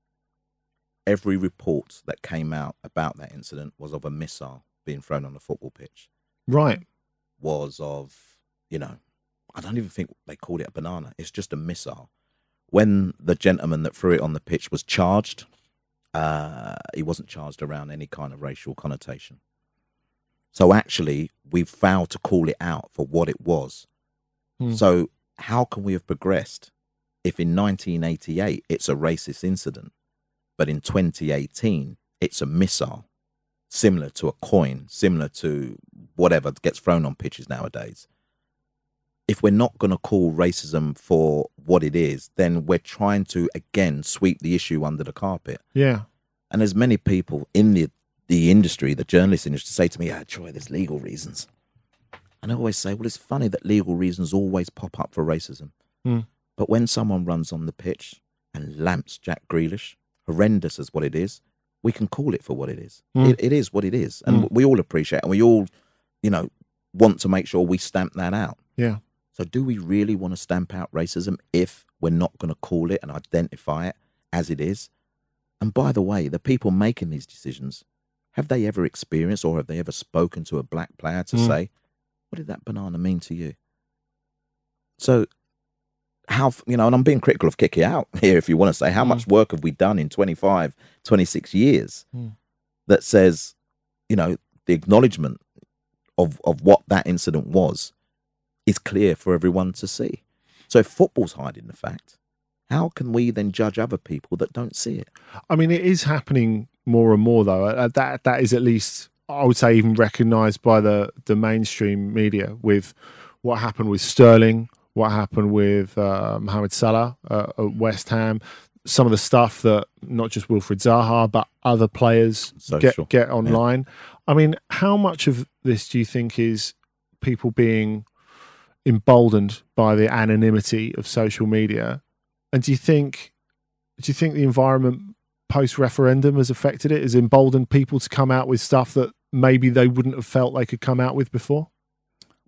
Every 1.06 1.36
report 1.36 2.02
that 2.06 2.22
came 2.22 2.54
out 2.54 2.78
about 2.84 3.18
that 3.18 3.34
incident 3.34 3.74
was 3.78 3.91
of 3.93 4.06
a 4.06 4.10
missile 4.10 4.66
being 4.86 5.02
thrown 5.02 5.26
on 5.26 5.36
a 5.36 5.39
football 5.39 5.72
pitch. 5.72 6.10
Right. 6.48 6.88
Was 7.39 7.80
of 7.80 8.35
you 8.76 8.80
know, 8.80 8.97
I 9.55 9.61
don't 9.61 9.78
even 9.78 9.89
think 9.89 10.13
they 10.28 10.36
called 10.36 10.59
it 10.59 10.67
a 10.67 10.71
banana. 10.71 11.13
It's 11.17 11.32
just 11.32 11.53
a 11.53 11.55
missile. 11.55 12.09
When 12.71 13.13
the 13.17 13.36
gentleman 13.36 13.84
that 13.84 13.95
threw 13.95 14.11
it 14.11 14.19
on 14.19 14.34
the 14.34 14.41
pitch 14.41 14.69
was 14.69 14.84
charged, 14.84 15.45
uh, 16.13 16.76
he 16.93 17.01
wasn't 17.01 17.30
charged 17.30 17.61
around 17.61 17.89
any 17.89 18.05
kind 18.05 18.34
of 18.34 18.41
racial 18.41 18.76
connotation. 18.76 19.39
So 20.51 20.73
actually, 20.73 21.32
we've 21.49 21.69
failed 21.69 22.09
to 22.09 22.19
call 22.19 22.49
it 22.49 22.57
out 22.59 22.89
for 22.93 23.05
what 23.05 23.30
it 23.30 23.39
was. 23.39 23.88
Hmm. 24.59 24.73
So 24.73 25.09
how 25.38 25.63
can 25.63 25.84
we 25.84 25.93
have 25.93 26.05
progressed 26.05 26.71
if 27.23 27.39
in 27.39 27.55
1988 27.55 28.65
it's 28.67 28.89
a 28.89 28.95
racist 28.95 29.45
incident, 29.45 29.93
but 30.57 30.67
in 30.67 30.82
2018 30.82 31.95
it's 32.19 32.41
a 32.41 32.45
missile, 32.45 33.05
similar 33.69 34.09
to 34.09 34.28
a 34.28 34.34
coin, 34.34 34.88
similar 34.89 35.30
to 35.30 35.78
whatever 36.17 36.51
gets 36.61 36.80
thrown 36.80 37.05
on 37.05 37.15
pitches 37.15 37.47
nowadays? 37.47 38.09
If 39.28 39.41
we're 39.41 39.49
not 39.51 39.78
going 39.80 39.91
to 39.91 39.97
call 39.97 40.32
racism 40.34 40.97
for 40.97 41.47
what 41.65 41.84
it 41.84 41.95
is, 41.95 42.30
then 42.36 42.65
we're 42.65 42.78
trying 42.78 43.26
to 43.26 43.49
again 43.55 44.03
sweep 44.03 44.39
the 44.39 44.53
issue 44.55 44.84
under 44.86 45.03
the 45.03 45.13
carpet. 45.13 45.61
Yeah. 45.73 46.01
And 46.51 46.61
there's 46.61 46.76
many 46.76 46.97
people 46.97 47.47
in 47.53 47.73
the 47.73 47.89
the 48.28 48.49
industry, 48.49 48.93
the 48.95 49.03
journalist 49.03 49.45
industry, 49.45 49.69
say 49.71 49.88
to 49.88 49.99
me, 49.99 50.11
"Ah, 50.11 50.23
Troy, 50.28 50.51
there's 50.51 50.69
legal 50.69 50.99
reasons." 50.99 51.47
And 52.41 52.51
I 52.51 52.55
always 52.55 52.78
say, 52.78 52.93
"Well, 52.93 53.05
it's 53.07 53.17
funny 53.17 53.47
that 53.47 53.65
legal 53.65 53.95
reasons 53.95 54.34
always 54.34 54.69
pop 54.69 54.99
up 54.99 55.13
for 55.13 55.23
racism." 55.26 55.71
Mm. 56.05 56.26
But 56.55 56.69
when 56.69 56.86
someone 56.88 57.26
runs 57.26 57.51
on 57.51 57.65
the 57.65 57.73
pitch 57.73 58.21
and 58.53 58.78
lamps 58.78 59.17
Jack 59.17 59.41
Grealish, 59.49 59.95
horrendous 60.28 60.80
as 60.80 60.93
what 60.93 61.03
it 61.03 61.15
is, 61.15 61.41
we 61.84 61.91
can 61.91 62.07
call 62.07 62.34
it 62.34 62.43
for 62.43 62.55
what 62.55 62.69
it 62.69 62.80
is. 62.80 63.03
Mm. 63.15 63.32
It, 63.32 63.43
it 63.43 63.53
is 63.53 63.73
what 63.73 63.84
it 63.86 63.93
is, 63.93 64.21
and 64.26 64.43
Mm. 64.43 64.51
we 64.51 64.65
all 64.65 64.80
appreciate, 64.80 65.19
it, 65.19 65.23
and 65.23 65.32
we 65.32 65.41
all, 65.41 65.67
you 66.23 66.30
know, 66.30 66.49
want 66.93 67.19
to 67.21 67.28
make 67.30 67.47
sure 67.47 67.61
we 67.61 67.78
stamp 67.78 68.13
that 68.13 68.34
out. 68.34 68.57
Yeah. 68.78 68.97
So, 69.36 69.44
do 69.44 69.64
we 69.66 69.78
really 69.78 70.16
want 70.16 70.32
to 70.32 70.38
stamp 70.38 70.74
out 70.74 70.90
racism 70.94 71.38
if 71.52 71.86
we're 72.00 72.10
not 72.10 72.38
going 72.38 72.50
to 72.54 72.60
call 72.62 72.90
it 72.90 73.00
and 73.02 73.12
identify 73.12 73.88
it 73.88 73.96
as 74.32 74.50
it 74.50 74.62
is? 74.62 74.90
And 75.60 75.74
by 75.74 75.92
the 75.92 76.02
way, 76.02 76.30
the 76.30 76.40
people 76.40 76.72
making 76.72 77.10
these 77.10 77.26
decisions, 77.26 77.84
have 78.34 78.48
they 78.48 78.66
ever 78.66 78.86
experienced 78.86 79.44
or 79.44 79.58
have 79.58 79.68
they 79.68 79.78
ever 79.80 79.92
spoken 79.92 80.46
to 80.46 80.58
a 80.58 80.64
black 80.64 80.98
player 80.98 81.24
to 81.24 81.36
Mm. 81.36 81.48
say, 81.48 81.70
what 82.30 82.38
did 82.38 82.48
that 82.48 82.64
banana 82.64 82.98
mean 82.98 83.20
to 83.22 83.36
you? 83.36 83.56
So, 85.00 85.26
how, 86.30 86.54
you 86.66 86.78
know, 86.78 86.86
and 86.88 86.96
I'm 86.96 87.04
being 87.04 87.20
critical 87.20 87.48
of 87.48 87.58
kick 87.58 87.78
it 87.78 87.84
out 87.84 88.08
here, 88.22 88.38
if 88.38 88.48
you 88.48 88.56
want 88.56 88.70
to 88.70 88.74
say, 88.74 88.90
how 88.92 89.04
Mm. 89.04 89.10
much 89.10 89.28
work 89.28 89.52
have 89.52 89.64
we 89.64 89.72
done 89.72 90.00
in 90.00 90.08
25, 90.08 90.76
26 91.04 91.54
years 91.54 92.06
Mm. 92.16 92.38
that 92.88 93.04
says, 93.04 93.56
you 94.08 94.16
know, 94.16 94.38
the 94.66 94.74
acknowledgement 94.74 95.42
of, 96.18 96.40
of 96.46 96.62
what 96.62 96.84
that 96.88 97.06
incident 97.06 97.48
was 97.48 97.92
is 98.66 98.80
clear 98.80 99.16
for 99.16 99.34
everyone 99.34 99.74
to 99.74 99.88
see. 99.88 100.24
So 100.68 100.80
if 100.80 100.88
football's 100.88 101.34
hiding 101.34 101.68
the 101.68 101.74
fact, 101.74 102.18
how 102.70 102.89
can 102.89 103.13
we 103.13 103.32
then 103.32 103.51
judge 103.51 103.78
other 103.78 103.97
people 103.97 104.38
that 104.38 104.53
don't 104.53 104.76
see 104.76 104.95
it? 104.95 105.09
I 105.49 105.55
mean, 105.55 105.72
it 105.72 105.82
is 105.82 106.03
happening 106.03 106.68
more 106.86 107.13
and 107.13 107.22
more, 107.22 107.43
though. 107.43 107.66
Uh, 107.66 107.88
that 107.89 108.24
that 108.24 108.41
is 108.41 108.53
at 108.53 108.61
least, 108.61 109.09
I 109.30 109.43
would 109.43 109.57
say, 109.57 109.76
even 109.76 109.93
recognised 109.93 110.61
by 110.61 110.82
the 110.82 111.11
the 111.26 111.36
mainstream 111.36 112.13
media 112.13 112.57
with 112.61 112.93
what 113.41 113.59
happened 113.59 113.89
with 113.89 114.01
Sterling, 114.01 114.70
what 114.93 115.11
happened 115.11 115.51
with 115.51 115.97
uh, 115.97 116.39
Mohamed 116.41 116.74
Salah 116.74 117.18
uh, 117.30 117.47
at 117.57 117.76
West 117.76 118.09
Ham, 118.09 118.41
some 118.86 119.05
of 119.05 119.11
the 119.11 119.18
stuff 119.18 119.61
that 119.61 119.88
not 120.01 120.32
just 120.32 120.47
Wilfried 120.47 120.80
Zaha 120.80 121.30
but 121.32 121.47
other 121.63 121.88
players 121.88 122.53
get 122.80 122.95
get 123.09 123.30
online. 123.30 123.86
Yeah. 123.88 124.16
I 124.28 124.34
mean, 124.34 124.55
how 124.72 124.97
much 124.97 125.28
of 125.28 125.47
this 125.63 125.88
do 125.88 125.99
you 125.99 126.05
think 126.05 126.39
is 126.39 126.74
people 127.22 127.51
being 127.51 128.05
emboldened 128.86 129.64
by 129.76 129.96
the 129.96 130.12
anonymity 130.12 130.94
of 130.96 131.08
social 131.08 131.48
media? 131.48 132.02
And 132.54 132.64
do 132.64 132.72
you 132.72 132.78
think 132.78 133.34
do 134.02 134.10
you 134.10 134.14
think 134.14 134.34
the 134.34 134.44
environment 134.44 135.16
post 135.50 135.78
referendum 135.78 136.36
has 136.36 136.50
affected 136.50 136.92
it? 136.92 137.02
Has 137.02 137.16
emboldened 137.16 137.70
people 137.70 138.00
to 138.00 138.10
come 138.10 138.32
out 138.32 138.48
with 138.48 138.62
stuff 138.62 138.94
that 138.94 139.12
maybe 139.32 139.70
they 139.70 139.88
wouldn't 139.88 140.16
have 140.16 140.26
felt 140.26 140.56
they 140.56 140.66
could 140.66 140.82
come 140.82 141.00
out 141.00 141.16
with 141.16 141.32
before? 141.32 141.70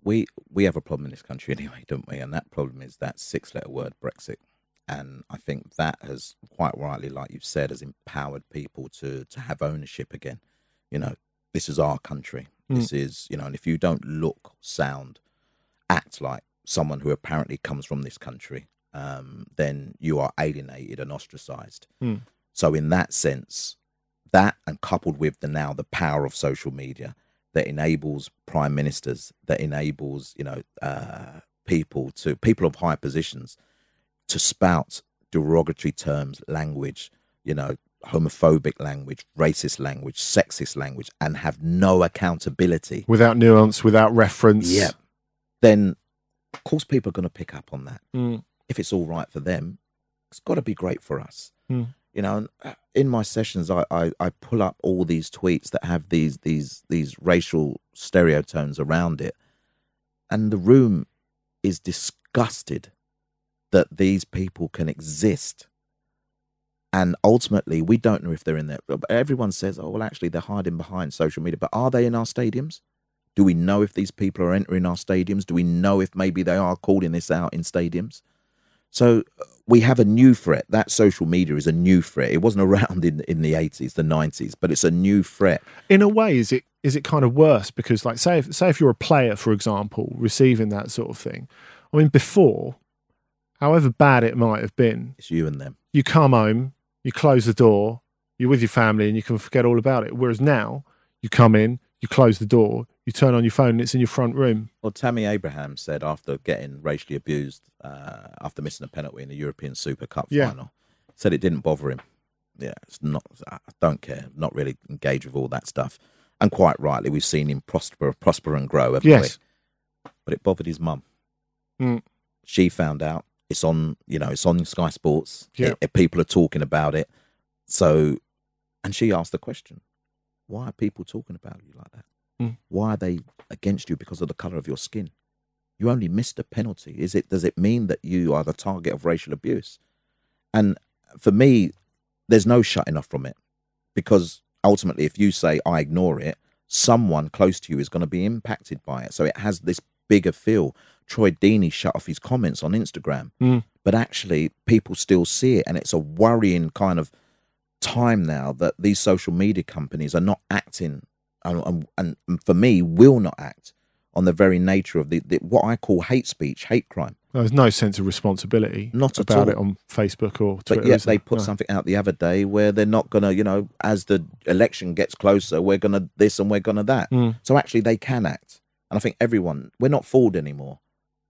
We 0.02 0.26
we 0.50 0.64
have 0.64 0.76
a 0.76 0.80
problem 0.80 1.06
in 1.06 1.10
this 1.10 1.22
country 1.22 1.54
anyway, 1.58 1.84
don't 1.86 2.08
we? 2.08 2.18
And 2.18 2.32
that 2.32 2.50
problem 2.50 2.82
is 2.82 2.96
that 2.98 3.18
six 3.18 3.54
letter 3.54 3.70
word 3.70 3.94
Brexit. 4.02 4.36
And 4.90 5.22
I 5.28 5.36
think 5.36 5.74
that 5.74 5.98
has 6.00 6.34
quite 6.48 6.72
rightly, 6.76 7.10
like 7.10 7.30
you've 7.30 7.44
said, 7.44 7.68
has 7.68 7.82
empowered 7.82 8.48
people 8.50 8.88
to 9.00 9.24
to 9.24 9.40
have 9.40 9.60
ownership 9.60 10.14
again. 10.14 10.40
You 10.90 10.98
know, 10.98 11.14
this 11.52 11.68
is 11.68 11.78
our 11.78 11.98
country. 11.98 12.48
Mm. 12.70 12.76
This 12.76 12.92
is, 12.92 13.26
you 13.30 13.36
know, 13.36 13.44
and 13.44 13.54
if 13.54 13.66
you 13.66 13.78
don't 13.78 14.04
look, 14.04 14.52
sound, 14.60 15.20
act 15.90 16.20
like 16.20 16.42
someone 16.66 17.00
who 17.00 17.10
apparently 17.10 17.58
comes 17.58 17.86
from 17.86 18.02
this 18.02 18.18
country, 18.18 18.68
um, 18.92 19.46
then 19.56 19.94
you 19.98 20.18
are 20.18 20.32
alienated 20.38 21.00
and 21.00 21.12
ostracized. 21.12 21.86
Mm. 22.02 22.22
So, 22.52 22.74
in 22.74 22.88
that 22.90 23.12
sense, 23.12 23.76
that 24.32 24.56
and 24.66 24.80
coupled 24.80 25.18
with 25.18 25.40
the 25.40 25.48
now 25.48 25.72
the 25.72 25.84
power 25.84 26.24
of 26.24 26.34
social 26.34 26.72
media 26.72 27.14
that 27.54 27.66
enables 27.66 28.30
prime 28.46 28.74
ministers, 28.74 29.32
that 29.46 29.60
enables 29.60 30.34
you 30.36 30.44
know 30.44 30.62
uh, 30.82 31.40
people 31.66 32.10
to 32.10 32.36
people 32.36 32.66
of 32.66 32.76
high 32.76 32.96
positions 32.96 33.56
to 34.28 34.38
spout 34.38 35.02
derogatory 35.30 35.92
terms, 35.92 36.42
language, 36.48 37.10
you 37.44 37.54
know, 37.54 37.76
homophobic 38.06 38.80
language, 38.80 39.24
racist 39.36 39.78
language, 39.78 40.20
sexist 40.20 40.76
language, 40.76 41.10
and 41.20 41.38
have 41.38 41.62
no 41.62 42.02
accountability 42.02 43.04
without 43.08 43.36
nuance, 43.36 43.82
without 43.82 44.14
reference. 44.14 44.70
Yeah, 44.70 44.90
then 45.62 45.96
of 46.54 46.64
course 46.64 46.84
people 46.84 47.10
are 47.10 47.12
going 47.12 47.24
to 47.24 47.30
pick 47.30 47.54
up 47.54 47.70
on 47.72 47.84
that. 47.84 48.00
Mm. 48.14 48.44
If 48.68 48.78
it's 48.78 48.92
all 48.92 49.06
right 49.06 49.30
for 49.30 49.40
them, 49.40 49.78
it's 50.30 50.40
got 50.40 50.56
to 50.56 50.62
be 50.62 50.74
great 50.74 51.02
for 51.02 51.20
us. 51.20 51.52
Mm. 51.70 51.94
You 52.12 52.22
know, 52.22 52.48
uh, 52.64 52.74
in 52.94 53.08
my 53.08 53.22
sessions, 53.22 53.70
I, 53.70 53.84
I, 53.90 54.12
I 54.18 54.30
pull 54.30 54.62
up 54.62 54.76
all 54.82 55.04
these 55.04 55.30
tweets 55.30 55.70
that 55.70 55.84
have 55.84 56.08
these 56.08 56.38
these 56.38 56.82
these 56.88 57.14
racial 57.20 57.80
stereotones 57.94 58.80
around 58.80 59.20
it, 59.20 59.36
and 60.30 60.50
the 60.50 60.56
room 60.56 61.06
is 61.62 61.78
disgusted 61.78 62.92
that 63.70 63.96
these 63.96 64.24
people 64.24 64.68
can 64.68 64.88
exist 64.88 65.68
and 66.92 67.16
ultimately, 67.22 67.82
we 67.82 67.98
don't 67.98 68.24
know 68.24 68.32
if 68.32 68.44
they're 68.44 68.56
in 68.56 68.66
there. 68.66 68.78
Everyone 69.10 69.52
says, 69.52 69.78
oh, 69.78 69.90
well, 69.90 70.02
actually, 70.02 70.28
they're 70.28 70.40
hiding 70.40 70.76
behind 70.76 71.12
social 71.12 71.42
media. 71.42 71.58
But 71.58 71.70
are 71.72 71.90
they 71.90 72.06
in 72.06 72.14
our 72.14 72.24
stadiums? 72.24 72.80
Do 73.38 73.44
we 73.44 73.54
know 73.54 73.82
if 73.82 73.94
these 73.94 74.10
people 74.10 74.44
are 74.44 74.52
entering 74.52 74.84
our 74.84 74.96
stadiums? 74.96 75.46
Do 75.46 75.54
we 75.54 75.62
know 75.62 76.00
if 76.00 76.12
maybe 76.16 76.42
they 76.42 76.56
are 76.56 76.74
calling 76.74 77.12
this 77.12 77.30
out 77.30 77.54
in 77.54 77.60
stadiums? 77.60 78.20
So 78.90 79.22
uh, 79.40 79.44
we 79.64 79.78
have 79.78 80.00
a 80.00 80.04
new 80.04 80.34
threat. 80.34 80.64
That 80.70 80.90
social 80.90 81.24
media 81.24 81.54
is 81.54 81.68
a 81.68 81.70
new 81.70 82.02
threat. 82.02 82.32
It 82.32 82.42
wasn't 82.42 82.64
around 82.68 83.04
in 83.04 83.20
in 83.28 83.42
the 83.42 83.54
eighties, 83.54 83.94
the 83.94 84.02
nineties, 84.02 84.56
but 84.56 84.72
it's 84.72 84.82
a 84.82 84.90
new 84.90 85.22
threat. 85.22 85.62
In 85.88 86.02
a 86.02 86.08
way, 86.08 86.36
is 86.36 86.50
it 86.50 86.64
is 86.82 86.96
it 86.96 87.04
kind 87.04 87.24
of 87.24 87.32
worse 87.32 87.70
because, 87.70 88.04
like, 88.04 88.18
say 88.18 88.38
if, 88.38 88.52
say 88.52 88.70
if 88.70 88.80
you're 88.80 88.90
a 88.90 88.94
player, 88.96 89.36
for 89.36 89.52
example, 89.52 90.16
receiving 90.18 90.70
that 90.70 90.90
sort 90.90 91.08
of 91.08 91.16
thing. 91.16 91.46
I 91.92 91.96
mean, 91.96 92.08
before, 92.08 92.74
however 93.60 93.88
bad 93.88 94.24
it 94.24 94.36
might 94.36 94.62
have 94.62 94.74
been, 94.74 95.14
it's 95.16 95.30
you 95.30 95.46
and 95.46 95.60
them. 95.60 95.76
You 95.92 96.02
come 96.02 96.32
home, 96.32 96.72
you 97.04 97.12
close 97.12 97.44
the 97.44 97.54
door, 97.54 98.00
you're 98.36 98.50
with 98.50 98.62
your 98.62 98.68
family, 98.68 99.06
and 99.06 99.14
you 99.14 99.22
can 99.22 99.38
forget 99.38 99.64
all 99.64 99.78
about 99.78 100.08
it. 100.08 100.16
Whereas 100.16 100.40
now, 100.40 100.82
you 101.22 101.28
come 101.28 101.54
in, 101.54 101.78
you 102.00 102.08
close 102.08 102.38
the 102.38 102.46
door, 102.46 102.86
you 103.04 103.12
turn 103.12 103.34
on 103.34 103.44
your 103.44 103.50
phone, 103.50 103.70
and 103.70 103.80
it's 103.80 103.94
in 103.94 104.00
your 104.00 104.08
front 104.08 104.34
room. 104.34 104.70
Well, 104.82 104.92
Tammy 104.92 105.24
Abraham 105.24 105.76
said 105.76 106.04
after 106.04 106.38
getting 106.38 106.80
racially 106.82 107.16
abused 107.16 107.62
uh, 107.82 108.28
after 108.40 108.62
missing 108.62 108.84
a 108.84 108.88
penalty 108.88 109.22
in 109.22 109.28
the 109.28 109.36
European 109.36 109.74
Super 109.74 110.06
Cup 110.06 110.28
yeah. 110.30 110.48
final, 110.48 110.72
said 111.14 111.32
it 111.32 111.40
didn't 111.40 111.60
bother 111.60 111.90
him. 111.90 112.00
Yeah, 112.58 112.74
it's 112.86 113.02
not. 113.02 113.24
I 113.50 113.58
don't 113.80 114.02
care. 114.02 114.26
Not 114.36 114.54
really 114.54 114.76
engaged 114.90 115.26
with 115.26 115.36
all 115.36 115.48
that 115.48 115.66
stuff. 115.66 115.98
And 116.40 116.50
quite 116.50 116.78
rightly, 116.78 117.10
we've 117.10 117.24
seen 117.24 117.48
him 117.48 117.62
prosper, 117.62 118.12
prosper 118.12 118.54
and 118.54 118.68
grow, 118.68 118.94
haven't 118.94 119.08
yes. 119.08 119.38
we? 120.04 120.10
But 120.24 120.34
it 120.34 120.42
bothered 120.42 120.66
his 120.66 120.78
mum. 120.78 121.02
Mm. 121.80 122.02
She 122.44 122.68
found 122.68 123.02
out 123.02 123.24
it's 123.50 123.64
on, 123.64 123.96
you 124.06 124.18
know, 124.18 124.28
it's 124.28 124.46
on 124.46 124.64
Sky 124.64 124.90
Sports. 124.90 125.48
Yeah. 125.56 125.68
It, 125.68 125.78
it, 125.80 125.92
people 125.92 126.20
are 126.20 126.24
talking 126.24 126.62
about 126.62 126.94
it. 126.94 127.08
So, 127.66 128.18
and 128.84 128.94
she 128.94 129.12
asked 129.12 129.32
the 129.32 129.38
question, 129.38 129.80
why 130.48 130.66
are 130.66 130.72
people 130.72 131.04
talking 131.04 131.36
about 131.36 131.60
you 131.64 131.72
like 131.76 131.92
that? 131.92 132.04
Mm. 132.42 132.56
Why 132.68 132.94
are 132.94 132.96
they 132.96 133.20
against 133.50 133.88
you 133.88 133.96
because 133.96 134.20
of 134.20 134.28
the 134.28 134.34
color 134.34 134.56
of 134.56 134.66
your 134.66 134.76
skin? 134.76 135.10
You 135.78 135.90
only 135.90 136.08
missed 136.08 136.38
a 136.38 136.44
penalty. 136.44 136.96
Is 136.98 137.14
it? 137.14 137.28
Does 137.28 137.44
it 137.44 137.56
mean 137.56 137.86
that 137.86 138.00
you 138.02 138.34
are 138.34 138.42
the 138.42 138.52
target 138.52 138.92
of 138.92 139.04
racial 139.04 139.32
abuse? 139.32 139.78
And 140.52 140.76
for 141.18 141.30
me, 141.30 141.70
there's 142.28 142.46
no 142.46 142.62
shutting 142.62 142.96
off 142.96 143.06
from 143.06 143.26
it 143.26 143.36
because 143.94 144.42
ultimately, 144.64 145.04
if 145.04 145.18
you 145.18 145.30
say 145.30 145.60
I 145.64 145.80
ignore 145.80 146.20
it, 146.20 146.36
someone 146.66 147.28
close 147.28 147.60
to 147.60 147.72
you 147.72 147.78
is 147.78 147.88
going 147.88 148.00
to 148.00 148.06
be 148.06 148.24
impacted 148.24 148.82
by 148.82 149.04
it. 149.04 149.14
So 149.14 149.24
it 149.24 149.36
has 149.38 149.60
this 149.60 149.80
bigger 150.08 150.32
feel. 150.32 150.74
Troy 151.06 151.30
Deeney 151.30 151.72
shut 151.72 151.96
off 151.96 152.06
his 152.06 152.18
comments 152.18 152.62
on 152.62 152.72
Instagram, 152.72 153.30
mm. 153.40 153.64
but 153.82 153.94
actually 153.94 154.50
people 154.66 154.94
still 154.94 155.24
see 155.24 155.56
it, 155.56 155.64
and 155.66 155.76
it's 155.76 155.92
a 155.92 155.98
worrying 155.98 156.70
kind 156.70 156.98
of 156.98 157.10
time 157.80 158.24
now 158.24 158.52
that 158.54 158.74
these 158.78 158.98
social 158.98 159.32
media 159.32 159.62
companies 159.64 160.14
are 160.14 160.20
not 160.20 160.40
acting, 160.50 161.06
and, 161.44 161.86
and, 161.96 162.16
and 162.26 162.42
for 162.44 162.54
me, 162.54 162.82
will 162.82 163.20
not 163.20 163.34
act 163.38 163.72
on 164.14 164.24
the 164.24 164.32
very 164.32 164.58
nature 164.58 164.98
of 164.98 165.10
the, 165.10 165.20
the, 165.20 165.36
what 165.38 165.64
I 165.64 165.76
call 165.76 166.02
hate 166.02 166.26
speech, 166.26 166.64
hate 166.64 166.88
crime. 166.88 167.16
There's 167.32 167.52
no 167.52 167.70
sense 167.70 167.98
of 167.98 168.06
responsibility 168.06 168.90
not 168.92 169.18
about 169.18 169.48
it 169.48 169.56
on 169.56 169.76
Facebook 169.88 170.40
or 170.40 170.60
Twitter. 170.62 170.80
But 170.80 170.86
yet 170.88 171.02
they 171.02 171.18
put 171.18 171.38
no. 171.38 171.44
something 171.44 171.66
out 171.68 171.84
the 171.84 171.94
other 171.94 172.10
day 172.10 172.44
where 172.44 172.72
they're 172.72 172.86
not 172.86 173.10
going 173.10 173.22
to, 173.22 173.34
you 173.34 173.44
know, 173.44 173.68
as 173.82 174.06
the 174.06 174.24
election 174.46 174.94
gets 174.94 175.14
closer, 175.14 175.60
we're 175.60 175.78
going 175.78 175.92
to 175.92 176.08
this 176.16 176.38
and 176.38 176.50
we're 176.50 176.58
going 176.58 176.78
to 176.78 176.82
that. 176.84 177.10
Mm. 177.10 177.36
So 177.42 177.58
actually, 177.58 177.82
they 177.82 177.96
can 177.96 178.26
act. 178.26 178.60
And 178.90 178.96
I 178.96 179.00
think 179.00 179.16
everyone, 179.20 179.70
we're 179.78 179.88
not 179.88 180.06
fooled 180.06 180.36
anymore. 180.36 180.80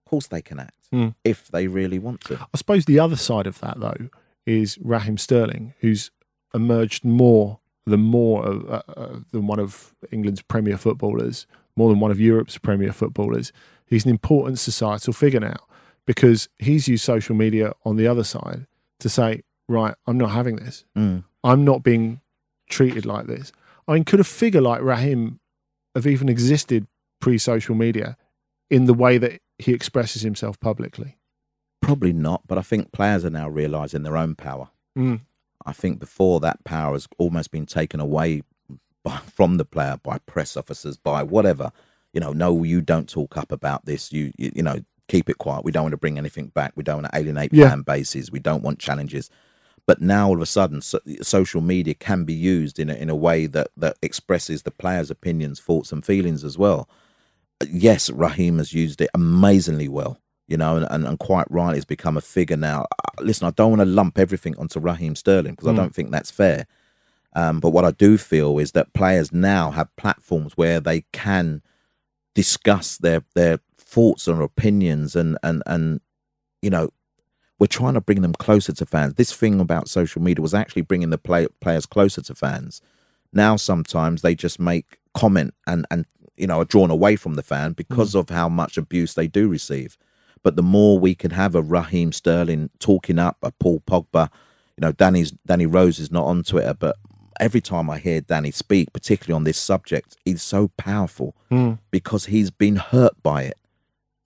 Of 0.07 0.11
course, 0.11 0.28
they 0.28 0.40
can 0.40 0.61
act 0.61 0.88
mm. 0.92 1.14
if 1.24 1.49
they 1.49 1.66
really 1.66 1.99
want 1.99 2.22
to. 2.22 2.36
I 2.36 2.57
suppose 2.57 2.84
the 2.84 3.01
other 3.01 3.16
side 3.16 3.49
of 3.49 3.59
that, 3.61 3.80
though, 3.80 4.09
is 4.46 4.78
Raheem 4.80 5.18
Sterling, 5.18 5.74
who's 5.80 6.11
emerged 6.55 7.05
more 7.05 7.59
than 7.86 8.01
more 8.01 8.46
uh, 8.46 8.82
uh, 8.96 9.18
than 9.32 9.46
one 9.46 9.59
of 9.59 9.94
England's 10.12 10.42
premier 10.42 10.76
footballers, 10.76 11.46
more 11.76 11.88
than 11.88 12.01
one 12.01 12.11
of 12.11 12.20
Europe's 12.20 12.59
premier 12.59 12.92
footballers. 12.92 13.53
He's 13.86 14.05
an 14.05 14.11
important 14.11 14.59
societal 14.59 15.12
figure 15.12 15.40
now 15.40 15.57
because 16.07 16.49
he's 16.59 16.88
used 16.88 17.05
social 17.05 17.34
media 17.34 17.72
on 17.84 17.96
the 17.96 18.07
other 18.07 18.24
side 18.24 18.66
to 19.01 19.09
say, 19.09 19.42
right, 19.68 19.94
I'm 20.07 20.18
not 20.18 20.30
having 20.30 20.57
this. 20.57 20.84
Mm. 20.96 21.24
I'm 21.44 21.64
not 21.64 21.82
being 21.82 22.20
treated 22.68 23.07
like 23.07 23.26
this. 23.26 23.53
I 23.86 23.94
mean, 23.94 24.05
could 24.05 24.20
a 24.20 24.24
figure 24.24 24.61
like 24.61 24.82
Raheem 24.82 25.40
have 25.94 26.07
even 26.07 26.28
existed 26.28 26.86
pre 27.20 27.38
social 27.38 27.74
media 27.74 28.16
in 28.70 28.84
the 28.84 28.94
way 28.94 29.18
that 29.18 29.40
he 29.59 29.72
expresses 29.72 30.22
himself 30.22 30.61
publicly? 30.61 31.16
Probably 31.80 32.12
not, 32.12 32.42
but 32.46 32.59
I 32.59 32.62
think 32.62 32.92
players 32.92 33.24
are 33.24 33.30
now 33.30 33.49
realizing 33.49 34.03
their 34.03 34.16
own 34.16 34.34
power. 34.34 34.68
Mm. 34.96 35.20
I 35.69 35.73
think 35.73 35.99
before 35.99 36.41
that 36.41 36.64
power 36.64 36.95
has 36.95 37.07
almost 37.19 37.51
been 37.51 37.66
taken 37.66 38.01
away 38.01 38.43
by, 39.05 39.16
from 39.35 39.57
the 39.57 39.64
player 39.64 39.99
by 40.03 40.19
press 40.19 40.57
officers, 40.57 40.97
by 40.97 41.23
whatever. 41.23 41.71
You 42.12 42.21
know, 42.21 42.33
no, 42.33 42.64
you 42.64 42.81
don't 42.81 43.09
talk 43.09 43.37
up 43.37 43.53
about 43.53 43.85
this. 43.85 44.12
You, 44.12 44.33
you, 44.39 44.53
you 44.57 44.62
know, 44.62 44.81
keep 45.09 45.29
it 45.29 45.39
quiet. 45.39 45.64
We 45.64 45.73
don't 45.73 45.85
want 45.85 45.93
to 45.93 45.99
bring 45.99 46.19
anything 46.19 46.49
back. 46.49 46.73
We 46.75 46.83
don't 46.83 47.03
want 47.03 47.12
to 47.12 47.19
alienate 47.19 47.53
yeah. 47.53 47.69
fan 47.69 47.83
bases. 47.83 48.33
We 48.33 48.41
don't 48.41 48.62
want 48.62 48.79
challenges. 48.79 49.31
But 49.87 50.01
now 50.03 50.29
all 50.29 50.37
of 50.37 50.43
a 50.43 50.47
sudden, 50.47 50.83
so, 50.83 51.01
social 51.23 51.61
media 51.61 51.95
can 51.95 52.25
be 52.25 52.35
used 52.35 52.79
in 52.79 52.91
a, 52.91 52.95
in 52.95 53.09
a 53.09 53.16
way 53.16 53.47
that 53.47 53.69
that 53.77 53.97
expresses 54.03 54.62
the 54.62 54.71
players' 54.71 55.11
opinions, 55.11 55.61
thoughts, 55.61 55.93
and 55.93 56.05
feelings 56.05 56.45
as 56.45 56.59
well 56.59 56.89
yes, 57.66 58.11
Raheem 58.11 58.59
has 58.59 58.73
used 58.73 59.01
it 59.01 59.11
amazingly 59.14 59.89
well, 59.89 60.21
you 60.49 60.57
know, 60.57 60.76
and, 60.76 60.86
and, 60.90 61.07
and 61.07 61.18
quite 61.18 61.46
rightly 61.51 61.76
has 61.76 61.84
become 61.84 62.16
a 62.16 62.22
figure 62.22 62.57
now. 62.57 62.86
Listen, 63.20 63.46
I 63.46 63.51
don't 63.51 63.70
want 63.70 63.80
to 63.80 63.86
lump 63.86 64.18
everything 64.18 64.57
onto 64.59 64.80
Raheem 64.80 65.14
Sterling 65.14 65.53
because 65.53 65.68
mm. 65.68 65.74
I 65.74 65.76
don't 65.76 65.94
think 65.94 66.11
that's 66.11 66.30
fair. 66.30 66.66
Um, 67.36 67.61
but 67.61 67.70
what 67.70 67.84
I 67.84 67.90
do 67.92 68.16
feel 68.18 68.59
is 68.59 68.72
that 68.72 68.94
players 68.94 69.32
now 69.32 69.70
have 69.70 69.94
platforms 69.96 70.57
where 70.57 70.80
they 70.80 71.03
can 71.12 71.62
discuss 72.34 72.96
their 72.96 73.22
their 73.34 73.61
thoughts 73.76 74.26
and 74.26 74.40
opinions 74.40 75.14
and 75.14 75.38
and 75.42 75.62
and 75.66 76.01
you 76.62 76.70
know, 76.70 76.90
we're 77.59 77.66
trying 77.66 77.94
to 77.94 78.01
bring 78.01 78.22
them 78.22 78.32
closer 78.32 78.72
to 78.72 78.86
fans. 78.86 79.14
This 79.14 79.32
thing 79.32 79.61
about 79.61 79.88
social 79.88 80.22
media 80.22 80.42
was 80.42 80.55
actually 80.55 80.82
bringing 80.82 81.11
the 81.11 81.18
play, 81.18 81.46
players 81.61 81.86
closer 81.86 82.22
to 82.22 82.34
fans. 82.34 82.80
Now 83.32 83.57
sometimes 83.57 84.22
they 84.22 84.34
just 84.34 84.59
make 84.59 84.99
comment 85.14 85.53
and 85.66 85.84
and 85.90 86.07
you 86.36 86.46
know 86.46 86.61
are 86.61 86.64
drawn 86.64 86.90
away 86.90 87.16
from 87.16 87.34
the 87.34 87.42
fan 87.42 87.72
because 87.72 88.12
mm. 88.14 88.20
of 88.20 88.30
how 88.30 88.49
much 88.49 88.78
abuse 88.78 89.12
they 89.12 89.26
do 89.26 89.46
receive. 89.49 89.99
But 90.43 90.57
the 90.57 90.62
more 90.62 90.99
we 90.99 91.14
can 91.14 91.30
have 91.32 91.55
a 91.55 91.62
Raheem 91.62 92.12
Sterling 92.12 92.70
talking 92.78 93.18
up, 93.18 93.36
a 93.43 93.51
Paul 93.53 93.82
Pogba, 93.86 94.30
you 94.76 94.82
know, 94.82 94.93
Danny's 94.93 95.32
Danny 95.47 95.66
Rose 95.66 95.99
is 95.99 96.11
not 96.11 96.24
on 96.26 96.43
Twitter, 96.43 96.74
but 96.74 96.97
every 97.41 97.61
time 97.61 97.91
I 97.91 97.99
hear 97.99 98.20
Danny 98.20 98.51
speak, 98.51 98.93
particularly 98.93 99.36
on 99.36 99.45
this 99.45 99.59
subject, 99.59 100.16
he's 100.24 100.43
so 100.43 100.68
powerful 100.76 101.34
mm. 101.51 101.78
because 101.91 102.26
he's 102.26 102.51
been 102.51 102.76
hurt 102.76 103.20
by 103.22 103.43
it 103.43 103.59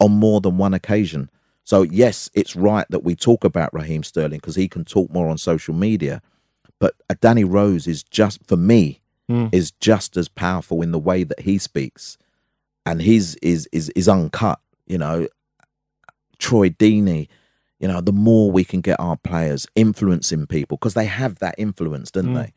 on 0.01 0.13
more 0.13 0.41
than 0.41 0.59
one 0.59 0.75
occasion. 0.75 1.31
So 1.65 1.83
yes, 1.83 2.29
it's 2.35 2.57
right 2.57 2.87
that 2.91 3.05
we 3.05 3.15
talk 3.15 3.45
about 3.45 3.73
Raheem 3.73 4.03
Sterling 4.03 4.39
because 4.39 4.57
he 4.57 4.69
can 4.69 4.85
talk 4.85 5.11
more 5.13 5.29
on 5.29 5.39
social 5.39 5.75
media, 5.75 6.21
but 6.79 6.95
a 7.09 7.15
Danny 7.15 7.45
Rose 7.45 7.87
is 7.87 8.03
just 8.03 8.41
for 8.47 8.57
me 8.57 9.01
mm. 9.31 9.49
is 9.53 9.71
just 9.71 10.17
as 10.17 10.29
powerful 10.29 10.83
in 10.83 10.93
the 10.93 10.99
way 10.99 11.25
that 11.25 11.41
he 11.41 11.59
speaks, 11.59 12.19
and 12.85 13.01
his 13.01 13.37
is 13.37 13.69
is 13.73 13.89
is 13.91 14.09
uncut. 14.09 14.61
You 14.87 14.99
know, 14.99 15.29
Troy 16.43 16.69
Deeney. 16.69 17.29
You 17.79 17.89
know, 17.89 18.01
the 18.01 18.13
more 18.13 18.51
we 18.51 18.65
can 18.65 18.81
get 18.81 19.01
our 19.01 19.17
players 19.17 19.67
influencing 19.75 20.47
people 20.47 20.77
because 20.77 20.95
they 20.95 21.07
have 21.07 21.39
that 21.39 21.55
influence, 21.57 22.11
don't 22.11 22.27
mm. 22.27 22.35
they? 22.35 22.53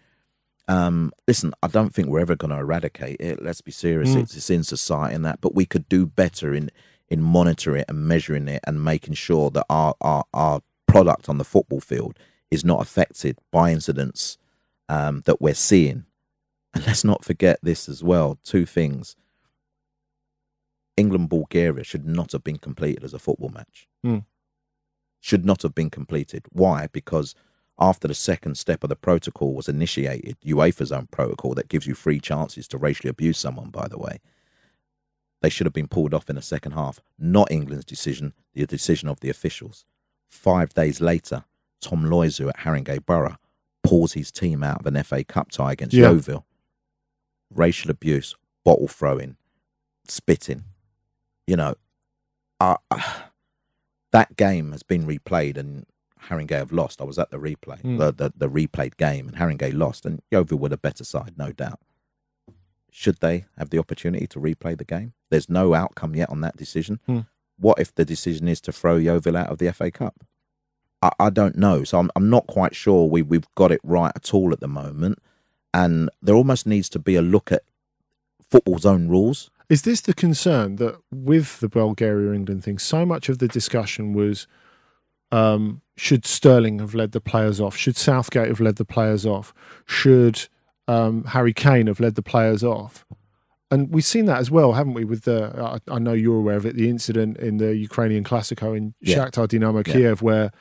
Um, 0.68 1.12
listen, 1.28 1.54
I 1.64 1.68
don't 1.68 1.94
think 1.94 2.08
we're 2.08 2.20
ever 2.20 2.36
going 2.36 2.52
to 2.52 2.58
eradicate 2.58 3.18
it. 3.20 3.42
Let's 3.42 3.62
be 3.62 3.72
serious. 3.72 4.10
Mm. 4.10 4.24
It's, 4.24 4.36
it's 4.36 4.50
in 4.50 4.64
society 4.64 5.16
and 5.16 5.26
that, 5.26 5.42
but 5.42 5.56
we 5.56 5.66
could 5.66 5.88
do 5.88 6.06
better 6.06 6.54
in 6.54 6.72
in 7.08 7.22
monitoring 7.22 7.82
it 7.82 7.86
and 7.88 8.08
measuring 8.08 8.48
it 8.48 8.62
and 8.66 8.84
making 8.84 9.14
sure 9.14 9.52
that 9.52 9.66
our 9.70 9.94
our, 10.02 10.26
our 10.34 10.62
product 10.88 11.30
on 11.30 11.38
the 11.38 11.44
football 11.44 11.80
field 11.80 12.18
is 12.50 12.66
not 12.66 12.82
affected 12.82 13.38
by 13.52 13.72
incidents 13.72 14.38
um, 14.90 15.22
that 15.26 15.42
we're 15.42 15.54
seeing. 15.54 16.06
And 16.74 16.86
let's 16.86 17.04
not 17.04 17.24
forget 17.24 17.60
this 17.62 17.88
as 17.88 18.04
well. 18.04 18.40
Two 18.44 18.66
things. 18.66 19.16
England 20.98 21.30
Bulgaria 21.30 21.84
should 21.84 22.06
not 22.06 22.32
have 22.32 22.44
been 22.44 22.58
completed 22.58 23.04
as 23.04 23.14
a 23.14 23.20
football 23.20 23.50
match. 23.50 23.88
Mm. 24.06 24.26
Should 25.20 25.46
not 25.46 25.62
have 25.64 25.76
been 25.76 25.90
completed. 25.90 26.46
Why? 26.52 26.88
Because 26.92 27.36
after 27.80 28.08
the 28.08 28.14
second 28.14 28.58
step 28.58 28.84
of 28.84 28.90
the 28.90 28.96
protocol 28.96 29.54
was 29.54 29.68
initiated, 29.68 30.38
UEFA's 30.46 30.92
own 30.92 31.08
protocol 31.08 31.54
that 31.56 31.68
gives 31.68 31.86
you 31.86 31.96
three 31.96 32.20
chances 32.20 32.68
to 32.70 32.78
racially 32.78 33.10
abuse 33.10 33.38
someone, 33.38 33.70
by 33.70 33.88
the 33.88 33.98
way, 33.98 34.20
they 35.42 35.50
should 35.50 35.66
have 35.66 35.74
been 35.74 35.88
pulled 35.88 36.14
off 36.14 36.30
in 36.30 36.38
the 36.38 36.42
second 36.42 36.72
half. 36.72 37.02
Not 37.20 37.52
England's 37.52 37.86
decision, 37.86 38.34
the 38.54 38.66
decision 38.66 39.10
of 39.10 39.20
the 39.20 39.30
officials. 39.30 39.86
Five 40.30 40.74
days 40.74 41.02
later, 41.02 41.44
Tom 41.82 42.06
Loizou 42.06 42.50
at 42.50 42.60
Haringey 42.60 43.06
Borough 43.06 43.38
pulls 43.84 44.14
his 44.14 44.32
team 44.32 44.64
out 44.64 44.80
of 44.80 44.86
an 44.86 45.04
FA 45.04 45.24
Cup 45.24 45.52
tie 45.52 45.74
against 45.74 45.94
yeah. 45.94 46.10
Yeovil 46.10 46.46
racial 47.54 47.92
abuse, 47.92 48.36
bottle 48.64 48.88
throwing, 48.88 49.38
spitting. 50.08 50.64
You 51.48 51.56
know, 51.56 51.76
uh, 52.60 52.78
uh, 52.90 53.02
that 54.12 54.36
game 54.36 54.72
has 54.72 54.84
been 54.84 55.06
replayed 55.06 55.58
and 55.58 55.86
Haringey 56.30 56.52
have 56.52 56.72
lost. 56.72 57.02
I 57.02 57.04
was 57.04 57.20
at 57.20 57.32
the 57.32 57.38
replay, 57.38 57.82
mm. 57.82 57.98
the, 58.00 58.12
the, 58.12 58.34
the 58.36 58.50
replayed 58.50 58.98
game, 58.98 59.28
and 59.28 59.38
Haringey 59.38 59.78
lost, 59.78 60.06
and 60.06 60.22
Yeovil 60.32 60.58
were 60.58 60.70
the 60.70 60.78
better 60.78 61.04
side, 61.04 61.34
no 61.38 61.52
doubt. 61.52 61.80
Should 62.92 63.20
they 63.20 63.46
have 63.58 63.70
the 63.70 63.80
opportunity 63.80 64.26
to 64.28 64.40
replay 64.40 64.78
the 64.78 64.86
game? 64.86 65.14
There's 65.30 65.50
no 65.50 65.74
outcome 65.74 66.16
yet 66.16 66.30
on 66.30 66.42
that 66.42 66.56
decision. 66.56 67.00
Mm. 67.08 67.28
What 67.58 67.80
if 67.80 67.94
the 67.94 68.06
decision 68.06 68.48
is 68.48 68.62
to 68.62 68.72
throw 68.72 68.98
Yeovil 68.98 69.38
out 69.38 69.50
of 69.50 69.58
the 69.58 69.72
FA 69.72 69.92
Cup? 69.92 70.24
I, 71.02 71.12
I 71.20 71.30
don't 71.30 71.58
know. 71.58 71.84
So 71.84 72.00
I'm, 72.00 72.10
I'm 72.16 72.30
not 72.30 72.48
quite 72.48 72.74
sure 72.76 73.08
we, 73.08 73.22
we've 73.22 73.48
got 73.56 73.72
it 73.72 73.82
right 73.84 74.12
at 74.16 74.34
all 74.34 74.52
at 74.54 74.62
the 74.62 74.68
moment 74.68 75.20
and 75.76 76.10
there 76.22 76.36
almost 76.36 76.66
needs 76.66 76.88
to 76.88 77.00
be 77.00 77.16
a 77.16 77.22
look 77.22 77.52
at 77.52 77.64
football's 78.50 78.86
own 78.86 79.10
rules. 79.10 79.52
Is 79.70 79.82
this 79.82 80.02
the 80.02 80.14
concern 80.14 80.76
that 80.78 81.00
with 81.12 81.60
the 81.60 81.70
Bulgaria 81.70 82.34
England 82.34 82.64
thing, 82.64 82.78
so 82.78 83.06
much 83.06 83.30
of 83.30 83.40
the 83.40 83.48
discussion 83.48 84.14
was 84.14 84.48
um, 85.32 85.82
should 85.98 86.26
Sterling 86.26 86.80
have 86.80 86.94
led 86.94 87.12
the 87.12 87.22
players 87.22 87.60
off? 87.60 87.76
Should 87.76 87.98
Southgate 87.98 88.48
have 88.48 88.60
led 88.60 88.76
the 88.76 88.86
players 88.86 89.26
off? 89.26 89.54
Should 89.86 90.48
um, 90.88 91.24
Harry 91.26 91.54
Kane 91.54 91.88
have 91.88 92.00
led 92.00 92.16
the 92.16 92.22
players 92.22 92.64
off? 92.64 93.06
And 93.72 93.92
we've 93.92 94.06
seen 94.06 94.26
that 94.26 94.38
as 94.38 94.52
well, 94.52 94.74
haven't 94.74 94.94
we? 94.94 95.04
With 95.04 95.24
the, 95.24 95.80
I, 95.90 95.94
I 95.94 96.00
know 96.00 96.14
you're 96.14 96.38
aware 96.38 96.58
of 96.58 96.66
it, 96.66 96.76
the 96.76 96.90
incident 96.90 97.38
in 97.38 97.58
the 97.58 97.76
Ukrainian 97.76 98.24
Classico 98.24 98.78
in 98.78 98.94
yeah. 99.02 99.18
Shakhtar 99.18 99.48
Dynamo 99.48 99.80
yeah. 99.80 99.94
Kiev, 99.94 100.22
where 100.22 100.52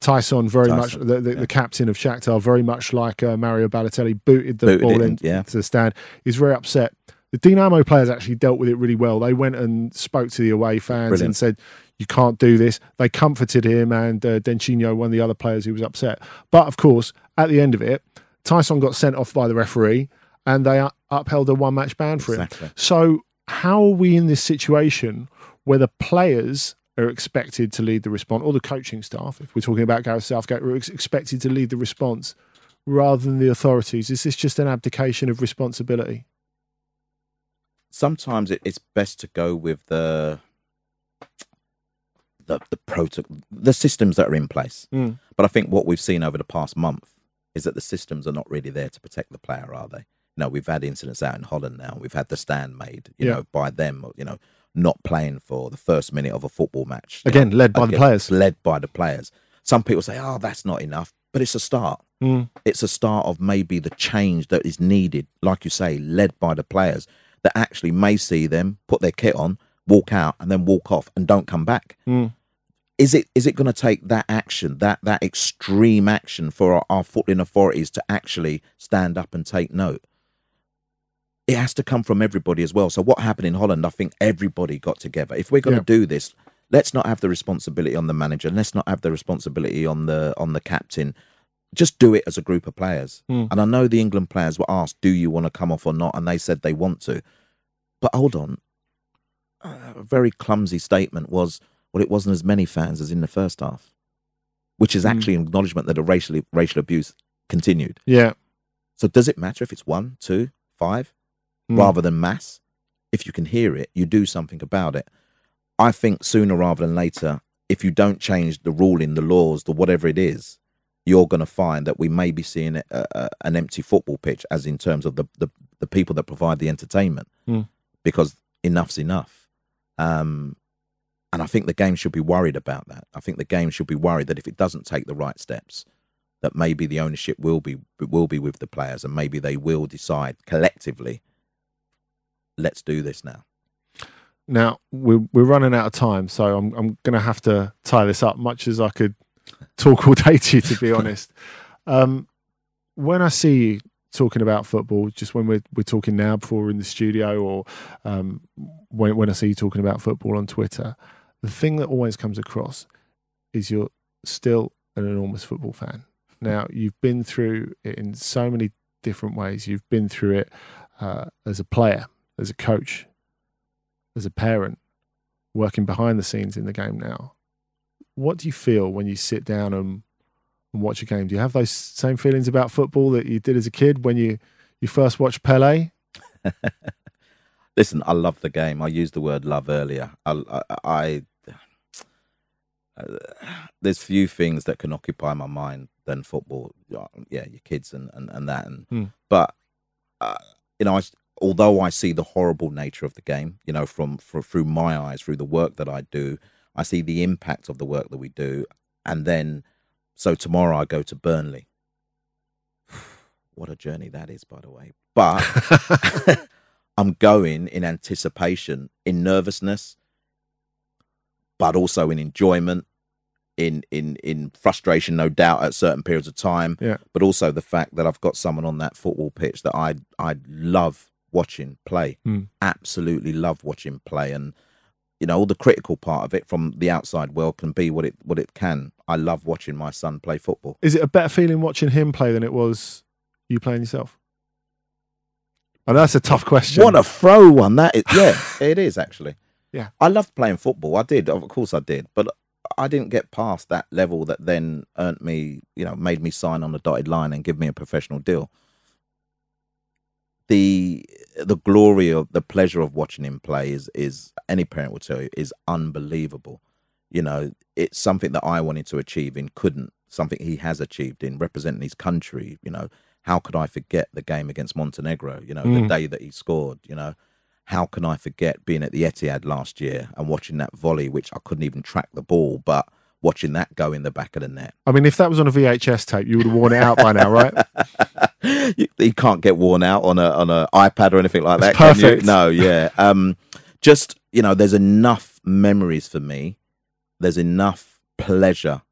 Taison 0.00 0.48
very 0.48 0.68
Taison, 0.68 0.76
much 0.76 0.94
the, 0.94 1.20
the, 1.20 1.30
yeah. 1.34 1.40
the, 1.40 1.46
captain 1.46 1.88
of 1.88 1.96
Shakhtar, 1.96 2.40
very 2.40 2.62
much 2.62 2.92
like 2.92 3.22
uh, 3.22 3.36
Mario 3.36 3.68
Balotelli, 3.68 4.18
booted 4.24 4.58
the 4.60 4.66
booted 4.66 4.80
ball 4.82 5.02
in, 5.02 5.18
yeah. 5.20 5.38
into 5.38 5.56
the 5.56 5.62
stand. 5.62 5.94
He's 6.24 6.36
very 6.36 6.54
upset. 6.54 6.94
The 7.32 7.38
Dinamo 7.38 7.84
players 7.84 8.10
actually 8.10 8.34
dealt 8.34 8.58
with 8.58 8.68
it 8.68 8.76
really 8.76 8.94
well. 8.94 9.18
They 9.18 9.32
went 9.32 9.56
and 9.56 9.92
spoke 9.94 10.30
to 10.32 10.42
the 10.42 10.50
away 10.50 10.78
fans 10.78 11.08
Brilliant. 11.08 11.28
and 11.28 11.36
said, 11.36 11.58
"You 11.98 12.06
can't 12.06 12.38
do 12.38 12.58
this." 12.58 12.78
They 12.98 13.08
comforted 13.08 13.64
him 13.64 13.90
and 13.90 14.24
uh, 14.24 14.40
Dentinho, 14.40 14.94
one 14.94 15.06
of 15.06 15.12
the 15.12 15.20
other 15.20 15.34
players 15.34 15.64
who 15.64 15.72
was 15.72 15.82
upset. 15.82 16.20
But 16.50 16.66
of 16.66 16.76
course, 16.76 17.12
at 17.38 17.48
the 17.48 17.60
end 17.60 17.74
of 17.74 17.80
it, 17.82 18.02
Taison 18.44 18.80
got 18.80 18.94
sent 18.94 19.16
off 19.16 19.32
by 19.32 19.48
the 19.48 19.54
referee, 19.54 20.08
and 20.46 20.66
they 20.66 20.86
upheld 21.10 21.48
a 21.48 21.54
one-match 21.54 21.96
ban 21.96 22.18
for 22.18 22.32
exactly. 22.32 22.68
him. 22.68 22.74
So, 22.76 23.20
how 23.48 23.82
are 23.82 23.90
we 23.90 24.16
in 24.16 24.26
this 24.26 24.42
situation 24.42 25.28
where 25.64 25.78
the 25.78 25.88
players 25.88 26.74
are 26.98 27.08
expected 27.08 27.72
to 27.72 27.82
lead 27.82 28.02
the 28.02 28.10
response, 28.10 28.42
or 28.44 28.52
the 28.52 28.60
coaching 28.60 29.02
staff, 29.02 29.40
if 29.40 29.54
we're 29.54 29.62
talking 29.62 29.82
about 29.82 30.02
Gareth 30.02 30.24
Southgate, 30.24 30.62
are 30.62 30.76
expected 30.76 31.40
to 31.42 31.48
lead 31.48 31.70
the 31.70 31.76
response 31.76 32.34
rather 32.86 33.24
than 33.24 33.38
the 33.38 33.48
authorities? 33.48 34.10
Is 34.10 34.22
this 34.24 34.36
just 34.36 34.58
an 34.58 34.68
abdication 34.68 35.30
of 35.30 35.40
responsibility? 35.40 36.26
Sometimes 37.94 38.50
it's 38.50 38.78
best 38.78 39.20
to 39.20 39.26
go 39.28 39.54
with 39.54 39.86
the 39.86 40.40
the 42.46 42.58
the 42.70 42.78
protocol, 42.78 43.36
the 43.50 43.74
systems 43.74 44.16
that 44.16 44.28
are 44.28 44.34
in 44.34 44.48
place. 44.48 44.88
Mm. 44.92 45.18
But 45.36 45.44
I 45.44 45.48
think 45.48 45.68
what 45.68 45.84
we've 45.86 46.00
seen 46.00 46.22
over 46.22 46.38
the 46.38 46.44
past 46.44 46.74
month 46.74 47.08
is 47.54 47.64
that 47.64 47.74
the 47.74 47.82
systems 47.82 48.26
are 48.26 48.32
not 48.32 48.50
really 48.50 48.70
there 48.70 48.88
to 48.88 49.00
protect 49.00 49.30
the 49.30 49.38
player, 49.38 49.74
are 49.74 49.88
they? 49.88 49.98
You 49.98 50.38
know, 50.38 50.48
we've 50.48 50.66
had 50.66 50.82
incidents 50.82 51.22
out 51.22 51.36
in 51.36 51.42
Holland 51.42 51.76
now. 51.76 51.98
We've 52.00 52.14
had 52.14 52.28
the 52.28 52.36
stand 52.38 52.78
made, 52.78 53.10
you 53.18 53.28
yeah. 53.28 53.34
know, 53.34 53.46
by 53.52 53.68
them. 53.68 54.06
You 54.16 54.24
know, 54.24 54.38
not 54.74 55.02
playing 55.04 55.40
for 55.40 55.68
the 55.68 55.76
first 55.76 56.14
minute 56.14 56.32
of 56.32 56.44
a 56.44 56.48
football 56.48 56.86
match. 56.86 57.22
Again, 57.26 57.50
know, 57.50 57.56
led 57.58 57.74
by 57.74 57.82
again, 57.82 57.90
the 57.90 57.96
players. 57.98 58.30
Led 58.30 58.62
by 58.62 58.78
the 58.78 58.88
players. 58.88 59.30
Some 59.62 59.82
people 59.82 60.02
say, 60.02 60.18
oh, 60.18 60.38
that's 60.38 60.64
not 60.64 60.80
enough, 60.80 61.12
but 61.30 61.42
it's 61.42 61.54
a 61.54 61.60
start. 61.60 62.02
Mm. 62.22 62.48
It's 62.64 62.82
a 62.82 62.88
start 62.88 63.26
of 63.26 63.38
maybe 63.38 63.78
the 63.78 63.90
change 63.90 64.48
that 64.48 64.64
is 64.64 64.80
needed, 64.80 65.26
like 65.42 65.64
you 65.64 65.70
say, 65.70 65.98
led 65.98 66.38
by 66.40 66.54
the 66.54 66.64
players 66.64 67.06
that 67.42 67.56
actually 67.56 67.92
may 67.92 68.16
see 68.16 68.46
them 68.46 68.78
put 68.86 69.00
their 69.00 69.12
kit 69.12 69.34
on, 69.34 69.58
walk 69.86 70.12
out, 70.12 70.36
and 70.40 70.50
then 70.50 70.64
walk 70.64 70.90
off 70.92 71.10
and 71.16 71.26
don't 71.26 71.46
come 71.46 71.64
back. 71.64 71.96
Mm. 72.06 72.32
Is 72.98 73.14
it 73.14 73.28
is 73.34 73.46
it 73.46 73.56
going 73.56 73.66
to 73.66 73.72
take 73.72 74.06
that 74.08 74.24
action, 74.28 74.78
that 74.78 75.00
that 75.02 75.22
extreme 75.22 76.08
action 76.08 76.50
for 76.50 76.74
our, 76.74 76.84
our 76.88 77.02
footballing 77.02 77.40
authorities 77.40 77.90
to 77.90 78.04
actually 78.08 78.62
stand 78.78 79.18
up 79.18 79.34
and 79.34 79.44
take 79.44 79.72
note? 79.72 80.02
it 81.46 81.56
has 81.56 81.74
to 81.74 81.82
come 81.82 82.02
from 82.02 82.22
everybody 82.22 82.62
as 82.62 82.72
well. 82.72 82.90
So 82.90 83.02
what 83.02 83.18
happened 83.20 83.46
in 83.46 83.54
Holland, 83.54 83.84
I 83.84 83.90
think 83.90 84.14
everybody 84.20 84.78
got 84.78 85.00
together. 85.00 85.34
If 85.34 85.50
we're 85.50 85.60
going 85.60 85.76
to 85.76 85.92
yeah. 85.92 85.98
do 85.98 86.06
this, 86.06 86.34
let's 86.70 86.94
not 86.94 87.06
have 87.06 87.20
the 87.20 87.28
responsibility 87.28 87.96
on 87.96 88.06
the 88.06 88.14
manager. 88.14 88.50
Let's 88.50 88.74
not 88.74 88.88
have 88.88 89.00
the 89.00 89.10
responsibility 89.10 89.84
on 89.84 90.06
the 90.06 90.34
on 90.36 90.52
the 90.52 90.60
captain. 90.60 91.14
Just 91.74 91.98
do 91.98 92.14
it 92.14 92.24
as 92.26 92.36
a 92.36 92.42
group 92.42 92.66
of 92.66 92.76
players. 92.76 93.22
Mm. 93.30 93.48
And 93.50 93.60
I 93.60 93.64
know 93.64 93.88
the 93.88 94.00
England 94.00 94.30
players 94.30 94.58
were 94.58 94.70
asked, 94.70 95.00
"Do 95.00 95.08
you 95.08 95.30
want 95.30 95.46
to 95.46 95.50
come 95.50 95.72
off 95.72 95.86
or 95.86 95.94
not?" 95.94 96.16
And 96.16 96.28
they 96.28 96.38
said 96.38 96.62
they 96.62 96.72
want 96.72 97.00
to. 97.02 97.22
But 98.00 98.14
hold 98.14 98.34
on, 98.34 98.58
a 99.62 100.02
very 100.02 100.30
clumsy 100.30 100.78
statement 100.78 101.30
was, 101.30 101.60
"Well, 101.92 102.02
it 102.02 102.10
wasn't 102.10 102.34
as 102.34 102.44
many 102.44 102.64
fans 102.64 103.00
as 103.00 103.10
in 103.10 103.20
the 103.20 103.28
first 103.28 103.60
half," 103.60 103.92
which 104.76 104.94
is 104.94 105.02
hmm. 105.04 105.10
actually 105.10 105.34
mm. 105.34 105.40
an 105.40 105.46
acknowledgement 105.48 105.86
that 105.86 105.94
the 105.94 106.02
racial 106.02 106.40
racial 106.52 106.80
abuse 106.80 107.14
continued. 107.48 108.00
Yeah. 108.06 108.34
So 108.96 109.08
does 109.08 109.28
it 109.28 109.38
matter 109.38 109.64
if 109.64 109.72
it's 109.72 109.86
one, 109.86 110.16
two, 110.20 110.50
five? 110.78 111.12
mm. 111.70 111.78
rather 111.78 112.00
than 112.00 112.20
mass. 112.20 112.60
If 113.10 113.26
you 113.26 113.32
can 113.32 113.46
hear 113.46 113.76
it, 113.76 113.90
you 113.94 114.06
do 114.06 114.24
something 114.24 114.62
about 114.62 114.96
it. 114.96 115.08
I 115.78 115.92
think 115.92 116.24
sooner 116.24 116.56
rather 116.56 116.86
than 116.86 116.94
later, 116.94 117.40
if 117.68 117.84
you 117.84 117.90
don't 117.90 118.20
change 118.20 118.62
the 118.62 118.70
ruling, 118.70 119.14
the 119.14 119.22
laws, 119.22 119.64
the 119.64 119.72
whatever 119.72 120.08
it 120.08 120.18
is, 120.18 120.58
you're 121.04 121.26
going 121.26 121.40
to 121.40 121.46
find 121.46 121.86
that 121.86 121.98
we 121.98 122.08
may 122.08 122.30
be 122.30 122.42
seeing 122.42 122.76
a, 122.76 122.84
a, 122.90 123.28
an 123.42 123.56
empty 123.56 123.82
football 123.82 124.18
pitch, 124.18 124.46
as 124.50 124.66
in 124.66 124.78
terms 124.78 125.04
of 125.04 125.16
the, 125.16 125.24
the, 125.38 125.48
the 125.80 125.86
people 125.86 126.14
that 126.14 126.24
provide 126.24 126.58
the 126.58 126.68
entertainment, 126.68 127.28
mm. 127.48 127.68
because 128.02 128.36
enough's 128.62 128.98
enough. 128.98 129.48
Um, 129.98 130.56
and 131.32 131.42
I 131.42 131.46
think 131.46 131.66
the 131.66 131.74
game 131.74 131.94
should 131.94 132.12
be 132.12 132.20
worried 132.20 132.56
about 132.56 132.88
that. 132.88 133.04
I 133.14 133.20
think 133.20 133.38
the 133.38 133.44
game 133.44 133.70
should 133.70 133.86
be 133.86 133.94
worried 133.94 134.26
that 134.26 134.38
if 134.38 134.46
it 134.46 134.56
doesn't 134.56 134.86
take 134.86 135.06
the 135.06 135.14
right 135.14 135.38
steps, 135.40 135.84
that 136.42 136.54
maybe 136.54 136.86
the 136.86 137.00
ownership 137.00 137.38
will 137.38 137.60
be 137.60 137.78
will 138.00 138.26
be 138.26 138.38
with 138.38 138.58
the 138.58 138.66
players, 138.66 139.04
and 139.04 139.14
maybe 139.14 139.38
they 139.38 139.56
will 139.56 139.86
decide 139.86 140.36
collectively 140.46 141.22
let's 142.58 142.82
do 142.82 143.02
this 143.02 143.24
now. 143.24 143.44
Now 144.48 144.78
we're 144.90 145.22
we're 145.32 145.44
running 145.44 145.74
out 145.74 145.86
of 145.86 145.92
time, 145.92 146.28
so 146.28 146.56
I'm 146.56 146.74
I'm 146.74 146.98
going 147.04 147.14
to 147.14 147.20
have 147.20 147.40
to 147.42 147.72
tie 147.84 148.04
this 148.04 148.22
up. 148.22 148.36
Much 148.36 148.66
as 148.66 148.80
I 148.80 148.90
could 148.90 149.14
talk 149.76 150.06
all 150.06 150.14
day 150.14 150.38
to 150.38 150.56
you, 150.56 150.60
to 150.62 150.76
be 150.76 150.92
honest. 150.92 151.32
Um, 151.86 152.28
when 152.94 153.22
I 153.22 153.28
see 153.28 153.56
you 153.56 153.80
talking 154.12 154.42
about 154.42 154.66
football, 154.66 155.08
just 155.10 155.34
when 155.34 155.46
we're 155.46 155.62
we're 155.74 155.82
talking 155.82 156.16
now 156.16 156.36
before 156.36 156.62
we're 156.62 156.70
in 156.70 156.78
the 156.78 156.84
studio, 156.84 157.42
or 157.42 157.64
um, 158.04 158.42
when 158.88 159.16
when 159.16 159.28
I 159.28 159.32
see 159.32 159.48
you 159.48 159.54
talking 159.54 159.80
about 159.80 160.02
football 160.02 160.36
on 160.36 160.46
Twitter, 160.46 160.96
the 161.42 161.50
thing 161.50 161.76
that 161.76 161.88
always 161.88 162.16
comes 162.16 162.38
across 162.38 162.86
is 163.52 163.70
you're 163.70 163.90
still 164.24 164.72
an 164.96 165.06
enormous 165.06 165.44
football 165.44 165.72
fan. 165.72 166.04
Now 166.40 166.66
you've 166.70 167.00
been 167.00 167.24
through 167.24 167.74
it 167.84 167.96
in 167.96 168.14
so 168.14 168.50
many 168.50 168.70
different 169.02 169.36
ways. 169.36 169.66
You've 169.66 169.88
been 169.90 170.08
through 170.08 170.38
it 170.38 170.52
uh, 171.00 171.26
as 171.46 171.60
a 171.60 171.64
player, 171.64 172.06
as 172.38 172.50
a 172.50 172.54
coach, 172.54 173.06
as 174.16 174.26
a 174.26 174.30
parent, 174.30 174.78
working 175.54 175.84
behind 175.84 176.18
the 176.18 176.22
scenes 176.22 176.56
in 176.56 176.64
the 176.64 176.72
game 176.72 176.98
now. 176.98 177.34
What 178.14 178.38
do 178.38 178.46
you 178.48 178.52
feel 178.52 178.90
when 178.90 179.06
you 179.06 179.16
sit 179.16 179.44
down 179.44 179.72
and, 179.72 180.02
and 180.72 180.82
watch 180.82 181.02
a 181.02 181.06
game? 181.06 181.26
Do 181.26 181.34
you 181.34 181.40
have 181.40 181.52
those 181.52 181.70
same 181.70 182.16
feelings 182.16 182.48
about 182.48 182.70
football 182.70 183.10
that 183.12 183.26
you 183.26 183.40
did 183.40 183.56
as 183.56 183.66
a 183.66 183.70
kid 183.70 184.04
when 184.04 184.16
you, 184.16 184.38
you 184.80 184.88
first 184.88 185.18
watched 185.18 185.42
Pele? 185.42 185.90
Listen, 187.76 188.02
I 188.06 188.12
love 188.12 188.40
the 188.40 188.50
game. 188.50 188.82
I 188.82 188.88
used 188.88 189.14
the 189.14 189.20
word 189.20 189.44
love 189.44 189.68
earlier. 189.68 190.12
I, 190.26 190.42
I, 190.50 190.62
I 190.84 191.22
uh, 192.98 193.16
there's 193.80 194.02
few 194.02 194.28
things 194.28 194.64
that 194.64 194.78
can 194.78 194.92
occupy 194.92 195.32
my 195.32 195.46
mind 195.46 195.88
than 196.04 196.22
football. 196.22 196.72
Yeah, 196.88 197.06
your 197.30 197.60
kids 197.64 197.94
and 197.94 198.10
and, 198.12 198.28
and 198.30 198.48
that. 198.48 198.66
And 198.66 198.86
Hmm. 198.90 199.04
but 199.30 199.54
uh, 200.20 200.36
you 200.78 200.84
know, 200.84 200.98
I, 200.98 201.02
although 201.40 201.80
I 201.80 201.88
see 201.88 202.12
the 202.12 202.22
horrible 202.22 202.70
nature 202.70 203.06
of 203.06 203.14
the 203.14 203.22
game, 203.22 203.58
you 203.64 203.72
know, 203.72 203.86
from, 203.86 204.18
from 204.18 204.42
through 204.42 204.64
my 204.64 204.98
eyes, 204.98 205.22
through 205.22 205.36
the 205.36 205.44
work 205.44 205.76
that 205.76 205.88
I 205.88 206.02
do, 206.02 206.38
I 206.74 206.82
see 206.82 207.02
the 207.02 207.22
impact 207.22 207.68
of 207.68 207.78
the 207.78 207.84
work 207.84 208.08
that 208.10 208.18
we 208.18 208.28
do, 208.28 208.64
and 209.04 209.24
then 209.24 209.64
so 210.14 210.34
tomorrow 210.34 210.76
I 210.76 210.84
go 210.84 211.02
to 211.02 211.14
Burnley. 211.14 211.66
what 213.54 213.68
a 213.68 213.76
journey 213.76 214.08
that 214.08 214.30
is, 214.30 214.44
by 214.44 214.60
the 214.60 214.70
way. 214.70 214.92
But 215.14 216.48
I'm 216.96 217.14
going 217.14 217.68
in 217.68 217.84
anticipation, 217.84 218.90
in 219.04 219.22
nervousness, 219.22 219.96
but 221.58 221.76
also 221.76 222.10
in 222.10 222.18
enjoyment, 222.18 222.86
in 223.56 223.82
in 223.90 224.16
in 224.16 224.50
frustration, 224.50 225.16
no 225.16 225.28
doubt, 225.28 225.62
at 225.62 225.74
certain 225.74 226.02
periods 226.02 226.28
of 226.28 226.34
time. 226.34 226.78
Yeah. 226.80 226.98
But 227.12 227.22
also 227.22 227.52
the 227.52 227.62
fact 227.62 227.94
that 227.96 228.06
I've 228.06 228.20
got 228.20 228.36
someone 228.36 228.64
on 228.64 228.78
that 228.78 228.96
football 228.96 229.30
pitch 229.30 229.62
that 229.62 229.74
I 229.74 229.96
I 230.18 230.36
love 230.48 231.10
watching 231.30 231.78
play. 231.84 232.18
Mm. 232.26 232.48
Absolutely 232.60 233.32
love 233.32 233.64
watching 233.64 234.00
play, 234.04 234.32
and 234.32 234.54
you 235.22 235.26
know 235.26 235.38
all 235.38 235.46
the 235.46 235.54
critical 235.54 235.96
part 235.96 236.24
of 236.24 236.34
it 236.34 236.48
from 236.48 236.74
the 236.76 236.90
outside 236.90 237.30
world 237.30 237.56
can 237.56 237.70
be 237.70 237.90
what 237.90 238.04
it 238.04 238.16
what 238.24 238.40
it 238.40 238.54
can. 238.54 238.90
I 239.06 239.14
love 239.14 239.46
watching 239.46 239.76
my 239.76 239.92
son 239.92 240.18
play 240.18 240.36
football. 240.36 240.78
Is 240.82 240.96
it 240.96 241.02
a 241.02 241.06
better 241.06 241.28
feeling 241.28 241.60
watching 241.60 241.90
him 241.90 242.10
play 242.10 242.32
than 242.32 242.42
it 242.42 242.52
was 242.52 243.04
you 243.48 243.60
playing 243.60 243.82
yourself? 243.82 244.18
And 245.86 245.96
that's 245.96 246.16
a 246.16 246.20
tough 246.20 246.44
question. 246.44 246.82
What 246.82 246.96
a 246.96 247.04
throw 247.04 247.52
one 247.52 247.76
that 247.76 247.94
is! 247.94 248.02
Yeah, 248.12 248.36
it 248.60 248.78
is 248.78 248.98
actually. 248.98 249.36
Yeah. 249.72 249.90
I 250.00 250.08
loved 250.08 250.34
playing 250.34 250.56
football. 250.56 250.96
I 250.96 251.02
did, 251.04 251.30
of 251.30 251.48
course, 251.48 251.72
I 251.72 251.80
did, 251.80 252.08
but 252.14 252.26
I 252.76 252.88
didn't 252.88 253.10
get 253.10 253.30
past 253.30 253.68
that 253.68 253.86
level 253.92 254.24
that 254.24 254.44
then 254.44 254.84
earned 254.98 255.20
me, 255.20 255.62
you 255.76 255.84
know, 255.84 255.94
made 255.94 256.20
me 256.20 256.30
sign 256.30 256.64
on 256.64 256.72
the 256.72 256.80
dotted 256.80 257.06
line 257.06 257.32
and 257.32 257.44
give 257.44 257.60
me 257.60 257.68
a 257.68 257.72
professional 257.72 258.18
deal. 258.18 258.50
The 260.48 261.06
the 261.36 261.56
glory 261.56 262.10
of 262.10 262.28
the 262.32 262.42
pleasure 262.42 262.80
of 262.80 262.94
watching 262.94 263.24
him 263.24 263.40
play 263.40 263.72
is 263.72 263.90
is 263.94 264.32
any 264.48 264.64
parent 264.64 264.92
will 264.92 264.98
tell 265.00 265.22
you 265.22 265.28
is 265.36 265.52
unbelievable. 265.68 266.60
You 267.10 267.22
know, 267.22 267.52
it's 267.76 267.98
something 267.98 268.32
that 268.32 268.44
I 268.44 268.60
wanted 268.60 268.86
to 268.86 268.98
achieve 268.98 269.36
and 269.36 269.54
couldn't. 269.54 269.92
Something 270.08 270.38
he 270.42 270.56
has 270.56 270.80
achieved 270.80 271.22
in 271.24 271.38
representing 271.38 271.82
his 271.82 271.94
country. 271.94 272.58
You 272.62 272.70
know, 272.70 272.88
how 273.22 273.38
could 273.38 273.56
I 273.56 273.66
forget 273.66 274.08
the 274.12 274.22
game 274.22 274.50
against 274.50 274.76
Montenegro? 274.76 275.40
You 275.46 275.54
know, 275.54 275.62
the 275.62 275.80
Mm. 275.82 275.88
day 275.88 276.06
that 276.06 276.20
he 276.22 276.30
scored. 276.30 276.80
You 276.84 276.94
know, 276.96 277.14
how 277.66 277.86
can 277.86 278.04
I 278.04 278.16
forget 278.16 278.64
being 278.64 278.82
at 278.82 278.92
the 278.92 279.02
Etihad 279.04 279.44
last 279.44 279.80
year 279.80 280.10
and 280.16 280.28
watching 280.28 280.58
that 280.58 280.76
volley, 280.76 281.08
which 281.08 281.30
I 281.32 281.38
couldn't 281.44 281.64
even 281.64 281.82
track 281.82 282.08
the 282.12 282.22
ball, 282.22 282.58
but 282.64 282.86
watching 283.22 283.52
that 283.54 283.74
go 283.74 283.92
in 283.92 284.02
the 284.02 284.10
back 284.10 284.36
of 284.36 284.42
the 284.42 284.48
net. 284.48 284.74
I 284.86 284.92
mean, 284.92 285.06
if 285.06 285.16
that 285.16 285.30
was 285.30 285.40
on 285.40 285.46
a 285.46 285.52
VHS 285.52 286.06
tape, 286.06 286.26
you 286.26 286.36
would 286.36 286.46
have 286.46 286.54
worn 286.54 286.72
it 286.72 286.82
out 286.82 286.98
by 286.98 287.12
now, 287.12 287.30
right? 287.30 287.54
you, 288.76 288.88
you 288.98 289.14
can't 289.14 289.40
get 289.40 289.56
worn 289.56 289.82
out 289.82 290.02
on 290.04 290.18
a 290.18 290.30
on 290.30 290.50
a 290.50 290.68
iPad 290.74 291.12
or 291.12 291.18
anything 291.18 291.42
like 291.42 291.60
that. 291.60 291.74
Perfect. 291.74 292.24
No, 292.24 292.48
yeah. 292.48 292.90
Um, 292.98 293.36
just 293.80 294.18
you 294.32 294.42
know, 294.42 294.54
there's 294.54 294.74
enough 294.74 295.40
memories 295.44 296.08
for 296.08 296.20
me. 296.20 296.56
There's 297.20 297.38
enough 297.38 298.00
pleasure 298.16 298.82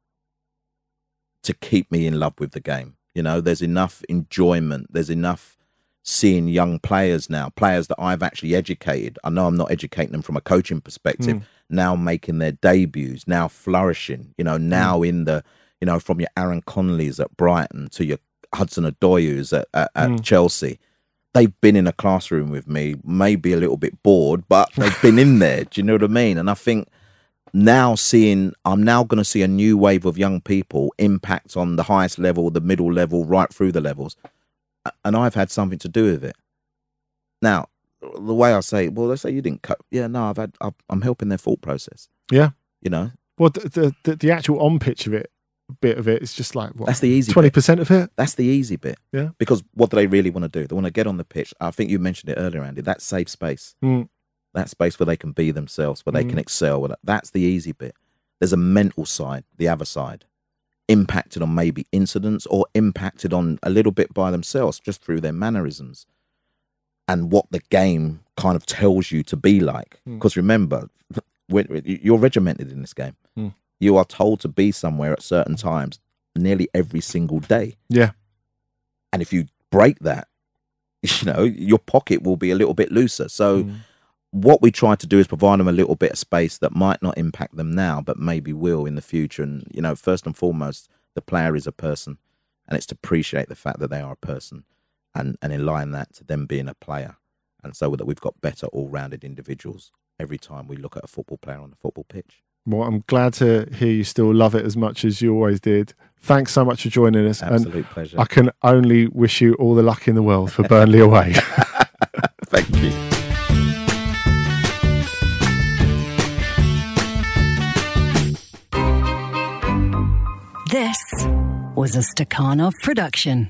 to 1.43 1.53
keep 1.53 1.91
me 1.91 2.07
in 2.07 2.19
love 2.19 2.33
with 2.39 2.51
the 2.51 2.59
game. 2.59 2.95
You 3.13 3.23
know, 3.23 3.41
there's 3.41 3.61
enough 3.61 4.03
enjoyment. 4.09 4.87
There's 4.91 5.09
enough 5.09 5.57
seeing 6.03 6.47
young 6.47 6.79
players 6.79 7.29
now, 7.29 7.49
players 7.49 7.87
that 7.87 7.99
I've 7.99 8.23
actually 8.23 8.55
educated. 8.55 9.19
I 9.23 9.29
know 9.29 9.47
I'm 9.47 9.57
not 9.57 9.71
educating 9.71 10.11
them 10.11 10.21
from 10.21 10.37
a 10.37 10.41
coaching 10.41 10.81
perspective. 10.81 11.37
Mm. 11.37 11.43
Now 11.71 11.95
making 11.95 12.39
their 12.39 12.51
debuts, 12.51 13.27
now 13.27 13.47
flourishing. 13.47 14.33
You 14.37 14.43
know, 14.43 14.57
now 14.57 15.01
in 15.03 15.25
the 15.25 15.43
you 15.79 15.85
know 15.85 15.99
from 15.99 16.19
your 16.19 16.29
Aaron 16.37 16.61
Connollys 16.61 17.19
at 17.19 17.35
Brighton 17.37 17.89
to 17.91 18.05
your 18.05 18.17
Hudson-Odois 18.53 19.53
at, 19.57 19.67
at, 19.73 19.91
at 19.95 20.09
Mm. 20.09 20.23
Chelsea. 20.23 20.79
They've 21.33 21.53
been 21.61 21.77
in 21.77 21.87
a 21.87 21.93
classroom 21.93 22.49
with 22.49 22.67
me, 22.67 22.95
maybe 23.05 23.53
a 23.53 23.57
little 23.57 23.77
bit 23.77 24.03
bored, 24.03 24.43
but 24.49 24.69
they've 24.75 25.01
been 25.01 25.17
in 25.17 25.39
there. 25.45 25.63
Do 25.63 25.79
you 25.79 25.83
know 25.83 25.93
what 25.93 26.03
I 26.03 26.07
mean? 26.07 26.37
And 26.37 26.49
I 26.49 26.53
think 26.55 26.89
now 27.53 27.95
seeing 27.95 28.51
I'm 28.65 28.83
now 28.83 29.05
going 29.05 29.17
to 29.19 29.23
see 29.23 29.41
a 29.41 29.47
new 29.47 29.77
wave 29.77 30.03
of 30.05 30.17
young 30.17 30.41
people 30.41 30.93
impact 30.97 31.55
on 31.55 31.77
the 31.77 31.83
highest 31.83 32.19
level, 32.19 32.49
the 32.49 32.59
middle 32.59 32.91
level, 32.91 33.23
right 33.23 33.51
through 33.53 33.71
the 33.71 33.79
levels, 33.79 34.17
and 35.05 35.15
I've 35.15 35.35
had 35.35 35.49
something 35.51 35.79
to 35.79 35.87
do 35.87 36.03
with 36.11 36.23
it. 36.25 36.35
Now, 37.41 37.67
the 38.01 38.33
way 38.33 38.53
I 38.53 38.59
say, 38.61 38.87
well, 38.89 39.07
let's 39.07 39.21
say 39.21 39.31
you 39.31 39.41
didn't 39.41 39.61
cut. 39.61 39.79
Yeah, 39.91 40.07
no, 40.07 40.23
I've 40.25 40.37
had. 40.37 40.53
I've, 40.61 40.73
I'm 40.89 41.01
helping 41.01 41.29
their 41.29 41.37
thought 41.37 41.61
process. 41.61 42.09
Yeah. 42.31 42.51
You 42.81 42.89
know, 42.89 43.11
Well, 43.37 43.49
the 43.51 43.69
the, 43.69 43.95
the, 44.03 44.15
the 44.15 44.31
actual 44.31 44.59
on 44.59 44.79
pitch 44.79 45.05
of 45.05 45.13
it, 45.13 45.31
bit 45.81 45.97
of 45.99 46.07
it, 46.07 46.21
is 46.23 46.33
just 46.33 46.55
like 46.55 46.71
what 46.71 46.87
that's 46.87 46.99
the 46.99 47.09
easy. 47.09 47.31
twenty 47.31 47.49
percent 47.51 47.79
of 47.79 47.91
it. 47.91 48.09
That's 48.15 48.33
the 48.35 48.45
easy 48.45 48.75
bit. 48.75 48.97
Yeah. 49.11 49.29
Because 49.37 49.63
what 49.75 49.91
do 49.91 49.97
they 49.97 50.07
really 50.07 50.31
want 50.31 50.43
to 50.51 50.59
do? 50.59 50.65
They 50.65 50.73
want 50.73 50.85
to 50.87 50.91
get 50.91 51.05
on 51.07 51.17
the 51.17 51.23
pitch. 51.23 51.53
I 51.61 51.69
think 51.71 51.91
you 51.91 51.99
mentioned 51.99 52.31
it 52.31 52.37
earlier, 52.39 52.63
Andy. 52.63 52.81
That 52.81 53.01
safe 53.01 53.29
space. 53.29 53.75
Mm. 53.83 54.09
That 54.53 54.69
space 54.69 54.99
where 54.99 55.05
they 55.05 55.15
can 55.15 55.31
be 55.31 55.51
themselves, 55.51 56.05
where 56.05 56.11
they 56.11 56.23
can 56.23 56.37
Mm. 56.37 56.41
excel. 56.41 56.81
Where 56.81 56.95
That's 57.03 57.29
the 57.29 57.41
easy 57.41 57.71
bit. 57.71 57.93
There's 58.39 58.51
a 58.53 58.57
mental 58.57 59.05
side, 59.05 59.43
the 59.57 59.67
other 59.67 59.85
side, 59.85 60.25
impacted 60.87 61.43
on 61.43 61.53
maybe 61.53 61.85
incidents 61.91 62.47
or 62.47 62.65
impacted 62.73 63.31
on 63.33 63.59
a 63.61 63.69
little 63.69 63.91
bit 63.91 64.11
by 64.13 64.31
themselves 64.31 64.79
just 64.79 65.03
through 65.03 65.21
their 65.21 65.31
mannerisms 65.31 66.07
and 67.11 67.31
what 67.31 67.45
the 67.51 67.59
game 67.69 68.21
kind 68.37 68.55
of 68.55 68.65
tells 68.65 69.11
you 69.11 69.21
to 69.23 69.35
be 69.35 69.59
like. 69.59 69.99
Mm. 70.07 70.15
Because 70.17 70.37
remember, 70.37 70.87
you're 71.49 72.17
regimented 72.17 72.71
in 72.71 72.81
this 72.81 72.93
game. 72.93 73.15
Mm. 73.37 73.53
You 73.79 73.97
are 73.97 74.05
told 74.05 74.39
to 74.41 74.47
be 74.47 74.71
somewhere 74.71 75.11
at 75.11 75.21
certain 75.21 75.55
times 75.57 75.99
nearly 76.35 76.69
every 76.73 77.01
single 77.01 77.39
day. 77.39 77.75
Yeah. 77.89 78.11
And 79.11 79.21
if 79.21 79.33
you 79.33 79.47
break 79.71 79.99
that, 79.99 80.27
you 81.01 81.25
know, 81.25 81.43
your 81.43 81.79
pocket 81.79 82.23
will 82.23 82.37
be 82.37 82.51
a 82.51 82.55
little 82.55 82.73
bit 82.73 82.91
looser. 82.91 83.27
So 83.27 83.63
Mm. 83.63 83.75
what 84.31 84.61
we 84.61 84.71
try 84.71 84.95
to 84.95 85.07
do 85.07 85.19
is 85.19 85.27
provide 85.27 85.59
them 85.59 85.67
a 85.67 85.73
little 85.73 85.95
bit 85.95 86.11
of 86.13 86.17
space 86.17 86.57
that 86.59 86.73
might 86.73 87.01
not 87.01 87.17
impact 87.17 87.57
them 87.57 87.71
now, 87.71 87.99
but 88.01 88.17
maybe 88.17 88.53
will 88.53 88.85
in 88.85 88.95
the 88.95 89.01
future. 89.01 89.43
And, 89.43 89.67
you 89.73 89.81
know, 89.81 89.95
first 89.95 90.25
and 90.25 90.37
foremost, 90.37 90.87
the 91.15 91.21
player 91.21 91.55
is 91.57 91.67
a 91.67 91.73
person 91.73 92.17
and 92.67 92.77
it's 92.77 92.85
to 92.87 92.95
appreciate 92.95 93.49
the 93.49 93.55
fact 93.55 93.79
that 93.79 93.89
they 93.89 93.99
are 93.99 94.13
a 94.13 94.25
person 94.33 94.63
and, 95.15 95.37
and 95.41 95.53
align 95.53 95.91
that 95.91 96.13
to 96.15 96.23
them 96.23 96.45
being 96.45 96.67
a 96.67 96.73
player. 96.73 97.17
And 97.63 97.75
so 97.75 97.95
that 97.95 98.05
we've 98.05 98.19
got 98.19 98.41
better 98.41 98.67
all 98.67 98.89
rounded 98.89 99.23
individuals 99.23 99.91
every 100.19 100.37
time 100.37 100.67
we 100.67 100.75
look 100.75 100.97
at 100.97 101.03
a 101.03 101.07
football 101.07 101.37
player 101.37 101.59
on 101.59 101.69
the 101.69 101.75
football 101.75 102.05
pitch. 102.05 102.43
Well, 102.65 102.83
I'm 102.83 103.03
glad 103.07 103.33
to 103.35 103.67
hear 103.73 103.91
you 103.91 104.03
still 104.03 104.33
love 104.33 104.53
it 104.53 104.65
as 104.65 104.77
much 104.77 105.03
as 105.03 105.21
you 105.21 105.33
always 105.33 105.59
did. 105.59 105.93
Thanks 106.21 106.51
so 106.51 106.63
much 106.63 106.83
for 106.83 106.89
joining 106.89 107.27
us. 107.27 107.41
Absolute 107.41 107.73
and 107.75 107.85
pleasure. 107.85 108.19
I 108.19 108.25
can 108.25 108.51
only 108.61 109.07
wish 109.07 109.41
you 109.41 109.55
all 109.55 109.73
the 109.73 109.81
luck 109.81 110.07
in 110.07 110.13
the 110.13 110.21
world 110.21 110.51
for 110.51 110.63
Burnley 110.63 110.99
away. 111.09 111.33
Thank 112.45 112.69
you. 112.77 112.91
This 120.69 120.97
was 121.75 121.95
a 121.95 121.99
Stakhanov 121.99 122.73
production. 122.83 123.49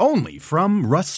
only 0.00 0.38
from 0.38 0.86
Rust 0.86 1.14